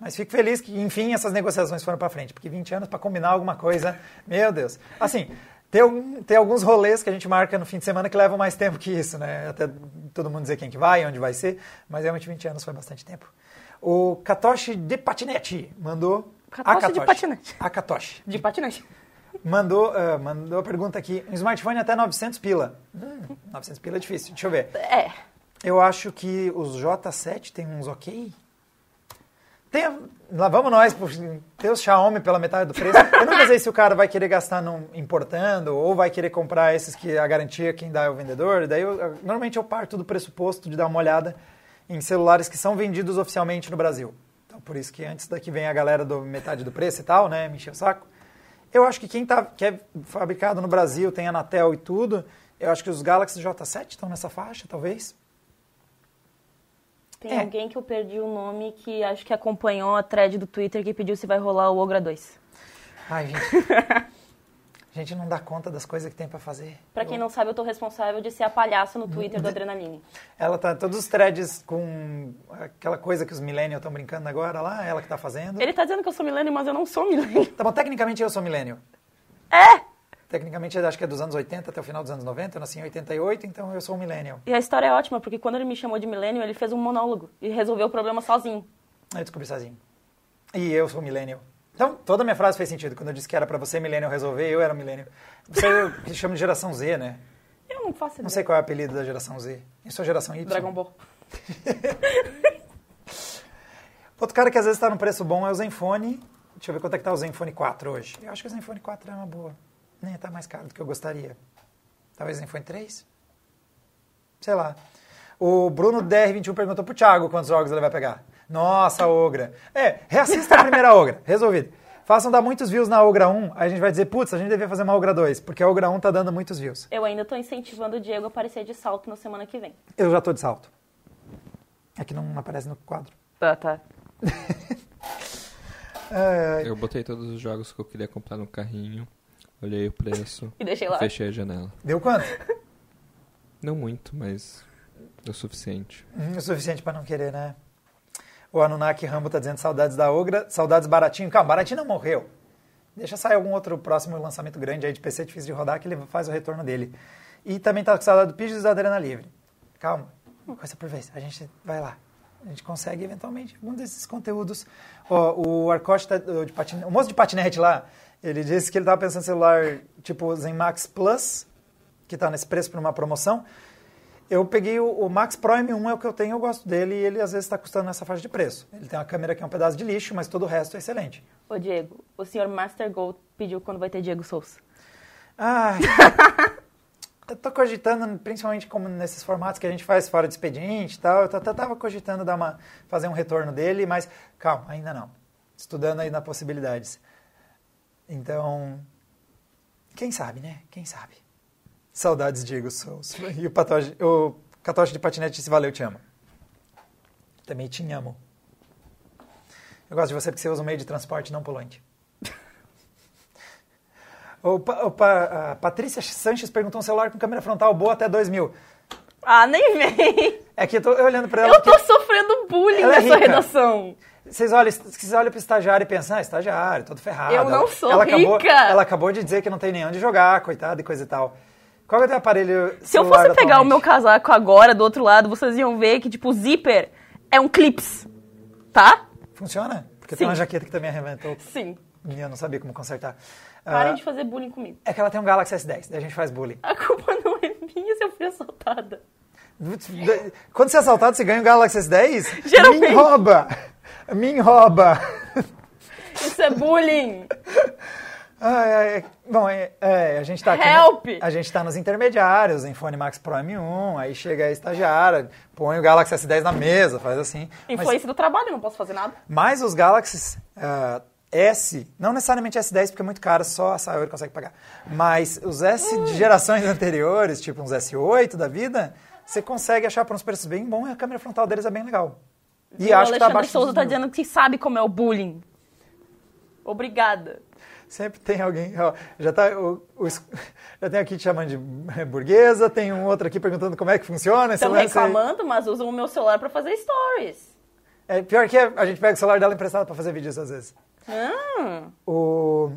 Mas 0.00 0.16
fico 0.16 0.32
feliz 0.32 0.62
que, 0.62 0.80
enfim, 0.80 1.12
essas 1.12 1.30
negociações 1.30 1.84
foram 1.84 1.98
para 1.98 2.08
frente, 2.08 2.32
porque 2.32 2.48
20 2.48 2.74
anos 2.74 2.88
para 2.88 2.98
combinar 2.98 3.28
alguma 3.28 3.54
coisa, 3.54 3.98
meu 4.26 4.50
Deus. 4.50 4.78
Assim, 4.98 5.30
tem, 5.70 6.22
tem 6.22 6.38
alguns 6.38 6.62
rolês 6.62 7.02
que 7.02 7.10
a 7.10 7.12
gente 7.12 7.28
marca 7.28 7.58
no 7.58 7.66
fim 7.66 7.76
de 7.76 7.84
semana 7.84 8.08
que 8.08 8.16
levam 8.16 8.38
mais 8.38 8.56
tempo 8.56 8.78
que 8.78 8.90
isso, 8.90 9.18
né? 9.18 9.46
Até 9.46 9.68
todo 10.14 10.30
mundo 10.30 10.40
dizer 10.40 10.56
quem 10.56 10.70
que 10.70 10.78
vai, 10.78 11.04
onde 11.04 11.18
vai 11.18 11.34
ser, 11.34 11.58
mas 11.86 12.02
realmente 12.02 12.26
20 12.26 12.48
anos 12.48 12.64
foi 12.64 12.72
bastante 12.72 13.04
tempo. 13.04 13.30
O 13.78 14.16
Katoshi 14.24 14.74
de 14.74 14.96
Patinete 14.96 15.70
mandou... 15.78 16.32
Katoshi 16.62 16.92
de 16.92 17.00
patinete. 17.00 17.56
A 17.58 17.68
Katoshi. 17.70 18.22
De 18.26 18.38
patinete. 18.38 18.84
Mandou, 19.44 19.92
ah, 19.92 20.16
mandou 20.18 20.60
a 20.60 20.62
pergunta 20.62 20.98
aqui. 20.98 21.24
Um 21.28 21.34
smartphone 21.34 21.78
até 21.78 21.96
900 21.96 22.38
pila. 22.38 22.78
Hum, 22.94 23.36
900 23.52 23.78
pila 23.80 23.96
é 23.96 24.00
difícil. 24.00 24.32
Deixa 24.32 24.46
eu 24.46 24.50
ver. 24.50 24.68
É. 24.74 25.10
Eu 25.64 25.80
acho 25.80 26.12
que 26.12 26.52
os 26.54 26.76
J7 26.76 27.50
tem 27.52 27.66
uns 27.66 27.88
ok. 27.88 28.32
Tem, 29.70 29.98
lá 30.30 30.48
vamos 30.48 30.70
nós, 30.70 30.94
ter 31.58 31.70
os 31.70 31.82
Xiaomi 31.82 32.20
pela 32.20 32.38
metade 32.38 32.68
do 32.68 32.74
preço. 32.74 32.96
Eu 32.96 33.26
nunca 33.26 33.44
sei 33.48 33.58
se 33.58 33.68
o 33.68 33.72
cara 33.72 33.92
vai 33.96 34.06
querer 34.06 34.28
gastar 34.28 34.62
num, 34.62 34.86
importando 34.94 35.76
ou 35.76 35.96
vai 35.96 36.10
querer 36.10 36.30
comprar 36.30 36.72
esses 36.76 36.94
que 36.94 37.18
a 37.18 37.26
garantia 37.26 37.72
quem 37.72 37.90
dá 37.90 38.04
é 38.04 38.08
o 38.08 38.14
vendedor. 38.14 38.68
Daí, 38.68 38.82
eu- 38.82 39.16
normalmente 39.24 39.56
eu 39.56 39.64
parto 39.64 39.96
do 39.96 40.04
pressuposto 40.04 40.70
de 40.70 40.76
dar 40.76 40.86
uma 40.86 41.00
olhada 41.00 41.34
em 41.88 42.00
celulares 42.00 42.48
que 42.48 42.56
são 42.56 42.76
vendidos 42.76 43.18
oficialmente 43.18 43.68
no 43.68 43.76
Brasil. 43.76 44.14
Por 44.64 44.76
isso 44.76 44.92
que 44.92 45.04
antes 45.04 45.26
daqui 45.28 45.50
vem 45.50 45.66
a 45.66 45.72
galera 45.72 46.04
do 46.04 46.20
metade 46.22 46.64
do 46.64 46.72
preço 46.72 47.00
e 47.00 47.04
tal, 47.04 47.28
né, 47.28 47.48
me 47.48 47.56
encher 47.56 47.70
o 47.70 47.74
saco. 47.74 48.06
Eu 48.72 48.84
acho 48.84 48.98
que 48.98 49.06
quem 49.06 49.24
tá, 49.24 49.44
que 49.44 49.64
é 49.64 49.78
fabricado 50.04 50.60
no 50.60 50.66
Brasil, 50.68 51.12
tem 51.12 51.28
Anatel 51.28 51.74
e 51.74 51.76
tudo, 51.76 52.24
eu 52.58 52.70
acho 52.70 52.82
que 52.82 52.90
os 52.90 53.02
Galaxy 53.02 53.40
J7 53.40 53.90
estão 53.90 54.08
nessa 54.08 54.28
faixa, 54.28 54.66
talvez. 54.68 55.14
Tem 57.20 57.32
É. 57.32 57.40
alguém 57.40 57.68
que 57.68 57.76
eu 57.76 57.82
perdi 57.82 58.18
o 58.20 58.26
nome 58.26 58.72
que 58.72 59.02
acho 59.04 59.24
que 59.24 59.32
acompanhou 59.32 59.94
a 59.96 60.02
thread 60.02 60.36
do 60.38 60.46
Twitter 60.46 60.82
que 60.82 60.92
pediu 60.92 61.16
se 61.16 61.26
vai 61.26 61.38
rolar 61.38 61.70
o 61.70 61.78
Ogra 61.78 62.00
2. 62.00 62.38
Ai, 63.08 63.26
gente. 63.28 63.40
a 64.94 64.98
gente 64.98 65.14
não 65.16 65.26
dá 65.26 65.40
conta 65.40 65.70
das 65.70 65.84
coisas 65.84 66.08
que 66.08 66.14
tem 66.14 66.28
pra 66.28 66.38
fazer. 66.38 66.78
Pra 66.92 67.04
quem 67.04 67.18
não 67.18 67.28
sabe, 67.28 67.50
eu 67.50 67.54
tô 67.54 67.62
responsável 67.64 68.20
de 68.20 68.30
ser 68.30 68.44
a 68.44 68.50
palhaça 68.50 68.96
no 68.98 69.08
Twitter 69.08 69.40
do 69.42 69.48
Adrenaline. 69.48 70.00
Ela 70.38 70.56
tá 70.56 70.74
todos 70.74 70.96
os 70.96 71.08
threads 71.08 71.64
com 71.66 72.32
aquela 72.50 72.96
coisa 72.96 73.26
que 73.26 73.32
os 73.32 73.40
millennials 73.40 73.80
estão 73.80 73.92
brincando 73.92 74.28
agora 74.28 74.60
lá, 74.60 74.84
ela 74.84 75.02
que 75.02 75.08
tá 75.08 75.18
fazendo. 75.18 75.60
Ele 75.60 75.72
tá 75.72 75.82
dizendo 75.82 76.02
que 76.02 76.08
eu 76.08 76.12
sou 76.12 76.24
milênio, 76.24 76.52
mas 76.52 76.66
eu 76.66 76.72
não 76.72 76.86
sou 76.86 77.08
milênio. 77.08 77.44
Tá 77.46 77.64
bom, 77.64 77.72
tecnicamente 77.72 78.22
eu 78.22 78.30
sou 78.30 78.40
millennial. 78.40 78.78
É! 79.50 79.80
Tecnicamente 80.28 80.78
eu 80.78 80.86
acho 80.86 80.96
que 80.96 81.04
é 81.04 81.06
dos 81.06 81.20
anos 81.20 81.34
80 81.34 81.70
até 81.70 81.80
o 81.80 81.84
final 81.84 82.02
dos 82.02 82.10
anos 82.10 82.24
90, 82.24 82.56
eu 82.56 82.60
nasci 82.60 82.78
em 82.78 82.82
88, 82.82 83.46
então 83.46 83.74
eu 83.74 83.80
sou 83.80 83.96
um 83.96 83.98
millennial. 83.98 84.40
E 84.46 84.54
a 84.54 84.58
história 84.58 84.86
é 84.86 84.92
ótima, 84.92 85.20
porque 85.20 85.38
quando 85.38 85.56
ele 85.56 85.64
me 85.64 85.76
chamou 85.76 85.98
de 85.98 86.06
milênio, 86.06 86.42
ele 86.42 86.54
fez 86.54 86.72
um 86.72 86.78
monólogo 86.78 87.30
e 87.40 87.48
resolveu 87.48 87.86
o 87.86 87.90
problema 87.90 88.20
sozinho. 88.20 88.66
Eu 89.14 89.20
descobri 89.20 89.46
sozinho. 89.46 89.76
E 90.52 90.72
eu 90.72 90.88
sou 90.88 91.02
millennial. 91.02 91.40
Então, 91.74 91.96
toda 91.96 92.22
a 92.22 92.24
minha 92.24 92.36
frase 92.36 92.56
fez 92.56 92.68
sentido. 92.68 92.94
Quando 92.94 93.08
eu 93.08 93.14
disse 93.14 93.26
que 93.26 93.34
era 93.34 93.46
pra 93.46 93.58
você, 93.58 93.80
millennial, 93.80 94.10
resolver, 94.10 94.48
eu 94.48 94.60
era 94.60 94.72
millennial. 94.72 95.08
Você 95.48 95.66
é 95.66 95.84
o 95.84 95.92
que 96.02 96.14
chama 96.14 96.34
de 96.34 96.40
geração 96.40 96.72
Z, 96.72 96.96
né? 96.96 97.18
Eu 97.68 97.82
não 97.82 97.92
faço 97.92 98.14
ideia. 98.14 98.22
Não 98.22 98.30
sei 98.30 98.44
qual 98.44 98.56
é 98.56 98.60
o 98.60 98.62
apelido 98.62 98.94
da 98.94 99.04
geração 99.04 99.38
Z. 99.40 99.60
Eu 99.84 99.90
sou 99.90 100.04
geração 100.04 100.36
Y. 100.36 100.44
Dragon 100.44 100.72
Ball. 100.72 100.94
Outro 104.20 104.34
cara 104.34 104.50
que 104.50 104.56
às 104.56 104.64
vezes 104.64 104.76
está 104.76 104.88
no 104.88 104.96
preço 104.96 105.24
bom 105.24 105.46
é 105.46 105.50
o 105.50 105.54
Zenfone. 105.54 106.20
Deixa 106.54 106.70
eu 106.70 106.74
ver 106.74 106.80
quanto 106.80 106.94
é 106.94 106.98
que 106.98 107.04
tá 107.04 107.12
o 107.12 107.16
Zenfone 107.16 107.52
4 107.52 107.90
hoje. 107.90 108.16
Eu 108.22 108.30
acho 108.30 108.42
que 108.42 108.46
o 108.46 108.50
Zenfone 108.50 108.78
4 108.78 109.10
é 109.10 109.14
uma 109.14 109.26
boa. 109.26 109.54
Nem 110.00 110.16
tá 110.16 110.30
mais 110.30 110.46
caro 110.46 110.68
do 110.68 110.74
que 110.74 110.80
eu 110.80 110.86
gostaria. 110.86 111.36
Talvez 112.16 112.38
o 112.38 112.40
Zenfone 112.40 112.62
3? 112.62 113.04
Sei 114.40 114.54
lá. 114.54 114.76
O 115.38 115.68
Bruno 115.70 116.02
DR21 116.02 116.54
perguntou 116.54 116.84
pro 116.84 116.94
Thiago 116.94 117.28
quantos 117.28 117.48
jogos 117.48 117.72
ele 117.72 117.80
vai 117.80 117.90
pegar. 117.90 118.24
Nossa, 118.48 119.06
Ogra. 119.06 119.52
É, 119.74 120.00
reassista 120.08 120.54
a 120.56 120.62
primeira 120.62 120.94
Ogra. 120.94 121.20
Resolvido. 121.24 121.72
Façam 122.04 122.30
dar 122.30 122.42
muitos 122.42 122.68
views 122.68 122.86
na 122.86 123.02
Ogra 123.02 123.28
1, 123.30 123.52
aí 123.54 123.66
a 123.66 123.68
gente 123.70 123.80
vai 123.80 123.90
dizer, 123.90 124.04
putz, 124.06 124.34
a 124.34 124.38
gente 124.38 124.50
devia 124.50 124.68
fazer 124.68 124.82
uma 124.82 124.94
Ogra 124.94 125.14
2, 125.14 125.40
porque 125.40 125.62
a 125.62 125.68
Ogra 125.68 125.88
1 125.88 126.00
tá 126.00 126.10
dando 126.10 126.30
muitos 126.30 126.58
views. 126.58 126.86
Eu 126.90 127.02
ainda 127.04 127.24
tô 127.24 127.34
incentivando 127.34 127.96
o 127.96 128.00
Diego 128.00 128.26
a 128.26 128.28
aparecer 128.28 128.62
de 128.62 128.74
salto 128.74 129.08
na 129.08 129.16
semana 129.16 129.46
que 129.46 129.58
vem. 129.58 129.74
Eu 129.96 130.10
já 130.10 130.20
tô 130.20 130.30
de 130.32 130.40
salto. 130.40 130.70
É 131.98 132.04
que 132.04 132.12
não 132.12 132.38
aparece 132.38 132.68
no 132.68 132.76
quadro. 132.76 133.10
Tá, 133.40 133.56
tá. 133.56 133.80
Ai, 136.10 136.46
ai. 136.56 136.68
Eu 136.68 136.76
botei 136.76 137.02
todos 137.02 137.26
os 137.28 137.40
jogos 137.40 137.72
que 137.72 137.80
eu 137.80 137.84
queria 137.84 138.06
comprar 138.06 138.36
no 138.36 138.46
carrinho, 138.46 139.08
olhei 139.60 139.88
o 139.88 139.92
preço, 139.92 140.52
E 140.60 140.64
deixei 140.64 140.88
lá. 140.88 140.98
fechei 140.98 141.28
a 141.28 141.30
janela. 141.32 141.72
Deu 141.82 142.00
quanto? 142.00 142.24
Não 143.62 143.74
muito, 143.74 144.14
mas 144.14 144.62
o 145.28 145.32
suficiente. 145.32 146.06
Hum, 146.16 146.36
o 146.36 146.40
suficiente 146.40 146.82
pra 146.82 146.92
não 146.92 147.02
querer, 147.02 147.32
né? 147.32 147.56
O 148.54 148.62
Anunnaki 148.62 149.04
Rambo 149.04 149.28
tá 149.28 149.40
dizendo 149.40 149.58
saudades 149.58 149.96
da 149.96 150.12
Ogra, 150.12 150.46
saudades 150.48 150.86
baratinho. 150.86 151.28
Calma, 151.28 151.48
baratinho 151.48 151.78
não 151.78 151.84
morreu. 151.84 152.30
Deixa 152.94 153.16
sair 153.16 153.34
algum 153.34 153.50
outro 153.50 153.76
próximo 153.76 154.16
lançamento 154.16 154.60
grande 154.60 154.86
aí 154.86 154.92
de 154.92 155.00
PC 155.00 155.24
difícil 155.24 155.48
de 155.48 155.52
rodar 155.52 155.80
que 155.80 155.88
ele 155.88 155.96
faz 156.06 156.28
o 156.28 156.30
retorno 156.30 156.62
dele. 156.62 156.94
E 157.44 157.58
também 157.58 157.82
tá 157.82 157.96
com 157.98 158.04
saudade 158.04 158.30
do 158.30 158.36
Pidgeys 158.36 158.60
e 158.60 158.62
da 158.62 158.70
Adrena 158.70 158.96
Livre. 158.96 159.26
Calma, 159.80 160.06
uma 160.46 160.56
coisa 160.56 160.76
por 160.76 160.88
vez. 160.88 161.10
A 161.16 161.18
gente 161.18 161.50
vai 161.64 161.80
lá. 161.80 161.96
A 162.46 162.48
gente 162.48 162.62
consegue 162.62 163.02
eventualmente 163.02 163.56
algum 163.60 163.74
desses 163.74 164.06
conteúdos. 164.06 164.64
Ó, 165.10 165.34
o 165.34 165.70
Arcote 165.72 166.06
tá, 166.06 166.18
de 166.18 166.52
patin... 166.52 166.76
o 166.84 166.92
moço 166.92 167.08
de 167.08 167.14
patinete 167.14 167.58
lá, 167.58 167.86
ele 168.22 168.44
disse 168.44 168.70
que 168.70 168.78
ele 168.78 168.84
tava 168.84 168.98
pensando 168.98 169.22
em 169.22 169.24
celular 169.24 169.78
tipo 170.00 170.32
Zen 170.36 170.54
Max 170.54 170.86
Plus, 170.86 171.44
que 172.06 172.16
tá 172.16 172.30
nesse 172.30 172.46
preço 172.46 172.70
por 172.70 172.78
uma 172.78 172.92
promoção. 172.92 173.44
Eu 174.30 174.44
peguei 174.44 174.80
o, 174.80 174.90
o 174.90 175.08
Max 175.10 175.36
Pro 175.36 175.52
M1, 175.52 175.90
é 175.90 175.94
o 175.94 175.98
que 175.98 176.06
eu 176.06 176.12
tenho, 176.12 176.32
eu 176.32 176.38
gosto 176.38 176.66
dele, 176.68 176.94
e 176.94 176.98
ele 177.04 177.20
às 177.20 177.32
vezes 177.32 177.44
está 177.44 177.58
custando 177.58 177.86
nessa 177.86 178.04
faixa 178.04 178.22
de 178.22 178.28
preço. 178.28 178.66
Ele 178.72 178.88
tem 178.88 178.98
uma 178.98 179.04
câmera 179.04 179.34
que 179.34 179.42
é 179.42 179.46
um 179.46 179.50
pedaço 179.50 179.76
de 179.76 179.84
lixo, 179.84 180.14
mas 180.14 180.26
todo 180.26 180.44
o 180.44 180.46
resto 180.46 180.76
é 180.76 180.78
excelente. 180.78 181.24
Ô, 181.48 181.58
Diego, 181.58 182.02
o 182.16 182.24
senhor 182.24 182.48
Master 182.48 182.90
Gold 182.90 183.18
pediu 183.36 183.60
quando 183.60 183.78
vai 183.78 183.90
ter 183.90 184.00
Diego 184.00 184.24
Souza. 184.24 184.58
Ai. 185.36 185.80
eu 187.28 187.36
tô 187.36 187.50
cogitando, 187.50 188.18
principalmente 188.18 188.66
como 188.66 188.88
nesses 188.88 189.22
formatos 189.22 189.58
que 189.58 189.66
a 189.66 189.70
gente 189.70 189.84
faz 189.84 190.08
fora 190.08 190.26
de 190.26 190.34
expediente 190.34 190.96
e 190.96 191.00
tal, 191.00 191.22
eu 191.22 191.28
t- 191.28 191.54
tava 191.54 191.76
cogitando 191.76 192.24
dar 192.24 192.34
uma, 192.36 192.58
fazer 192.88 193.08
um 193.08 193.12
retorno 193.12 193.52
dele, 193.52 193.84
mas 193.86 194.08
calma, 194.38 194.66
ainda 194.68 194.94
não. 194.94 195.10
Estudando 195.56 196.00
aí 196.00 196.10
nas 196.10 196.24
possibilidades. 196.24 196.98
Então, 198.08 198.80
quem 199.94 200.10
sabe, 200.10 200.40
né? 200.40 200.62
Quem 200.70 200.84
sabe? 200.84 201.14
Saudades, 201.98 202.44
Diego 202.44 202.70
Souza. 202.72 203.16
E 203.38 203.46
o, 203.46 203.50
patoge, 203.50 203.96
o 204.02 204.34
Catoche 204.64 204.92
de 204.92 204.98
Patinete 204.98 205.36
disse, 205.36 205.48
valeu, 205.48 205.70
te 205.70 205.80
amo. 205.82 206.00
Também 207.46 207.68
te 207.68 207.88
amo. 207.92 208.16
Eu 209.88 209.96
gosto 209.96 210.08
de 210.08 210.14
você 210.14 210.30
porque 210.32 210.42
você 210.42 210.48
usa 210.48 210.60
um 210.60 210.64
meio 210.64 210.76
de 210.76 210.84
transporte 210.84 211.32
não 211.32 211.42
poluente. 211.42 211.80
O, 214.42 214.58
Pa- 214.60 214.84
o 214.84 214.90
Pa- 214.90 215.52
a 215.52 215.56
Patrícia 215.56 216.02
Sanches 216.02 216.50
perguntou 216.50 216.78
um 216.78 216.82
celular 216.82 217.10
com 217.10 217.18
câmera 217.18 217.40
frontal 217.40 217.72
boa 217.72 217.94
até 217.94 218.06
2000. 218.10 218.52
Ah, 219.22 219.46
nem 219.46 219.74
vem. 219.78 220.40
É 220.54 220.66
que 220.68 220.76
eu 220.76 220.82
tô 220.82 220.90
olhando 221.02 221.28
pra 221.28 221.42
ela 221.42 221.56
Eu 221.56 221.62
tô 221.62 221.76
sofrendo 221.80 222.46
bullying 222.48 222.82
Ela 222.82 222.96
é 222.96 223.00
nessa 223.00 223.14
rica. 223.14 223.26
redação. 223.26 223.96
vocês 224.24 224.52
olham, 224.52 224.70
vocês 224.70 225.12
olham 225.14 225.30
pro 225.30 225.38
estagiário 225.38 225.82
e 225.82 225.86
pensam, 225.86 226.16
ah, 226.16 226.20
estagiário, 226.20 226.84
todo 226.84 227.00
ferrado. 227.00 227.34
Eu 227.34 227.44
não 227.44 227.60
Ela- 227.60 227.68
sou 227.68 227.90
ela 227.90 228.04
Acabou, 228.04 228.36
rica. 228.36 228.52
ela 228.52 228.82
acabou 228.82 229.10
de 229.12 229.24
dizer 229.24 229.40
que 229.42 229.48
não 229.50 229.58
tem 229.58 229.72
nem 229.72 229.86
onde 229.86 229.98
jogar, 229.98 230.42
coitado 230.42 230.80
e 230.80 230.84
coisa 230.84 231.04
e 231.04 231.06
tal. 231.06 231.36
Qual 231.86 232.00
é 232.02 232.04
o 232.04 232.08
teu 232.08 232.16
aparelho 232.16 232.76
Se 232.80 232.96
eu 232.98 233.04
fosse 233.04 233.34
pegar 233.34 233.60
o 233.60 233.64
meu 233.64 233.80
casaco 233.80 234.32
agora, 234.32 234.74
do 234.74 234.82
outro 234.82 235.02
lado, 235.02 235.28
vocês 235.28 235.56
iam 235.56 235.78
ver 235.78 236.00
que, 236.00 236.08
tipo, 236.08 236.30
o 236.30 236.32
zíper 236.32 236.90
é 237.30 237.38
um 237.38 237.48
clips. 237.48 238.06
Tá? 238.72 239.06
Funciona? 239.34 239.88
Porque 240.00 240.14
Sim. 240.14 240.20
tem 240.20 240.28
uma 240.28 240.34
jaqueta 240.34 240.64
que 240.64 240.70
também 240.70 240.90
arrebentou. 240.90 241.36
Sim. 241.38 241.76
E 242.08 242.20
eu 242.20 242.28
não 242.28 242.36
sabia 242.36 242.60
como 242.60 242.72
consertar. 242.72 243.16
Ah, 243.64 243.72
Parem 243.72 243.94
de 243.94 244.02
fazer 244.02 244.24
bullying 244.24 244.50
comigo. 244.50 244.78
É 244.84 244.92
que 244.92 245.00
ela 245.00 245.10
tem 245.10 245.20
um 245.20 245.24
Galaxy 245.24 245.54
S10, 245.54 245.88
daí 245.88 245.98
a 245.98 246.00
gente 246.00 246.14
faz 246.14 246.30
bullying. 246.30 246.58
A 246.62 246.74
culpa 246.74 247.14
não 247.24 247.36
é 247.38 247.54
minha 247.74 247.96
se 247.96 248.04
eu 248.04 248.10
fui 248.12 248.26
assaltada. 248.26 249.02
Quando 250.52 250.68
você 250.68 250.76
é 250.76 250.80
assaltado, 250.80 251.16
você 251.16 251.24
ganha 251.24 251.40
um 251.40 251.44
Galaxy 251.44 251.78
S10? 251.78 252.46
Geralmente. 252.46 252.80
Me 252.80 252.94
rouba! 252.94 253.48
Me 254.12 254.40
rouba! 254.40 255.00
Isso 256.14 256.42
é 256.42 256.50
bullying. 256.50 257.26
Ai, 258.40 258.72
ai, 258.96 259.04
bom, 259.30 259.48
é, 259.48 259.70
é, 259.80 260.18
a 260.18 260.22
gente 260.22 260.42
tá 260.44 260.54
aqui. 260.54 260.68
Help! 260.68 261.06
A 261.20 261.30
gente 261.30 261.50
tá 261.50 261.64
nos 261.64 261.76
intermediários, 261.76 262.64
em 262.64 262.74
Fone 262.74 262.96
Max 262.96 263.16
Pro 263.16 263.32
M1, 263.34 263.98
aí 263.98 264.14
chega 264.14 264.46
a 264.46 264.50
estagiária, 264.50 265.30
põe 265.54 265.78
o 265.78 265.82
Galaxy 265.82 266.14
S10 266.14 266.42
na 266.42 266.52
mesa, 266.52 266.98
faz 267.00 267.16
assim. 267.18 267.48
Influência 267.68 268.06
do 268.06 268.12
trabalho, 268.14 268.50
não 268.50 268.60
posso 268.60 268.76
fazer 268.76 268.92
nada. 268.92 269.14
mas 269.28 269.62
os 269.62 269.72
Galaxies 269.72 270.36
ah, 270.56 271.00
S, 271.32 271.86
não 271.98 272.12
necessariamente 272.12 272.58
S10 272.58 272.88
porque 272.88 273.02
é 273.02 273.04
muito 273.04 273.20
caro, 273.20 273.44
só 273.44 273.72
a 273.72 273.78
Saori 273.78 274.10
consegue 274.10 274.32
pagar. 274.32 274.52
Mas 274.86 275.40
os 275.42 275.62
S 275.62 275.94
Hum. 275.96 276.04
de 276.04 276.14
gerações 276.14 276.64
anteriores, 276.64 277.40
tipo 277.40 277.62
uns 277.62 277.70
S8 277.70 278.36
da 278.36 278.46
vida, 278.48 278.94
você 279.24 279.40
consegue 279.40 279.86
achar 279.86 280.04
por 280.04 280.14
uns 280.14 280.22
preços 280.22 280.44
bem 280.46 280.64
bons 280.66 280.88
e 280.88 280.90
a 280.90 280.96
câmera 280.96 281.18
frontal 281.18 281.46
deles 281.46 281.64
é 281.64 281.70
bem 281.70 281.82
legal. 281.84 282.18
E 282.78 282.88
o 282.90 282.96
acho 282.96 283.12
que 283.12 283.18
tá 283.18 283.24
Alexandre 283.24 283.24
abaixo 283.24 283.50
Souza 283.52 283.72
tá 283.72 283.80
mil. 283.80 283.88
dizendo 283.88 284.10
que 284.10 284.24
sabe 284.24 284.58
como 284.58 284.76
é 284.76 284.82
o 284.82 284.88
bullying. 284.88 285.40
Obrigada. 286.64 287.40
Sempre 287.88 288.20
tem 288.20 288.40
alguém. 288.40 288.74
ó, 288.80 288.92
já, 289.18 289.32
tá, 289.32 289.58
o, 289.58 289.82
o 289.96 290.08
já 290.08 290.90
tem 290.90 290.98
aqui 291.00 291.16
te 291.16 291.22
chamando 291.22 291.48
de 291.48 291.56
burguesa, 292.04 292.68
tem 292.68 292.92
um 292.92 293.04
outro 293.04 293.26
aqui 293.26 293.38
perguntando 293.38 293.76
como 293.76 293.90
é 293.90 293.98
que 293.98 294.06
funciona. 294.06 294.54
esse 294.54 294.64
Estão 294.64 294.70
lance 294.70 294.98
aí. 294.98 295.04
reclamando, 295.04 295.46
mas 295.46 295.66
usam 295.66 295.88
o 295.88 295.92
meu 295.92 296.08
celular 296.08 296.38
pra 296.38 296.48
fazer 296.48 296.76
stories. 296.76 297.54
É, 298.06 298.20
pior 298.22 298.48
que 298.48 298.58
a 298.58 298.84
gente 298.86 299.00
pega 299.00 299.14
o 299.14 299.16
celular 299.16 299.40
dela 299.40 299.54
emprestado 299.54 299.86
para 299.86 299.94
fazer 299.94 300.12
vídeos 300.12 300.38
às 300.38 300.50
vezes. 300.50 300.74
Hum. 301.08 301.90
O, 302.06 302.72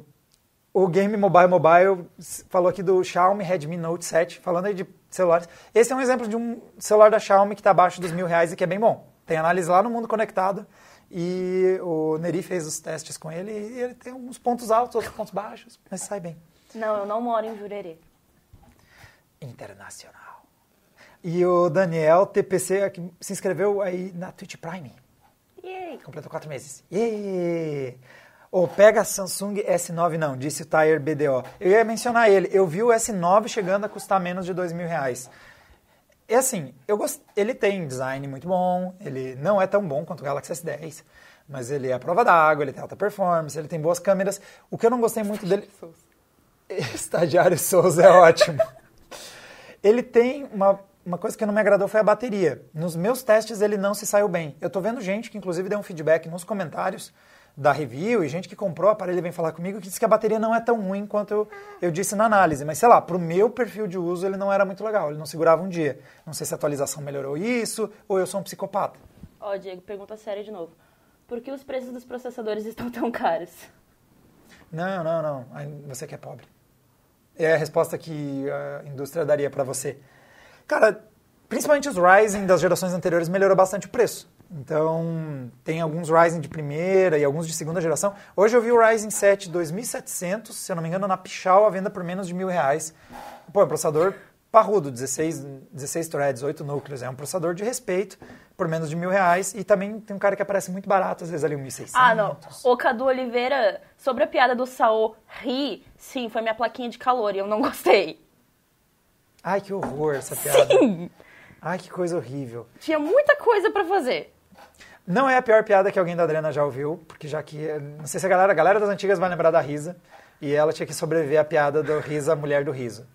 o 0.73 0.87
Game 0.87 1.15
Mobile 1.17 1.47
Mobile 1.47 2.07
falou 2.49 2.69
aqui 2.69 2.81
do 2.83 3.03
Xiaomi 3.03 3.43
Redmi 3.43 3.77
Note 3.77 4.05
7, 4.05 4.39
falando 4.39 4.67
aí 4.67 4.73
de 4.73 4.85
celulares. 5.09 5.47
Esse 5.73 5.91
é 5.91 5.95
um 5.95 6.01
exemplo 6.01 6.27
de 6.27 6.35
um 6.35 6.61
celular 6.77 7.09
da 7.09 7.19
Xiaomi 7.19 7.55
que 7.55 7.61
está 7.61 7.71
abaixo 7.71 7.99
dos 7.99 8.11
mil 8.11 8.25
reais 8.25 8.53
e 8.53 8.55
que 8.55 8.63
é 8.63 8.67
bem 8.67 8.79
bom. 8.79 9.07
Tem 9.25 9.37
análise 9.37 9.69
lá 9.69 9.83
no 9.83 9.89
Mundo 9.89 10.07
Conectado 10.07 10.65
e 11.09 11.79
o 11.81 12.17
Neri 12.17 12.41
fez 12.43 12.65
os 12.67 12.79
testes 12.79 13.17
com 13.17 13.31
ele 13.31 13.51
e 13.51 13.79
ele 13.79 13.93
tem 13.93 14.13
alguns 14.13 14.37
pontos 14.37 14.71
altos, 14.71 14.95
outros 14.95 15.13
pontos 15.13 15.33
baixos, 15.33 15.79
mas 15.89 16.01
sai 16.01 16.19
bem. 16.19 16.37
Não, 16.75 16.97
eu 16.97 17.05
não 17.05 17.21
moro 17.21 17.45
em 17.45 17.57
Jurerê. 17.57 17.97
Internacional. 19.41 20.43
E 21.23 21.45
o 21.45 21.69
Daniel 21.69 22.25
TPC 22.25 22.83
aqui 22.83 23.11
se 23.19 23.33
inscreveu 23.33 23.81
aí 23.81 24.11
na 24.13 24.31
Twitch 24.31 24.55
Prime. 24.57 24.93
Yay. 25.63 25.97
Completou 26.03 26.29
quatro 26.29 26.49
meses. 26.49 26.83
Yay! 26.91 27.99
Ou 28.51 28.67
pega 28.67 29.03
Samsung 29.03 29.55
S9 29.55 30.17
não, 30.17 30.37
disse 30.37 30.63
o 30.63 30.65
Tire 30.65 30.99
BDO. 30.99 31.43
Eu 31.59 31.71
ia 31.71 31.83
mencionar 31.83 32.29
ele. 32.29 32.49
Eu 32.51 32.65
vi 32.65 32.81
o 32.81 32.87
S9 32.87 33.47
chegando 33.49 33.85
a 33.85 33.89
custar 33.89 34.19
menos 34.19 34.45
de 34.45 34.53
dois 34.53 34.71
mil 34.71 34.87
reais. 34.87 35.29
E 36.29 36.35
assim, 36.35 36.73
eu 36.87 36.97
gost... 36.97 37.21
ele 37.35 37.53
tem 37.53 37.87
design 37.87 38.27
muito 38.27 38.47
bom, 38.47 38.93
ele 38.99 39.35
não 39.35 39.61
é 39.61 39.67
tão 39.67 39.87
bom 39.87 40.03
quanto 40.03 40.19
o 40.19 40.23
Galaxy 40.23 40.51
S10, 40.51 41.03
mas 41.47 41.71
ele 41.71 41.87
é 41.87 41.93
a 41.93 41.99
prova 41.99 42.25
d'água, 42.25 42.65
ele 42.65 42.73
tem 42.73 42.81
alta 42.81 42.95
performance, 42.97 43.57
ele 43.57 43.67
tem 43.67 43.79
boas 43.79 43.97
câmeras. 43.97 44.41
O 44.69 44.77
que 44.77 44.85
eu 44.85 44.89
não 44.89 44.99
gostei 44.99 45.23
muito 45.23 45.45
dele... 45.45 45.69
Estagiário 46.93 47.57
Souza 47.57 48.03
é 48.03 48.09
ótimo. 48.09 48.61
Ele 49.81 50.03
tem 50.03 50.43
uma, 50.51 50.77
uma 51.05 51.17
coisa 51.17 51.37
que 51.37 51.45
não 51.45 51.53
me 51.53 51.61
agradou 51.61 51.87
foi 51.87 52.01
a 52.01 52.03
bateria. 52.03 52.61
Nos 52.73 52.95
meus 52.95 53.23
testes 53.23 53.61
ele 53.61 53.77
não 53.77 53.93
se 53.93 54.05
saiu 54.05 54.27
bem. 54.27 54.57
Eu 54.59 54.69
tô 54.69 54.81
vendo 54.81 54.99
gente 54.99 55.31
que 55.31 55.37
inclusive 55.37 55.69
deu 55.69 55.79
um 55.79 55.83
feedback 55.83 56.27
nos 56.27 56.43
comentários 56.43 57.13
da 57.57 57.71
review 57.71 58.23
e 58.23 58.29
gente 58.29 58.47
que 58.47 58.55
comprou 58.55 58.87
o 58.87 58.93
aparelho 58.93 59.19
vem 59.19 59.31
falar 59.31 59.51
comigo 59.51 59.79
que 59.79 59.87
disse 59.87 59.97
que 59.97 60.05
a 60.05 60.07
bateria 60.07 60.37
não 60.37 60.53
é 60.53 60.61
tão 60.61 60.79
ruim 60.79 61.07
quanto 61.07 61.33
eu, 61.33 61.47
eu 61.81 61.89
disse 61.89 62.15
na 62.15 62.25
análise. 62.25 62.63
Mas 62.63 62.77
sei 62.77 62.87
lá, 62.87 63.01
pro 63.01 63.17
meu 63.17 63.49
perfil 63.49 63.87
de 63.87 63.97
uso 63.97 64.27
ele 64.27 64.37
não 64.37 64.53
era 64.53 64.63
muito 64.63 64.83
legal, 64.83 65.09
ele 65.09 65.17
não 65.17 65.25
segurava 65.25 65.63
um 65.63 65.67
dia. 65.67 65.99
Não 66.23 66.33
sei 66.33 66.45
se 66.45 66.53
a 66.53 66.57
atualização 66.57 67.01
melhorou 67.01 67.35
isso 67.35 67.91
ou 68.07 68.19
eu 68.19 68.27
sou 68.27 68.39
um 68.39 68.43
psicopata. 68.43 68.99
Ó, 69.41 69.57
Diego, 69.57 69.81
pergunta 69.81 70.15
séria 70.15 70.43
de 70.43 70.51
novo. 70.51 70.71
Por 71.27 71.41
que 71.41 71.51
os 71.51 71.63
preços 71.63 71.91
dos 71.91 72.05
processadores 72.05 72.63
estão 72.67 72.91
tão 72.91 73.09
caros? 73.09 73.51
Não, 74.71 75.03
não, 75.03 75.21
não. 75.23 75.45
Você 75.87 76.05
que 76.05 76.13
é 76.13 76.17
pobre. 76.17 76.45
É 77.35 77.53
a 77.53 77.57
resposta 77.57 77.97
que 77.97 78.45
a 78.49 78.87
indústria 78.87 79.25
daria 79.25 79.49
para 79.49 79.63
você. 79.63 79.97
Cara, 80.67 81.03
principalmente 81.49 81.89
os 81.89 81.95
Ryzen 81.95 82.45
das 82.45 82.61
gerações 82.61 82.93
anteriores 82.93 83.29
melhorou 83.29 83.55
bastante 83.55 83.87
o 83.87 83.89
preço. 83.89 84.29
Então, 84.49 85.51
tem 85.63 85.81
alguns 85.81 86.09
Ryzen 86.09 86.39
de 86.39 86.47
primeira 86.47 87.17
e 87.17 87.23
alguns 87.23 87.45
de 87.47 87.53
segunda 87.53 87.81
geração. 87.81 88.15
Hoje 88.35 88.55
eu 88.55 88.61
vi 88.61 88.71
o 88.71 88.79
Ryzen 88.79 89.09
7 89.09 89.49
2700, 89.49 90.55
se 90.55 90.71
eu 90.71 90.75
não 90.75 90.83
me 90.83 90.89
engano, 90.89 91.07
na 91.07 91.17
Pichal, 91.17 91.65
a 91.65 91.69
venda 91.69 91.89
por 91.89 92.03
menos 92.03 92.27
de 92.27 92.33
mil 92.33 92.47
reais. 92.47 92.93
Pô, 93.51 93.61
é 93.61 93.65
um 93.65 93.67
processador 93.67 94.13
parrudo, 94.51 94.89
16, 94.89 95.39
16 95.71 96.07
threads, 96.07 96.43
8 96.43 96.63
núcleos. 96.63 97.03
É 97.03 97.09
um 97.09 97.15
processador 97.15 97.53
de 97.53 97.63
respeito, 97.63 98.17
por 98.55 98.67
menos 98.67 98.89
de 98.89 98.95
mil 98.95 99.09
reais. 99.09 99.53
E 99.53 99.63
também 99.63 99.99
tem 99.99 100.15
um 100.15 100.19
cara 100.19 100.35
que 100.35 100.41
aparece 100.41 100.71
muito 100.71 100.87
barato, 100.87 101.25
às 101.25 101.29
vezes 101.29 101.43
ali 101.43 101.55
um 101.55 101.63
1.600. 101.63 101.91
Ah, 101.93 102.15
não. 102.15 102.37
O 102.63 102.77
Cadu 102.77 103.05
Oliveira, 103.05 103.81
sobre 103.97 104.23
a 104.23 104.27
piada 104.27 104.55
do 104.55 104.65
Saô 104.65 105.15
ri, 105.41 105.85
sim, 105.97 106.29
foi 106.29 106.41
minha 106.41 106.55
plaquinha 106.55 106.89
de 106.89 106.97
calor 106.97 107.35
e 107.35 107.39
eu 107.39 107.47
não 107.47 107.61
gostei. 107.61 108.25
Ai, 109.43 109.61
que 109.61 109.73
horror 109.73 110.15
essa 110.15 110.35
piada. 110.35 110.65
Sim! 110.67 111.09
Ai, 111.61 111.77
que 111.77 111.89
coisa 111.89 112.17
horrível. 112.17 112.67
Tinha 112.79 112.99
muita 112.99 113.35
coisa 113.35 113.71
pra 113.71 113.83
fazer. 113.85 114.33
Não 115.07 115.29
é 115.29 115.37
a 115.37 115.41
pior 115.41 115.63
piada 115.63 115.89
que 115.89 115.97
alguém 115.97 116.17
da 116.17 116.23
Adriana 116.23 116.51
já 116.51 116.65
ouviu, 116.65 117.01
porque 117.07 117.29
já 117.29 117.41
que. 117.41 117.57
Não 117.97 118.05
sei 118.05 118.19
se 118.19 118.25
a 118.25 118.29
galera, 118.29 118.51
a 118.51 118.55
galera 118.55 118.77
das 118.77 118.89
antigas 118.89 119.17
vai 119.17 119.29
lembrar 119.29 119.51
da 119.51 119.61
Risa. 119.61 119.95
E 120.41 120.53
ela 120.53 120.73
tinha 120.73 120.85
que 120.85 120.93
sobreviver 120.93 121.39
à 121.39 121.45
piada 121.45 121.81
do 121.81 121.97
Risa, 121.99 122.33
a 122.33 122.35
mulher 122.35 122.65
do 122.65 122.71
riso. 122.71 123.07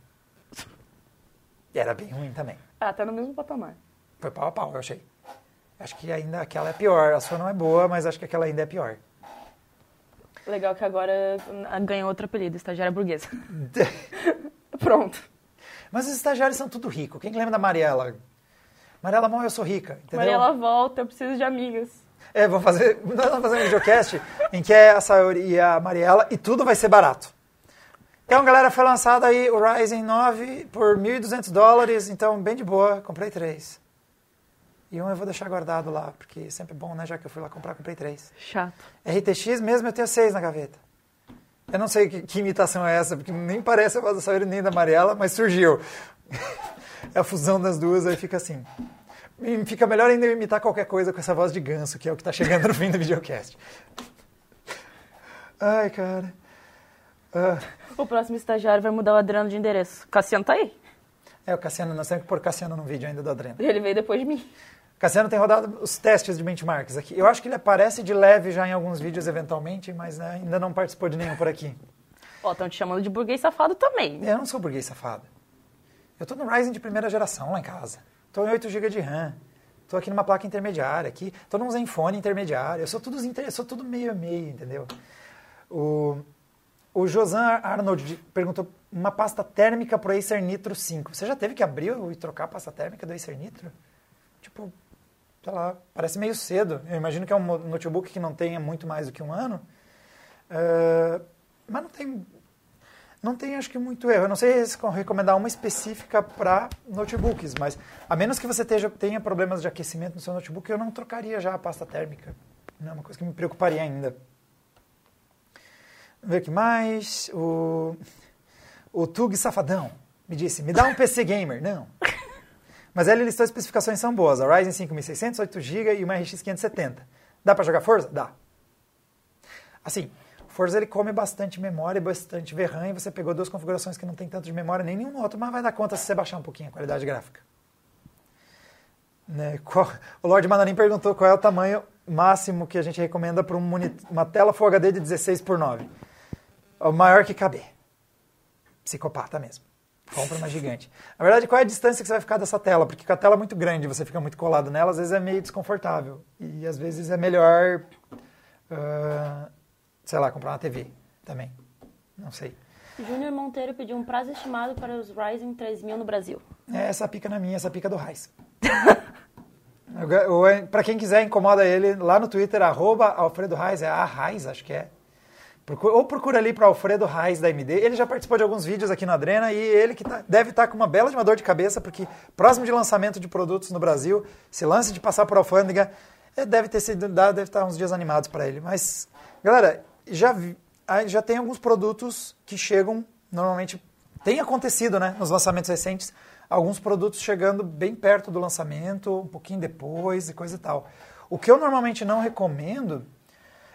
E 1.75 1.79
era 1.79 1.93
bem 1.95 2.09
ruim 2.09 2.33
também. 2.33 2.57
Ah, 2.81 2.93
tá 2.93 3.05
no 3.05 3.13
mesmo 3.13 3.35
patamar. 3.35 3.75
Foi 4.19 4.31
pau 4.31 4.49
a 4.49 4.53
pau, 4.53 4.73
eu 4.73 4.79
achei. 4.79 5.05
Acho 5.79 5.97
que 5.97 6.11
ainda 6.11 6.41
aquela 6.41 6.71
é 6.71 6.73
pior. 6.73 7.13
A 7.13 7.21
sua 7.21 7.37
não 7.37 7.49
é 7.49 7.53
boa, 7.53 7.87
mas 7.87 8.07
acho 8.07 8.19
que 8.19 8.25
aquela 8.25 8.47
ainda 8.47 8.63
é 8.63 8.67
pior. 8.67 8.97
Legal 10.47 10.75
que 10.75 10.85
agora 10.85 11.37
ah, 11.69 11.79
ganhou 11.81 12.09
outro 12.09 12.25
apelido, 12.27 12.57
estagiária 12.57 12.91
burguesa. 12.91 13.29
Pronto. 14.79 15.23
mas 15.91 16.07
os 16.07 16.15
estagiários 16.15 16.57
são 16.57 16.69
tudo 16.69 16.89
rico. 16.89 17.21
Quem 17.21 17.31
que 17.31 17.39
lembra 17.39 17.53
da 17.53 17.59
Mariela? 17.59 18.17
Mariela, 19.03 19.29
mão, 19.29 19.43
eu 19.43 19.51
sou 19.51 19.65
rica. 19.65 19.99
Entendeu? 20.05 20.19
Mariela 20.19 20.53
volta, 20.53 21.01
eu 21.01 21.07
preciso 21.07 21.37
de 21.37 21.43
amigas. 21.43 21.89
É, 22.33 22.47
vamos 22.47 22.65
fazer, 22.65 22.99
nós 23.05 23.27
vamos 23.27 23.43
fazer 23.43 23.57
um 23.57 23.65
videocast 23.65 24.23
em 24.53 24.63
que 24.63 24.73
é 24.73 24.91
a 24.91 25.01
Sayori 25.01 25.41
e 25.41 25.61
a 25.61 25.81
Mariela 25.81 26.27
e 26.31 26.37
tudo 26.37 26.65
vai 26.65 26.75
ser 26.75 26.89
barato. 26.89 27.29
Então, 28.25 28.45
galera, 28.45 28.71
foi 28.71 28.85
lançado 28.85 29.25
aí 29.25 29.51
o 29.51 29.59
Ryzen 29.61 30.03
9 30.03 30.67
por 30.73 30.97
1.200 30.97 31.51
dólares, 31.51 32.09
então 32.09 32.41
bem 32.41 32.55
de 32.55 32.65
boa, 32.65 33.01
comprei 33.03 33.31
três. 33.31 33.81
E 34.91 35.03
um 35.03 35.09
eu 35.09 35.17
vou 35.17 35.27
deixar 35.27 35.49
guardado 35.49 35.91
lá, 35.91 36.13
porque 36.17 36.51
sempre 36.51 36.75
é 36.75 36.77
bom, 36.77 36.95
né? 36.95 37.05
Já 37.05 37.19
que 37.19 37.27
eu 37.27 37.31
fui 37.31 37.43
lá 37.43 37.49
comprar, 37.49 37.75
comprei 37.75 37.97
três. 37.97 38.31
Chato. 38.39 38.75
RTX 39.05 39.61
mesmo 39.61 39.89
eu 39.89 39.93
tenho 39.93 40.07
seis 40.07 40.33
na 40.33 40.41
gaveta. 40.41 40.79
Eu 41.73 41.79
não 41.79 41.89
sei 41.89 42.09
que, 42.09 42.23
que 42.23 42.41
imitação 42.41 42.87
é 42.87 42.97
essa, 42.97 43.17
porque 43.17 43.33
nem 43.33 43.61
parece 43.61 43.99
a 43.99 44.01
voz 44.01 44.15
da 44.15 44.21
Sayori 44.21 44.45
nem 44.45 44.63
da 44.63 44.71
Mariela, 44.71 45.15
mas 45.15 45.33
surgiu. 45.33 45.81
é 47.15 47.21
a 47.21 47.25
fusão 47.25 47.61
das 47.61 47.79
duas, 47.79 48.07
aí 48.07 48.17
fica 48.17 48.37
assim. 48.37 48.65
Fica 49.67 49.87
melhor 49.87 50.09
ainda 50.11 50.27
eu 50.27 50.33
imitar 50.33 50.61
qualquer 50.61 50.85
coisa 50.85 51.13
com 51.13 51.19
essa 51.19 51.35
voz 51.35 51.53
de 51.53 51.61
ganso, 51.61 51.99
que 51.99 52.09
é 52.09 52.13
o 52.13 52.17
que 52.17 52.23
está 52.23 52.33
chegando 52.33 52.69
no 52.69 52.75
fim 52.75 52.91
do 52.91 52.99
videocast. 52.99 53.57
Ai, 55.61 55.91
cara. 55.91 56.33
Ah, 57.35 57.59
O 57.97 58.07
próximo 58.07 58.37
estagiário 58.37 58.83
vai 58.83 58.93
mudar 58.93 59.15
o 59.15 59.17
Adriano 59.17 59.49
de 59.49 59.57
endereço. 59.57 60.07
Cassiano 60.09 60.45
tá 60.45 60.53
aí. 60.55 60.73
É, 61.47 61.55
o 61.55 61.59
Cassiano, 61.59 61.93
nós 61.95 62.07
temos 62.07 62.23
que 62.23 62.29
pôr 62.29 62.41
Cassiano 62.41 62.77
no 62.77 62.85
vídeo 62.85 63.09
ainda 63.09 63.23
do 63.23 63.31
Adreno. 63.31 63.57
Ele 63.59 63.81
veio 63.81 63.95
depois 63.95 64.21
de 64.21 64.27
mim. 64.27 64.49
Cassiano 64.99 65.29
tem 65.29 65.39
rodado 65.39 65.79
os 65.83 65.97
testes 65.99 66.39
de 66.39 66.45
benchmarks 66.45 66.97
aqui. 66.97 67.19
Eu 67.19 67.27
acho 67.27 67.43
que 67.43 67.49
ele 67.49 67.57
aparece 67.57 68.03
de 68.05 68.15
leve 68.15 68.53
já 68.53 68.69
em 68.69 68.73
alguns 68.73 69.01
vídeos 69.01 69.27
eventualmente, 69.27 69.93
mas 69.93 70.19
né, 70.19 70.35
ainda 70.35 70.61
não 70.61 70.73
participou 70.73 71.09
de 71.09 71.17
nenhum 71.17 71.35
por 71.35 71.49
aqui. 71.49 71.75
Ó, 72.45 72.53
estão 72.53 72.69
te 72.69 72.77
chamando 72.77 73.03
de 73.03 73.11
burguês 73.11 73.41
safado 73.41 73.75
também. 73.75 74.21
Eu 74.25 74.39
não 74.39 74.47
sou 74.47 74.61
burguês 74.61 74.85
safado. 74.85 75.23
Eu 76.23 76.27
tô 76.27 76.37
no 76.37 76.47
Ryzen 76.47 76.71
de 76.71 76.79
primeira 76.79 77.11
geração 77.11 77.51
lá 77.51 77.59
em 77.59 77.65
casa. 77.65 77.99
Tô 78.33 78.47
em 78.47 78.51
8 78.51 78.69
GB 78.69 78.91
de 78.91 79.01
RAM. 79.01 79.35
Tô 79.89 79.97
aqui 79.97 80.09
numa 80.09 80.23
placa 80.23 80.47
intermediária 80.47 81.09
aqui. 81.09 81.35
Tô 81.51 81.59
num 81.59 81.69
Zenfone 81.69 82.17
intermediário. 82.17 82.81
Eu 82.81 82.87
sou 82.87 83.01
tudo, 83.01 83.19
eu 83.19 83.51
sou 83.51 83.65
tudo 83.65 83.83
meio 83.83 84.13
a 84.13 84.15
meio, 84.15 84.51
entendeu? 84.51 84.87
O, 85.69 86.19
o 86.95 87.09
Josan 87.09 87.59
Arnold 87.65 88.15
perguntou 88.33 88.71
uma 88.93 89.11
pasta 89.11 89.43
térmica 89.43 89.99
pro 89.99 90.17
Acer 90.17 90.41
Nitro 90.41 90.77
5. 90.77 91.13
Você 91.13 91.27
já 91.27 91.35
teve 91.35 91.55
que 91.55 91.63
abrir 91.65 91.93
e 92.13 92.15
trocar 92.15 92.45
a 92.45 92.49
pasta 92.49 92.71
térmica 92.71 93.05
do 93.05 93.13
Acer 93.13 93.37
Nitro? 93.37 93.73
Tipo, 94.41 94.73
sei 95.43 95.53
lá, 95.53 95.77
parece 95.93 96.21
meio 96.21 96.37
cedo. 96.37 96.83
Eu 96.89 96.99
imagino 96.99 97.27
que 97.27 97.33
é 97.33 97.37
um 97.37 97.59
notebook 97.69 98.09
que 98.09 98.21
não 98.21 98.33
tenha 98.33 98.61
muito 98.61 98.87
mais 98.87 99.07
do 99.09 99.13
que 99.13 99.25
um 99.25 99.33
ano. 99.33 99.61
Uh, 100.49 101.21
mas 101.67 101.83
não 101.83 101.91
tem, 101.91 102.25
não 103.23 103.37
tem, 103.37 103.55
acho 103.55 103.71
que, 103.71 103.79
muito 103.79 104.11
erro. 104.11 104.25
Eu 104.25 104.29
não 104.29 104.35
sei 104.35 104.67
se 104.67 104.77
recomendar 104.93 105.37
uma 105.37 105.47
específica 105.47 106.21
para 106.21 106.69
notebooks, 106.89 107.55
mas 107.59 107.79
a 108.09 108.17
menos 108.17 108.39
que 108.39 108.47
você 108.47 108.65
teja, 108.65 108.91
tenha 108.91 109.21
problemas 109.21 109.63
de 109.63 109.69
aquecimento 109.69 110.17
no 110.17 110.21
seu 110.21 110.35
notebook, 110.35 110.69
eu 110.69 110.77
não 110.77 110.91
trocaria 110.91 111.39
já 111.41 111.55
a 111.55 111.59
pasta 111.59 111.87
térmica. 111.87 112.35
Não 112.81 112.91
é 112.91 112.95
uma 112.95 113.03
coisa 113.03 113.17
que 113.17 113.25
me 113.25 113.33
preocuparia 113.33 113.81
ainda. 113.81 114.17
Vamos 116.21 116.35
ver 116.35 116.39
o 116.39 116.43
que 116.43 116.51
mais. 116.51 117.31
O, 117.33 117.97
o 118.93 119.07
Tug 119.07 119.37
Safadão 119.37 119.93
me 120.29 120.35
disse, 120.35 120.63
me 120.63 120.73
dá 120.73 120.85
um 120.85 120.95
PC 120.95 121.23
Gamer. 121.23 121.63
Não. 121.63 121.87
Mas 122.93 123.07
ele 123.07 123.25
listou 123.25 123.45
as 123.45 123.51
especificações 123.51 124.01
são 124.01 124.13
boas. 124.15 124.41
A 124.41 124.57
Ryzen 124.57 124.73
5600, 124.73 125.41
8GB 125.41 126.01
e 126.01 126.05
uma 126.05 126.17
RX 126.17 126.43
570. 126.43 127.07
Dá 127.45 127.55
para 127.55 127.65
jogar 127.65 127.81
Forza? 127.81 128.09
Dá. 128.09 128.33
Assim, 129.85 130.11
Forza 130.53 130.77
ele 130.77 130.87
come 130.87 131.13
bastante 131.13 131.59
memória 131.59 131.99
e 131.99 132.03
bastante 132.03 132.55
VRAM 132.55 132.91
e 132.91 132.93
você 132.93 133.11
pegou 133.11 133.33
duas 133.33 133.49
configurações 133.49 133.97
que 133.97 134.05
não 134.05 134.15
tem 134.15 134.29
tanto 134.29 134.45
de 134.45 134.53
memória 134.53 134.85
nem 134.85 134.95
nenhum 134.95 135.19
outro, 135.21 135.39
mas 135.39 135.51
vai 135.51 135.63
dar 135.63 135.73
conta 135.73 135.97
se 135.97 136.05
você 136.05 136.15
baixar 136.15 136.37
um 136.37 136.43
pouquinho 136.43 136.69
a 136.69 136.73
qualidade 136.73 137.07
gráfica. 137.07 137.41
Né? 139.27 139.59
Qual, 139.65 139.91
o 140.23 140.29
Lord 140.29 140.47
Manarim 140.47 140.75
perguntou 140.75 141.15
qual 141.15 141.31
é 141.31 141.33
o 141.33 141.39
tamanho 141.39 141.83
máximo 142.07 142.67
que 142.67 142.77
a 142.77 142.83
gente 142.83 143.01
recomenda 143.01 143.43
para 143.43 143.57
um 143.57 143.71
uma 144.11 144.27
tela 144.27 144.53
Full 144.53 144.67
HD 144.67 144.93
de 144.93 145.01
16 145.01 145.41
por 145.41 145.59
9. 145.59 145.89
O 146.79 146.93
maior 146.93 147.25
que 147.25 147.33
caber. 147.33 147.65
Psicopata 148.85 149.39
mesmo. 149.39 149.65
Compra 150.15 150.37
uma 150.37 150.51
gigante. 150.51 150.93
Na 151.19 151.25
verdade, 151.25 151.49
qual 151.49 151.61
é 151.61 151.63
a 151.63 151.67
distância 151.67 152.05
que 152.05 152.09
você 152.09 152.13
vai 152.13 152.21
ficar 152.21 152.37
dessa 152.37 152.59
tela? 152.59 152.85
Porque 152.85 153.07
com 153.07 153.13
a 153.15 153.17
tela 153.17 153.39
muito 153.39 153.57
grande, 153.57 153.89
você 153.89 154.05
fica 154.05 154.21
muito 154.21 154.37
colado 154.37 154.71
nela, 154.71 154.91
às 154.91 154.99
vezes 154.99 155.13
é 155.13 155.21
meio 155.21 155.41
desconfortável. 155.41 156.23
E 156.39 156.67
às 156.67 156.77
vezes 156.77 157.09
é 157.09 157.17
melhor, 157.17 157.85
uh, 158.71 159.51
sei 160.13 160.19
lá, 160.19 160.31
comprar 160.31 160.51
uma 160.51 160.59
TV 160.59 160.89
também. 161.25 161.51
Não 162.19 162.31
sei. 162.31 162.55
Júnior 162.99 163.33
Monteiro 163.33 163.73
pediu 163.73 163.97
um 163.97 164.05
prazo 164.05 164.31
estimado 164.31 164.75
para 164.75 164.95
os 164.95 165.09
Ryzen 165.09 165.55
3000 165.55 165.97
no 165.97 166.05
Brasil. 166.05 166.39
É 166.71 166.89
essa 166.89 167.09
pica 167.09 167.31
na 167.31 167.39
minha, 167.39 167.57
essa 167.57 167.71
pica 167.71 167.89
do 167.89 167.97
Raiz. 167.97 168.31
para 170.71 170.85
quem 170.85 170.99
quiser, 170.99 171.23
incomoda 171.23 171.65
ele 171.65 171.95
lá 171.95 172.21
no 172.21 172.29
Twitter, 172.29 172.61
arroba 172.61 173.07
Alfredo 173.07 173.55
Raiz, 173.55 173.81
é 173.81 173.89
a 173.89 174.05
Raiz, 174.05 174.47
acho 174.47 174.63
que 174.63 174.75
é. 174.75 174.89
Procura, 175.65 175.95
ou 175.95 176.05
procura 176.05 176.37
ali 176.37 176.53
para 176.53 176.67
Alfredo 176.67 177.07
Reis 177.07 177.41
da 177.41 177.49
MD. 177.49 177.73
Ele 177.73 177.97
já 177.97 178.07
participou 178.07 178.37
de 178.37 178.43
alguns 178.43 178.67
vídeos 178.67 178.91
aqui 178.91 179.07
no 179.07 179.13
Adrena 179.13 179.51
e 179.51 179.57
ele 179.57 179.95
que 179.95 180.05
tá, 180.05 180.23
deve 180.29 180.51
estar 180.51 180.65
tá 180.65 180.69
com 180.69 180.77
uma 180.77 180.87
bela 180.87 181.09
de 181.09 181.17
uma 181.17 181.25
dor 181.25 181.37
de 181.37 181.43
cabeça, 181.43 181.81
porque 181.81 182.07
próximo 182.37 182.67
de 182.67 182.73
lançamento 182.73 183.19
de 183.19 183.29
produtos 183.29 183.71
no 183.71 183.79
Brasil, 183.79 184.27
esse 184.53 184.67
lance 184.67 184.93
de 184.93 185.01
passar 185.01 185.25
por 185.25 185.39
alfândega, 185.39 185.91
é, 186.37 186.45
deve 186.45 186.69
ter 186.69 186.81
sido 186.81 187.09
deve 187.09 187.45
estar 187.45 187.65
uns 187.65 187.79
dias 187.79 187.93
animados 187.93 188.29
para 188.29 188.47
ele. 188.47 188.61
Mas, 188.61 189.09
galera, 189.43 189.83
já, 190.07 190.33
vi, 190.33 190.57
já 191.07 191.23
tem 191.23 191.37
alguns 191.37 191.59
produtos 191.59 192.37
que 192.45 192.57
chegam, 192.57 193.05
normalmente 193.31 193.83
tem 194.25 194.41
acontecido 194.41 195.01
né, 195.01 195.17
nos 195.19 195.31
lançamentos 195.31 195.69
recentes, 195.69 196.13
alguns 196.49 196.79
produtos 196.79 197.21
chegando 197.21 197.63
bem 197.65 197.95
perto 197.95 198.31
do 198.31 198.39
lançamento, 198.39 199.21
um 199.21 199.27
pouquinho 199.27 199.61
depois 199.61 200.29
e 200.29 200.35
coisa 200.35 200.57
e 200.57 200.59
tal. 200.59 200.89
O 201.29 201.39
que 201.39 201.51
eu 201.51 201.59
normalmente 201.59 202.05
não 202.05 202.21
recomendo 202.21 203.07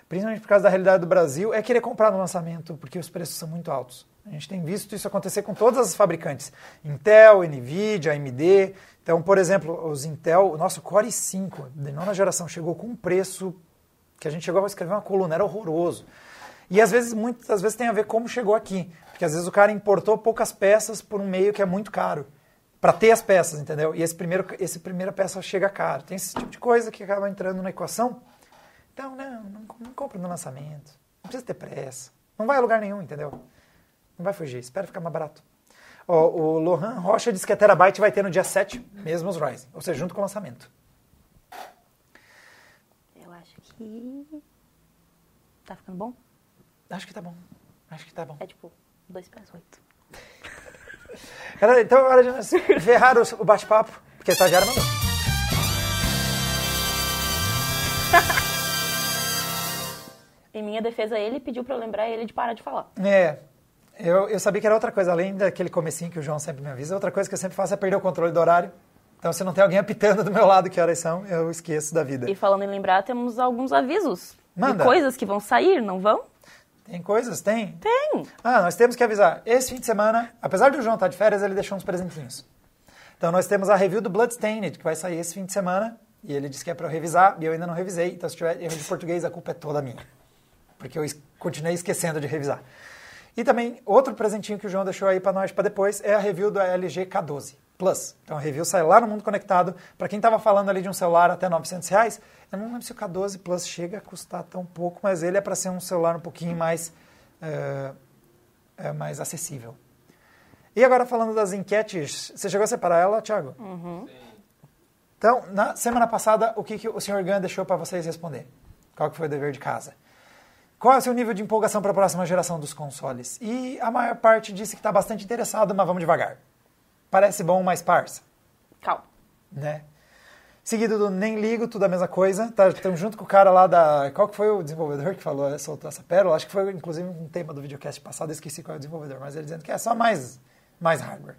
principalmente 0.07 0.41
por 0.41 0.47
causa 0.47 0.63
da 0.63 0.69
realidade 0.69 1.01
do 1.01 1.07
Brasil, 1.07 1.53
é 1.53 1.61
querer 1.61 1.81
comprar 1.81 2.11
no 2.11 2.17
lançamento, 2.17 2.75
porque 2.75 2.97
os 2.97 3.09
preços 3.09 3.35
são 3.35 3.47
muito 3.47 3.71
altos. 3.71 4.07
A 4.25 4.29
gente 4.29 4.47
tem 4.47 4.63
visto 4.63 4.95
isso 4.95 5.07
acontecer 5.07 5.41
com 5.41 5.53
todas 5.53 5.79
as 5.79 5.95
fabricantes, 5.95 6.51
Intel, 6.83 7.43
Nvidia, 7.43 8.13
AMD. 8.13 8.73
Então, 9.01 9.21
por 9.21 9.37
exemplo, 9.37 9.87
os 9.89 10.05
Intel, 10.05 10.51
o 10.51 10.57
nosso 10.57 10.81
Core 10.81 11.07
i5 11.07 11.67
de 11.73 11.91
nona 11.91 12.13
geração 12.13 12.47
chegou 12.47 12.75
com 12.75 12.87
um 12.87 12.95
preço 12.95 13.55
que 14.19 14.27
a 14.27 14.31
gente 14.31 14.43
chegou 14.43 14.63
a 14.63 14.67
escrever 14.67 14.93
uma 14.93 15.01
coluna, 15.01 15.35
era 15.35 15.43
horroroso. 15.43 16.05
E 16.69 16.81
às 16.81 16.91
vezes, 16.91 17.13
muitas 17.13 17.61
vezes 17.61 17.77
tem 17.77 17.87
a 17.87 17.91
ver 17.91 18.05
como 18.05 18.27
chegou 18.27 18.53
aqui, 18.53 18.91
porque 19.11 19.23
às 19.23 19.33
vezes 19.33 19.47
o 19.47 19.51
cara 19.51 19.71
importou 19.71 20.17
poucas 20.17 20.51
peças 20.51 21.01
por 21.01 21.21
um 21.21 21.27
meio 21.27 21.53
que 21.53 21.61
é 21.61 21.65
muito 21.65 21.91
caro 21.91 22.27
para 22.79 22.93
ter 22.93 23.11
as 23.11 23.21
peças, 23.21 23.59
entendeu? 23.59 23.95
E 23.95 24.01
esse 24.01 24.15
primeiro, 24.15 24.45
esse 24.59 24.79
primeira 24.79 25.11
peça 25.11 25.41
chega 25.41 25.69
caro. 25.69 26.03
Tem 26.03 26.15
esse 26.15 26.33
tipo 26.35 26.49
de 26.49 26.59
coisa 26.59 26.91
que 26.91 27.03
acaba 27.03 27.29
entrando 27.29 27.61
na 27.61 27.69
equação. 27.69 28.21
Então, 28.93 29.15
não, 29.15 29.43
não, 29.43 29.61
não 29.79 29.93
compra 29.93 30.19
no 30.19 30.27
lançamento. 30.27 30.91
Não 31.23 31.29
precisa 31.29 31.45
ter 31.45 31.53
pressa. 31.53 32.11
Não 32.37 32.45
vai 32.45 32.57
a 32.57 32.59
lugar 32.59 32.79
nenhum, 32.79 33.01
entendeu? 33.01 33.31
Não 34.17 34.23
vai 34.23 34.33
fugir. 34.33 34.59
Espera 34.59 34.87
ficar 34.87 34.99
mais 34.99 35.13
barato. 35.13 35.43
O 36.07 36.59
Lohan 36.59 36.99
Rocha 36.99 37.33
disse 37.33 37.45
que 37.45 37.51
a 37.51 37.57
Terabyte 37.57 37.99
vai 37.99 38.11
ter 38.11 38.23
no 38.23 38.31
dia 38.31 38.43
7, 38.43 38.79
mesmo 38.93 39.29
os 39.29 39.35
Ryzen. 39.35 39.67
Ou 39.73 39.81
seja, 39.81 39.99
junto 39.99 40.13
com 40.13 40.21
o 40.21 40.23
lançamento. 40.23 40.71
Que... 43.77 44.41
Tá 45.65 45.75
ficando 45.75 45.97
bom? 45.97 46.13
Acho 46.89 47.05
que 47.05 47.13
tá 47.13 47.21
bom. 47.21 47.35
Acho 47.91 48.05
que 48.05 48.13
tá 48.13 48.25
bom. 48.25 48.37
É 48.39 48.47
tipo, 48.47 48.71
2 49.07 49.29
para 49.29 49.41
8. 49.53 49.81
então, 51.81 52.03
hora 52.03 52.23
de 52.23 52.31
nós 52.31 52.49
ferrar 52.81 53.15
o 53.17 53.45
bate-papo, 53.45 54.01
porque 54.17 54.31
a 54.31 54.33
estagiária 54.33 54.65
mandou. 54.65 54.83
Em 60.53 60.63
minha 60.63 60.81
defesa, 60.81 61.19
ele 61.19 61.39
pediu 61.39 61.63
para 61.63 61.75
eu 61.75 61.79
lembrar 61.79 62.09
ele 62.09 62.25
de 62.25 62.33
parar 62.33 62.53
de 62.53 62.63
falar. 62.63 62.91
É. 62.97 63.37
Eu, 63.99 64.27
eu 64.27 64.39
sabia 64.39 64.59
que 64.59 64.65
era 64.65 64.75
outra 64.75 64.91
coisa, 64.91 65.11
além 65.11 65.35
daquele 65.35 65.69
comecinho 65.69 66.09
que 66.09 66.17
o 66.17 66.21
João 66.21 66.39
sempre 66.39 66.63
me 66.63 66.69
avisa, 66.69 66.95
outra 66.95 67.11
coisa 67.11 67.29
que 67.29 67.35
eu 67.35 67.37
sempre 67.37 67.55
faço 67.55 67.75
é 67.75 67.77
perder 67.77 67.95
o 67.95 68.01
controle 68.01 68.31
do 68.31 68.39
horário. 68.39 68.71
Então, 69.19 69.33
se 69.33 69.43
não 69.43 69.53
tem 69.53 69.63
alguém 69.63 69.79
apitando 69.79 70.23
do 70.23 70.31
meu 70.31 70.45
lado 70.45 70.69
que 70.69 70.79
horas 70.79 70.99
são, 70.99 71.25
eu 71.25 71.49
esqueço 71.49 71.93
da 71.93 72.03
vida. 72.03 72.29
E 72.29 72.35
falando 72.35 72.63
em 72.63 72.67
lembrar, 72.67 73.03
temos 73.03 73.39
alguns 73.39 73.71
avisos 73.71 74.35
Manda. 74.55 74.77
de 74.77 74.83
coisas 74.83 75.17
que 75.17 75.25
vão 75.25 75.39
sair, 75.39 75.81
não 75.81 75.99
vão? 75.99 76.23
Tem 76.85 77.01
coisas? 77.01 77.41
Tem? 77.41 77.73
Tem. 77.73 78.23
Ah, 78.43 78.61
nós 78.61 78.75
temos 78.75 78.95
que 78.95 79.03
avisar. 79.03 79.41
Esse 79.45 79.71
fim 79.71 79.79
de 79.79 79.85
semana, 79.85 80.31
apesar 80.41 80.71
do 80.71 80.81
João 80.81 80.95
estar 80.95 81.07
de 81.07 81.17
férias, 81.17 81.43
ele 81.43 81.53
deixou 81.53 81.77
uns 81.77 81.83
presentinhos. 81.83 82.45
Então, 83.17 83.31
nós 83.31 83.47
temos 83.47 83.69
a 83.69 83.75
review 83.75 83.99
do 83.99 84.09
Bloodstained, 84.09 84.77
que 84.77 84.83
vai 84.83 84.95
sair 84.95 85.17
esse 85.17 85.33
fim 85.33 85.45
de 85.45 85.51
semana. 85.51 85.99
E 86.23 86.33
ele 86.33 86.47
disse 86.47 86.63
que 86.63 86.71
é 86.71 86.73
para 86.73 86.87
eu 86.87 86.91
revisar, 86.91 87.37
e 87.39 87.45
eu 87.45 87.53
ainda 87.53 87.67
não 87.67 87.73
revisei. 87.73 88.13
Então, 88.13 88.29
se 88.29 88.35
tiver 88.35 88.61
erro 88.61 88.75
de 88.75 88.83
português, 88.83 89.25
a 89.25 89.29
culpa 89.29 89.51
é 89.51 89.53
toda 89.53 89.81
minha 89.81 89.97
porque 90.77 90.97
eu 90.97 91.05
continuei 91.39 91.73
esquecendo 91.73 92.19
de 92.19 92.27
revisar. 92.27 92.61
E 93.35 93.43
também, 93.43 93.79
outro 93.85 94.13
presentinho 94.13 94.57
que 94.57 94.65
o 94.65 94.69
João 94.69 94.83
deixou 94.83 95.07
aí 95.07 95.19
para 95.19 95.33
nós 95.33 95.51
para 95.51 95.63
depois 95.63 96.01
é 96.03 96.13
a 96.13 96.19
review 96.19 96.49
do 96.49 96.59
LG 96.59 97.05
K12 97.05 97.55
Plus. 97.77 98.15
Então 98.23 98.35
a 98.35 98.39
review 98.39 98.65
sai 98.65 98.81
lá 98.83 98.99
no 98.99 99.07
Mundo 99.07 99.23
Conectado. 99.23 99.75
Para 99.97 100.07
quem 100.07 100.17
estava 100.17 100.39
falando 100.39 100.69
ali 100.69 100.81
de 100.81 100.89
um 100.89 100.93
celular 100.93 101.29
até 101.29 101.47
900 101.47 101.87
reais, 101.89 102.19
eu 102.51 102.57
não 102.57 102.65
lembro 102.65 102.81
se 102.81 102.91
o 102.91 102.95
K12 102.95 103.39
Plus 103.39 103.67
chega 103.67 103.99
a 103.99 104.01
custar 104.01 104.43
tão 104.43 104.65
pouco, 104.65 104.99
mas 105.03 105.21
ele 105.21 105.37
é 105.37 105.41
para 105.41 105.55
ser 105.55 105.69
um 105.69 105.79
celular 105.79 106.15
um 106.15 106.19
pouquinho 106.19 106.55
mais, 106.55 106.91
é, 107.41 107.91
é, 108.77 108.91
mais 108.93 109.19
acessível. 109.19 109.75
E 110.75 110.83
agora 110.83 111.05
falando 111.05 111.35
das 111.35 111.53
enquetes, 111.53 112.31
você 112.35 112.49
chegou 112.49 112.63
a 112.63 112.67
separar 112.67 112.99
ela, 112.99 113.21
Thiago? 113.21 113.55
Uhum. 113.59 114.07
Então, 115.17 115.43
na 115.51 115.75
semana 115.75 116.07
passada, 116.07 116.53
o 116.55 116.63
que, 116.63 116.77
que 116.77 116.87
o 116.87 117.01
Sr. 117.01 117.23
Gun 117.23 117.39
deixou 117.39 117.65
para 117.65 117.75
vocês 117.75 118.05
responder? 118.05 118.47
Qual 118.95 119.09
que 119.09 119.17
foi 119.17 119.25
o 119.25 119.29
dever 119.29 119.51
de 119.51 119.59
casa? 119.59 119.95
Qual 120.79 120.93
é 120.93 120.97
o 120.97 121.01
seu 121.01 121.13
nível 121.13 121.33
de 121.33 121.41
empolgação 121.41 121.81
para 121.81 121.89
a 121.89 121.93
próxima 121.93 122.25
geração 122.25 122.59
dos 122.59 122.71
consoles? 122.71 123.39
E 123.41 123.79
a 123.81 123.89
maior 123.89 124.15
parte 124.17 124.53
disse 124.53 124.75
que 124.75 124.79
está 124.79 124.91
bastante 124.91 125.25
interessado, 125.25 125.73
mas 125.73 125.87
vamos 125.87 125.99
devagar. 125.99 126.37
Parece 127.09 127.43
bom, 127.43 127.63
mas 127.63 127.81
parça. 127.81 128.21
Calma. 128.81 129.03
Né? 129.51 129.83
Seguido 130.63 130.97
do 130.97 131.09
Nem 131.09 131.39
Ligo, 131.39 131.65
tudo 131.67 131.85
a 131.85 131.87
mesma 131.87 132.09
coisa. 132.09 132.45
Estamos 132.45 132.81
tá, 132.81 132.95
junto 132.95 133.17
com 133.17 133.23
o 133.23 133.27
cara 133.27 133.49
lá 133.51 133.67
da... 133.67 134.11
Qual 134.13 134.27
que 134.27 134.35
foi 134.35 134.49
o 134.49 134.61
desenvolvedor 134.61 135.15
que 135.15 135.23
falou, 135.23 135.57
soltou 135.57 135.87
essa 135.87 136.03
pérola? 136.03 136.35
Acho 136.35 136.45
que 136.45 136.51
foi, 136.51 136.69
inclusive, 136.71 137.07
um 137.07 137.29
tema 137.29 137.53
do 137.53 137.61
videocast 137.61 138.01
passado, 138.01 138.31
esqueci 138.33 138.61
qual 138.61 138.73
é 138.73 138.75
o 138.75 138.79
desenvolvedor, 138.79 139.17
mas 139.17 139.35
ele 139.35 139.45
dizendo 139.45 139.63
que 139.63 139.71
é 139.71 139.77
só 139.77 139.95
mais, 139.95 140.41
mais 140.77 140.99
hardware. 140.99 141.37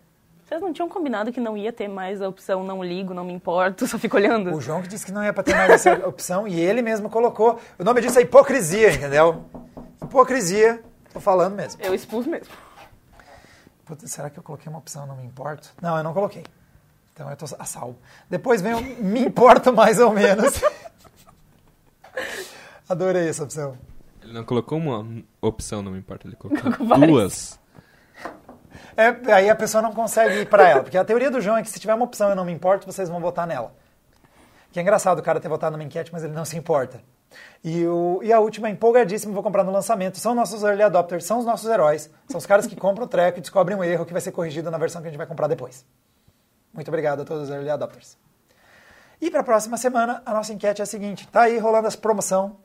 Vocês 0.49 0.63
não 0.63 0.73
tinham 0.73 0.89
combinado 0.89 1.31
que 1.31 1.41
não 1.41 1.59
ia 1.59 1.71
ter 1.71 1.89
mais 1.89 2.23
a 2.23 2.29
opção 2.29 2.65
não 2.65 2.83
ligo, 2.83 3.13
não 3.13 3.23
me 3.23 3.35
importo, 3.35 3.85
só 3.87 3.99
fico 3.99 4.17
olhando? 4.17 4.55
O 4.55 4.63
João 4.63 4.81
que 4.81 4.89
disse 4.89 5.05
que 5.05 5.13
não 5.13 5.23
ia 5.23 5.31
para 5.35 5.43
ter 5.43 5.55
mais 5.55 5.73
essa 5.73 5.93
opção 6.09 6.49
e 6.49 6.59
ele 6.59 6.81
mesmo 6.81 7.11
colocou. 7.11 7.61
O 7.79 7.85
nome 7.85 8.01
disso 8.01 8.19
é 8.19 8.23
hipocrisia, 8.23 8.95
entendeu? 8.95 9.45
Hipocrisia, 10.03 10.83
tô 11.13 11.21
falando 11.21 11.55
mesmo. 11.55 11.83
Eu 11.83 11.95
expus 11.95 12.27
mesmo. 12.27 12.49
Putz, 13.89 14.13
será 14.13 14.29
que 14.29 14.39
eu 14.39 14.43
coloquei 14.43 14.69
uma 14.69 14.79
opção 14.79 15.07
não 15.07 15.17
me 15.17 15.25
importo? 15.25 15.71
Não, 15.81 15.97
eu 15.97 16.05
não 16.05 16.13
coloquei. 16.13 16.45
Então 17.15 17.31
eu 17.31 17.37
tô 17.37 17.47
a 17.59 17.65
salvo. 17.65 17.99
Depois 18.29 18.61
vem 18.61 18.75
o 18.75 18.83
me 19.03 19.21
importo 19.21 19.73
mais 19.73 19.99
ou 19.99 20.13
menos. 20.13 20.61
Adorei 22.87 23.31
essa 23.31 23.45
opção. 23.45 23.79
Ele 24.23 24.35
não 24.35 24.45
colocou 24.45 24.77
uma 24.77 25.25
opção, 25.41 25.81
não 25.81 25.93
me 25.93 25.99
importa, 25.99 26.27
ele 26.27 26.37
colocou 26.37 26.87
várias. 26.87 27.09
duas. 27.09 27.61
É, 28.95 29.33
aí 29.33 29.49
a 29.49 29.57
pessoa 29.57 29.81
não 29.81 29.93
consegue 29.95 30.41
ir 30.41 30.49
pra 30.51 30.69
ela. 30.69 30.83
Porque 30.83 30.99
a 30.99 31.05
teoria 31.05 31.31
do 31.31 31.41
João 31.41 31.57
é 31.57 31.63
que 31.63 31.71
se 31.71 31.81
tiver 31.81 31.95
uma 31.95 32.05
opção 32.05 32.29
eu 32.29 32.37
não 32.37 32.45
me 32.45 32.53
importo, 32.53 32.85
vocês 32.85 33.09
vão 33.09 33.21
votar 33.21 33.47
nela. 33.47 33.75
Que 34.71 34.79
é 34.79 34.83
engraçado 34.83 35.19
o 35.19 35.23
cara 35.23 35.41
ter 35.41 35.49
votado 35.49 35.73
numa 35.79 35.85
enquete, 35.85 36.13
mas 36.13 36.23
ele 36.25 36.35
não 36.35 36.45
se 36.45 36.59
importa. 36.59 37.01
E, 37.63 37.87
o, 37.87 38.21
e 38.23 38.33
a 38.33 38.41
última 38.41 38.69
é 38.69 38.71
empolgadíssimo, 38.71 39.35
vou 39.35 39.43
comprar 39.43 39.65
no 39.65 39.73
lançamento. 39.73 40.19
São 40.19 40.35
nossos 40.35 40.63
early 40.63 40.83
adopters, 40.83 41.25
são 41.25 41.39
os 41.39 41.45
nossos 41.45 41.69
heróis. 41.69 42.11
São 42.29 42.39
os 42.39 42.47
caras 42.47 42.67
que 42.67 42.77
compram 42.77 43.05
o 43.05 43.09
treco 43.09 43.39
e 43.39 43.41
descobrem 43.41 43.77
um 43.77 43.85
erro 43.85 44.07
que 44.07 44.13
vai 44.13 44.21
ser 44.23 44.33
corrigido 44.33 44.71
na 44.71 44.79
versão 44.79 45.03
que 45.03 45.09
a 45.09 45.11
gente 45.11 45.19
vai 45.19 45.27
comprar 45.27 45.47
depois. 45.49 45.85
Muito 46.73 46.89
obrigado 46.89 47.23
a 47.23 47.25
todos 47.25 47.45
os 47.45 47.51
early 47.51 47.69
adopters. 47.69 48.17
E 49.21 49.31
para 49.31 49.41
a 49.41 49.45
próxima 49.45 49.77
semana, 49.77 50.23
a 50.25 50.33
nossa 50.33 50.53
enquete 50.53 50.81
é 50.81 50.85
a 50.85 50.87
seguinte: 50.87 51.27
tá 51.29 51.43
aí 51.43 51.59
rolando 51.59 51.89
essa 51.89 51.99
promoção 51.99 52.57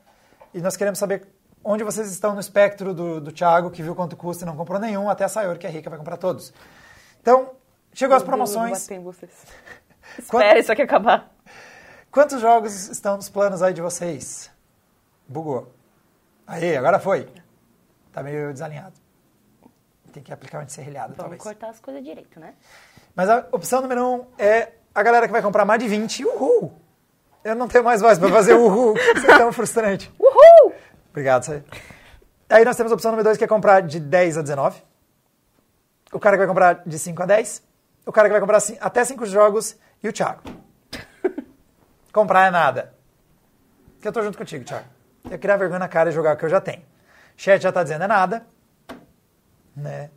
e 0.53 0.61
nós 0.61 0.77
queremos 0.77 0.99
saber 0.99 1.27
onde 1.63 1.83
vocês 1.83 2.11
estão 2.11 2.33
no 2.33 2.39
espectro 2.39 2.93
do, 2.93 3.19
do 3.19 3.31
Thiago, 3.31 3.71
que 3.71 3.81
viu 3.81 3.95
quanto 3.95 4.15
custa 4.15 4.43
e 4.43 4.45
não 4.45 4.55
comprou 4.55 4.79
nenhum, 4.79 5.09
até 5.09 5.23
a 5.23 5.29
Sayori, 5.29 5.57
que 5.57 5.65
é 5.65 5.69
rica, 5.69 5.89
vai 5.89 5.97
comprar 5.97 6.17
todos. 6.17 6.53
Então, 7.21 7.51
chegou 7.93 8.15
as 8.15 8.21
Meu 8.23 8.37
Deus, 8.37 8.51
eu 8.51 8.57
vou 8.59 8.67
promoções. 8.67 8.91
em 8.91 8.99
vocês. 9.01 9.31
Quanto- 10.29 10.43
Espera 10.43 10.59
isso 10.59 10.71
aqui 10.71 10.81
acabar. 10.81 11.31
Quantos 12.11 12.39
jogos 12.41 12.89
estão 12.89 13.15
nos 13.15 13.29
planos 13.29 13.63
aí 13.63 13.73
de 13.73 13.81
vocês? 13.81 14.51
Bugou. 15.33 15.73
Aí, 16.45 16.77
agora 16.77 16.99
foi. 16.99 17.27
Tá 18.11 18.21
meio 18.21 18.53
desalinhado. 18.53 18.93
Tem 20.13 20.21
que 20.21 20.31
aplicar 20.31 20.59
uma 20.59 20.65
encerrilhada, 20.65 21.07
Vamos 21.07 21.17
talvez. 21.17 21.41
cortar 21.41 21.69
as 21.69 21.79
coisas 21.79 22.03
direito, 22.03 22.39
né? 22.39 22.53
Mas 23.15 23.27
a 23.29 23.47
opção 23.51 23.81
número 23.81 24.05
um 24.05 24.25
é 24.37 24.73
a 24.93 25.01
galera 25.01 25.25
que 25.25 25.31
vai 25.31 25.41
comprar 25.41 25.65
mais 25.65 25.81
de 25.81 25.87
20. 25.87 26.23
Uhul! 26.23 26.71
Eu 27.43 27.55
não 27.55 27.67
tenho 27.67 27.83
mais 27.83 27.99
voz 27.99 28.19
para 28.19 28.29
fazer 28.29 28.53
uhul. 28.53 28.95
Isso 29.17 29.29
é 29.29 29.37
tão 29.37 29.51
frustrante. 29.51 30.13
Uhul! 30.19 30.73
Obrigado, 31.09 31.43
Sai. 31.43 31.63
Aí 32.47 32.63
nós 32.63 32.77
temos 32.77 32.91
a 32.91 32.95
opção 32.95 33.11
número 33.11 33.27
2, 33.27 33.37
que 33.37 33.43
é 33.43 33.47
comprar 33.47 33.81
de 33.81 33.99
10 33.99 34.37
a 34.37 34.41
19. 34.43 34.83
O 36.11 36.19
cara 36.19 36.35
que 36.35 36.39
vai 36.39 36.47
comprar 36.47 36.83
de 36.85 36.99
5 36.99 37.23
a 37.23 37.25
10. 37.25 37.63
O 38.05 38.11
cara 38.11 38.27
que 38.27 38.33
vai 38.33 38.41
comprar 38.41 38.61
até 38.79 39.03
5 39.03 39.25
jogos. 39.25 39.75
E 40.03 40.07
o 40.07 40.13
Thiago. 40.13 40.43
comprar 42.13 42.47
é 42.47 42.51
nada. 42.51 42.93
Que 43.99 44.07
eu 44.07 44.13
tô 44.13 44.21
junto 44.21 44.37
contigo, 44.37 44.63
Thiago. 44.63 44.85
Eu 45.29 45.39
criar 45.39 45.57
vergonha 45.57 45.79
na 45.79 45.87
cara 45.87 46.09
e 46.09 46.13
jogar 46.13 46.35
o 46.35 46.37
que 46.37 46.45
eu 46.45 46.49
já 46.49 46.59
tenho. 46.61 46.83
Chat 47.35 47.61
já 47.61 47.71
tá 47.71 47.83
dizendo 47.83 48.03
é 48.03 48.07
nada. 48.07 48.45
Né? 49.75 50.09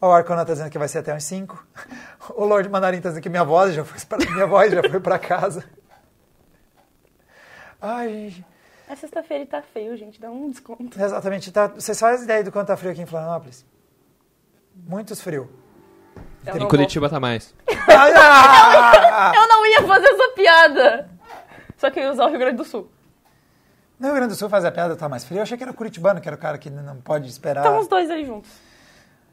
O 0.00 0.06
Arcona 0.06 0.44
tá 0.44 0.52
dizendo 0.52 0.70
que 0.70 0.78
vai 0.78 0.88
ser 0.88 0.98
até 0.98 1.14
uns 1.14 1.24
5. 1.24 1.66
O 2.34 2.44
Lord 2.44 2.68
Mandarim 2.68 3.00
tá 3.00 3.08
dizendo 3.08 3.22
que 3.22 3.28
minha 3.28 3.44
voz 3.44 3.72
já 3.72 3.84
foi 3.84 4.00
pra, 4.04 4.32
minha 4.32 4.46
voz 4.46 4.72
já 4.72 4.82
foi 4.82 4.98
pra 4.98 5.16
casa. 5.18 5.64
Ai, 7.80 8.34
É 8.88 8.96
sexta-feira 8.96 9.44
e 9.44 9.46
tá 9.46 9.62
feio, 9.62 9.96
gente. 9.96 10.20
Dá 10.20 10.28
um 10.30 10.50
desconto. 10.50 11.00
Exatamente. 11.00 11.52
Tá, 11.52 11.68
vocês 11.68 11.98
fazem 11.98 12.24
ideia 12.24 12.42
do 12.42 12.50
quanto 12.50 12.66
tá 12.68 12.76
frio 12.76 12.90
aqui 12.90 13.02
em 13.02 13.06
Florianópolis? 13.06 13.64
Muitos 14.74 15.20
frio. 15.20 15.48
Eu 16.44 16.56
Em 16.56 16.60
não, 16.60 16.68
Curitiba 16.68 17.08
tá 17.08 17.20
mais. 17.20 17.54
Ah! 17.88 19.32
vou... 19.32 19.42
eu 19.42 19.48
não 19.48 19.66
ia 19.66 19.82
fazer 19.86 20.08
essa 20.08 20.28
piada. 20.34 21.10
Só 21.76 21.90
que 21.90 22.00
eu 22.00 22.04
ia 22.04 22.10
usar 22.10 22.26
o 22.26 22.28
Rio 22.28 22.38
Grande 22.38 22.56
do 22.56 22.64
Sul. 22.64 22.90
No 23.98 24.06
Rio 24.08 24.16
Grande 24.16 24.34
do 24.34 24.36
Sul 24.36 24.48
fazer 24.48 24.68
a 24.68 24.72
piada 24.72 24.94
tá 24.96 25.08
mais 25.08 25.24
frio. 25.24 25.38
Eu 25.38 25.42
achei 25.42 25.56
que 25.56 25.62
era 25.62 25.72
curitibano, 25.72 26.20
que 26.20 26.28
era 26.28 26.36
o 26.36 26.38
cara 26.40 26.58
que 26.58 26.68
não 26.68 26.96
pode 27.00 27.28
esperar. 27.28 27.64
Estão 27.64 27.78
os 27.80 27.88
dois 27.88 28.10
aí 28.10 28.24
juntos. 28.26 28.50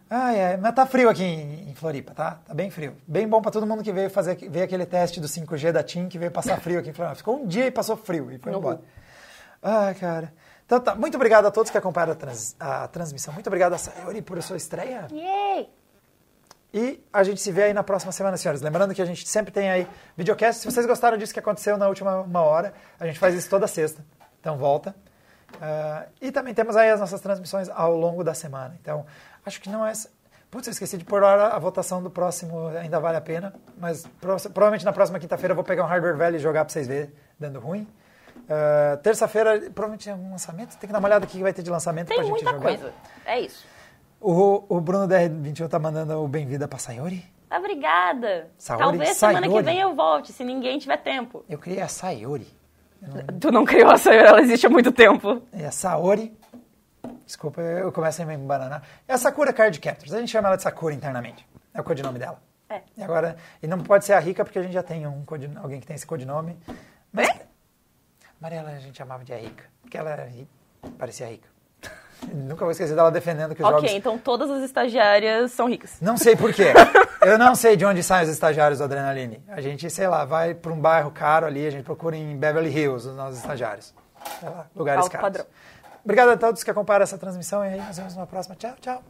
Ai, 0.10 0.40
ai, 0.42 0.58
mas 0.58 0.74
tá 0.76 0.86
frio 0.86 1.10
aqui 1.10 1.24
em, 1.24 1.70
em 1.72 1.74
Floripa, 1.76 2.14
tá? 2.14 2.40
Tá 2.46 2.54
bem 2.54 2.70
frio. 2.70 2.96
Bem 3.08 3.28
bom 3.28 3.42
pra 3.42 3.50
todo 3.52 3.66
mundo 3.66 3.84
que 3.84 3.92
veio 3.92 4.10
fazer 4.10 4.36
ver 4.50 4.62
aquele 4.62 4.86
teste 4.86 5.20
do 5.20 5.28
5G 5.28 5.72
da 5.72 5.82
TIM, 5.82 6.08
que 6.08 6.20
veio 6.20 6.30
passar 6.32 6.60
frio 6.62 6.80
aqui 6.80 6.90
em 6.90 6.94
Florianópolis. 6.94 7.20
Ficou 7.20 7.38
um 7.42 7.48
dia 7.48 7.66
e 7.66 7.72
passou 7.72 7.98
frio 7.98 8.32
e 8.32 8.38
foi 8.38 8.52
No 8.52 8.60
embora. 8.60 8.76
Rio. 8.78 8.86
Ai, 9.62 9.96
cara. 9.96 10.34
Então 10.66 10.80
tá, 10.80 10.94
muito 10.96 11.16
obrigado 11.16 11.46
a 11.46 11.52
todos 11.52 11.72
que 11.72 11.78
acompanharam 11.78 12.14
a, 12.14 12.16
trans- 12.16 12.56
a 12.60 12.88
transmissão. 12.88 13.34
Muito 13.34 13.48
obrigado 13.48 13.74
a 13.74 13.78
Sayori 13.78 14.22
por 14.22 14.42
sua 14.44 14.56
estreia. 14.58 15.08
Yay! 15.12 15.70
E 16.74 17.04
a 17.12 17.24
gente 17.24 17.40
se 17.42 17.52
vê 17.52 17.64
aí 17.64 17.74
na 17.74 17.84
próxima 17.84 18.12
semana, 18.12 18.36
senhores. 18.38 18.62
Lembrando 18.62 18.94
que 18.96 19.02
a 19.02 19.06
gente 19.06 19.28
sempre 19.28 19.52
tem 19.52 19.70
aí 19.70 19.88
videocast. 20.18 20.60
Se 20.62 20.66
vocês 20.72 20.86
gostaram 20.86 21.18
disso 21.18 21.34
que 21.34 21.40
aconteceu 21.40 21.78
na 21.78 21.88
última 21.88 22.22
uma 22.22 22.42
hora, 22.42 22.74
a 23.00 23.06
gente 23.06 23.20
faz 23.20 23.36
isso 23.36 23.50
toda 23.50 23.68
sexta. 23.68 24.04
Então 24.44 24.58
volta. 24.58 24.94
Ah, 25.62 26.06
e 26.22 26.34
também 26.34 26.54
temos 26.54 26.76
aí 26.76 26.90
as 26.90 27.00
nossas 27.00 27.22
transmissões 27.22 27.70
ao 27.70 27.96
longo 27.96 28.26
da 28.26 28.34
semana. 28.34 28.76
Então, 28.82 29.06
acho 29.46 29.62
que 29.62 29.70
não 29.70 29.86
é. 29.86 29.94
Putz, 30.52 30.68
eu 30.68 30.72
esqueci 30.72 30.98
de 30.98 31.06
pôr 31.06 31.24
a, 31.24 31.28
hora- 31.28 31.48
a 31.48 31.60
votação 31.60 32.04
do 32.04 32.10
próximo, 32.10 32.68
ainda 32.78 33.00
vale 33.00 33.16
a 33.16 33.22
pena. 33.22 33.54
Mas 33.78 34.06
pro- 34.20 34.36
provavelmente 34.52 34.84
na 34.84 34.92
próxima 34.92 35.18
quinta-feira 35.18 35.54
eu 35.54 35.56
vou 35.56 35.64
pegar 35.64 35.86
um 35.86 35.88
hardware 35.88 36.18
velho 36.18 36.36
e 36.36 36.40
jogar 36.40 36.66
pra 36.66 36.74
vocês 36.74 36.88
verem, 36.88 37.10
dando 37.40 37.58
ruim. 37.62 37.88
Ah, 38.50 38.98
Terça-feira, 39.02 39.58
provavelmente 39.74 40.10
é 40.10 40.14
um 40.14 40.32
lançamento. 40.32 40.78
Tem 40.78 40.88
que 40.88 40.92
dar 40.94 41.00
uma 41.00 41.08
olhada 41.08 41.24
aqui 41.24 41.38
que 41.38 41.44
vai 41.44 41.54
ter 41.54 41.64
de 41.64 41.70
lançamento 41.72 42.08
pra 42.08 42.16
Tem 42.18 42.26
gente 42.26 42.34
muita 42.34 42.52
jogar. 42.52 42.62
coisa. 42.68 42.92
É 43.26 43.40
isso. 43.40 43.66
O, 44.20 44.66
o 44.68 44.82
Bruno 44.82 45.08
DR21 45.08 45.70
tá 45.70 45.80
mandando 45.80 46.22
o 46.22 46.28
bem-vinda 46.28 46.68
pra 46.68 46.78
Sayori. 46.78 47.24
Obrigada. 47.50 48.50
Saori? 48.58 48.84
Talvez 48.84 49.18
semana 49.18 49.42
que 49.42 49.48
Sayori? 49.48 49.64
vem 49.66 49.80
eu 49.80 49.96
volte, 49.96 50.34
se 50.34 50.44
ninguém 50.44 50.78
tiver 50.78 50.98
tempo. 50.98 51.46
Eu 51.48 51.58
criei 51.58 51.82
a 51.82 51.88
Sayori. 51.88 52.48
Tu 53.40 53.52
não 53.52 53.66
criou 53.66 53.92
a 53.92 53.98
Sayori, 53.98 54.28
ela 54.28 54.42
existe 54.42 54.66
há 54.66 54.70
muito 54.70 54.92
tempo. 54.92 55.42
É 55.52 55.66
a 55.66 55.72
Saori. 55.72 56.38
Desculpa, 57.26 57.62
eu 57.62 57.92
começo 57.92 58.22
a 58.22 58.26
me 58.26 58.34
embananar. 58.36 58.84
É 59.08 59.14
a 59.14 59.18
Sakura 59.18 59.52
Card 59.54 59.80
Captors. 59.80 60.14
A 60.14 60.20
gente 60.20 60.30
chama 60.32 60.48
ela 60.48 60.58
de 60.58 60.64
Sakura 60.64 60.94
internamente. 60.94 61.46
É 61.74 61.82
o 61.82 61.84
codinome 61.84 62.20
dela. 62.20 62.42
É. 62.70 62.82
E 62.98 63.04
agora, 63.04 63.36
e 63.62 63.68
não 63.68 63.80
pode 63.80 64.06
ser 64.06 64.14
a 64.14 64.20
Rica 64.20 64.44
porque 64.44 64.60
a 64.60 64.64
gente 64.64 64.74
já 64.74 64.84
tem 64.84 65.06
um 65.06 65.24
alguém 65.62 65.80
que 65.80 65.86
tem 65.88 65.96
esse 65.96 66.06
codinome. 66.06 66.58
Mas 67.12 67.30
Mariela 68.40 68.70
a 68.72 68.80
gente 68.80 68.98
chamava 68.98 69.24
de 69.24 69.34
a 69.34 69.38
Rica, 69.38 69.64
porque 69.82 69.98
ela 69.98 70.16
ri- 70.26 70.48
parecia 70.98 71.28
rica. 71.28 71.48
Nunca 72.32 72.64
vou 72.66 72.72
esquecer 72.72 72.96
dela 72.96 73.12
defendendo 73.12 73.56
que 73.56 73.62
os 73.62 73.68
Ok, 73.68 73.80
jogos 73.82 73.92
então 73.94 74.18
todas 74.18 74.50
as 74.50 74.64
estagiárias 74.64 75.52
são 75.52 75.68
ricas. 75.68 75.98
Não 76.02 76.18
sei 76.18 76.36
por 76.36 76.54
quê. 76.54 76.74
Eu 77.22 77.38
não 77.38 77.56
sei 77.56 77.76
de 77.76 77.86
onde 77.86 78.04
saem 78.04 78.24
os 78.26 78.30
estagiários 78.30 78.80
do 78.80 78.84
Adrenaline. 78.86 79.42
A 79.48 79.62
gente, 79.62 79.90
sei 79.90 80.08
lá, 80.08 80.26
vai 80.26 80.54
para 80.54 80.72
um 80.74 80.80
bairro 80.80 81.10
caro 81.12 81.46
ali, 81.46 81.66
a 81.66 81.70
gente 81.70 81.84
procura 81.84 82.16
em 82.16 82.36
Beverly 82.38 82.70
Hills 82.70 83.08
os 83.08 83.16
nossos 83.16 83.38
estagiários. 83.40 83.94
Sei 84.40 84.50
lá, 84.50 84.68
lugares 84.76 85.04
Alto 85.04 85.12
caros. 85.12 85.24
padrão. 85.26 85.46
Obrigado 86.04 86.30
a 86.30 86.38
todos 86.38 86.64
que 86.64 86.70
acompanharam 86.70 87.04
essa 87.04 87.18
transmissão 87.18 87.64
e 87.64 87.70
aí 87.70 87.82
nos 87.82 87.98
vemos 87.98 88.16
na 88.16 88.26
próxima. 88.26 88.56
Tchau, 88.56 88.74
tchau. 88.82 89.02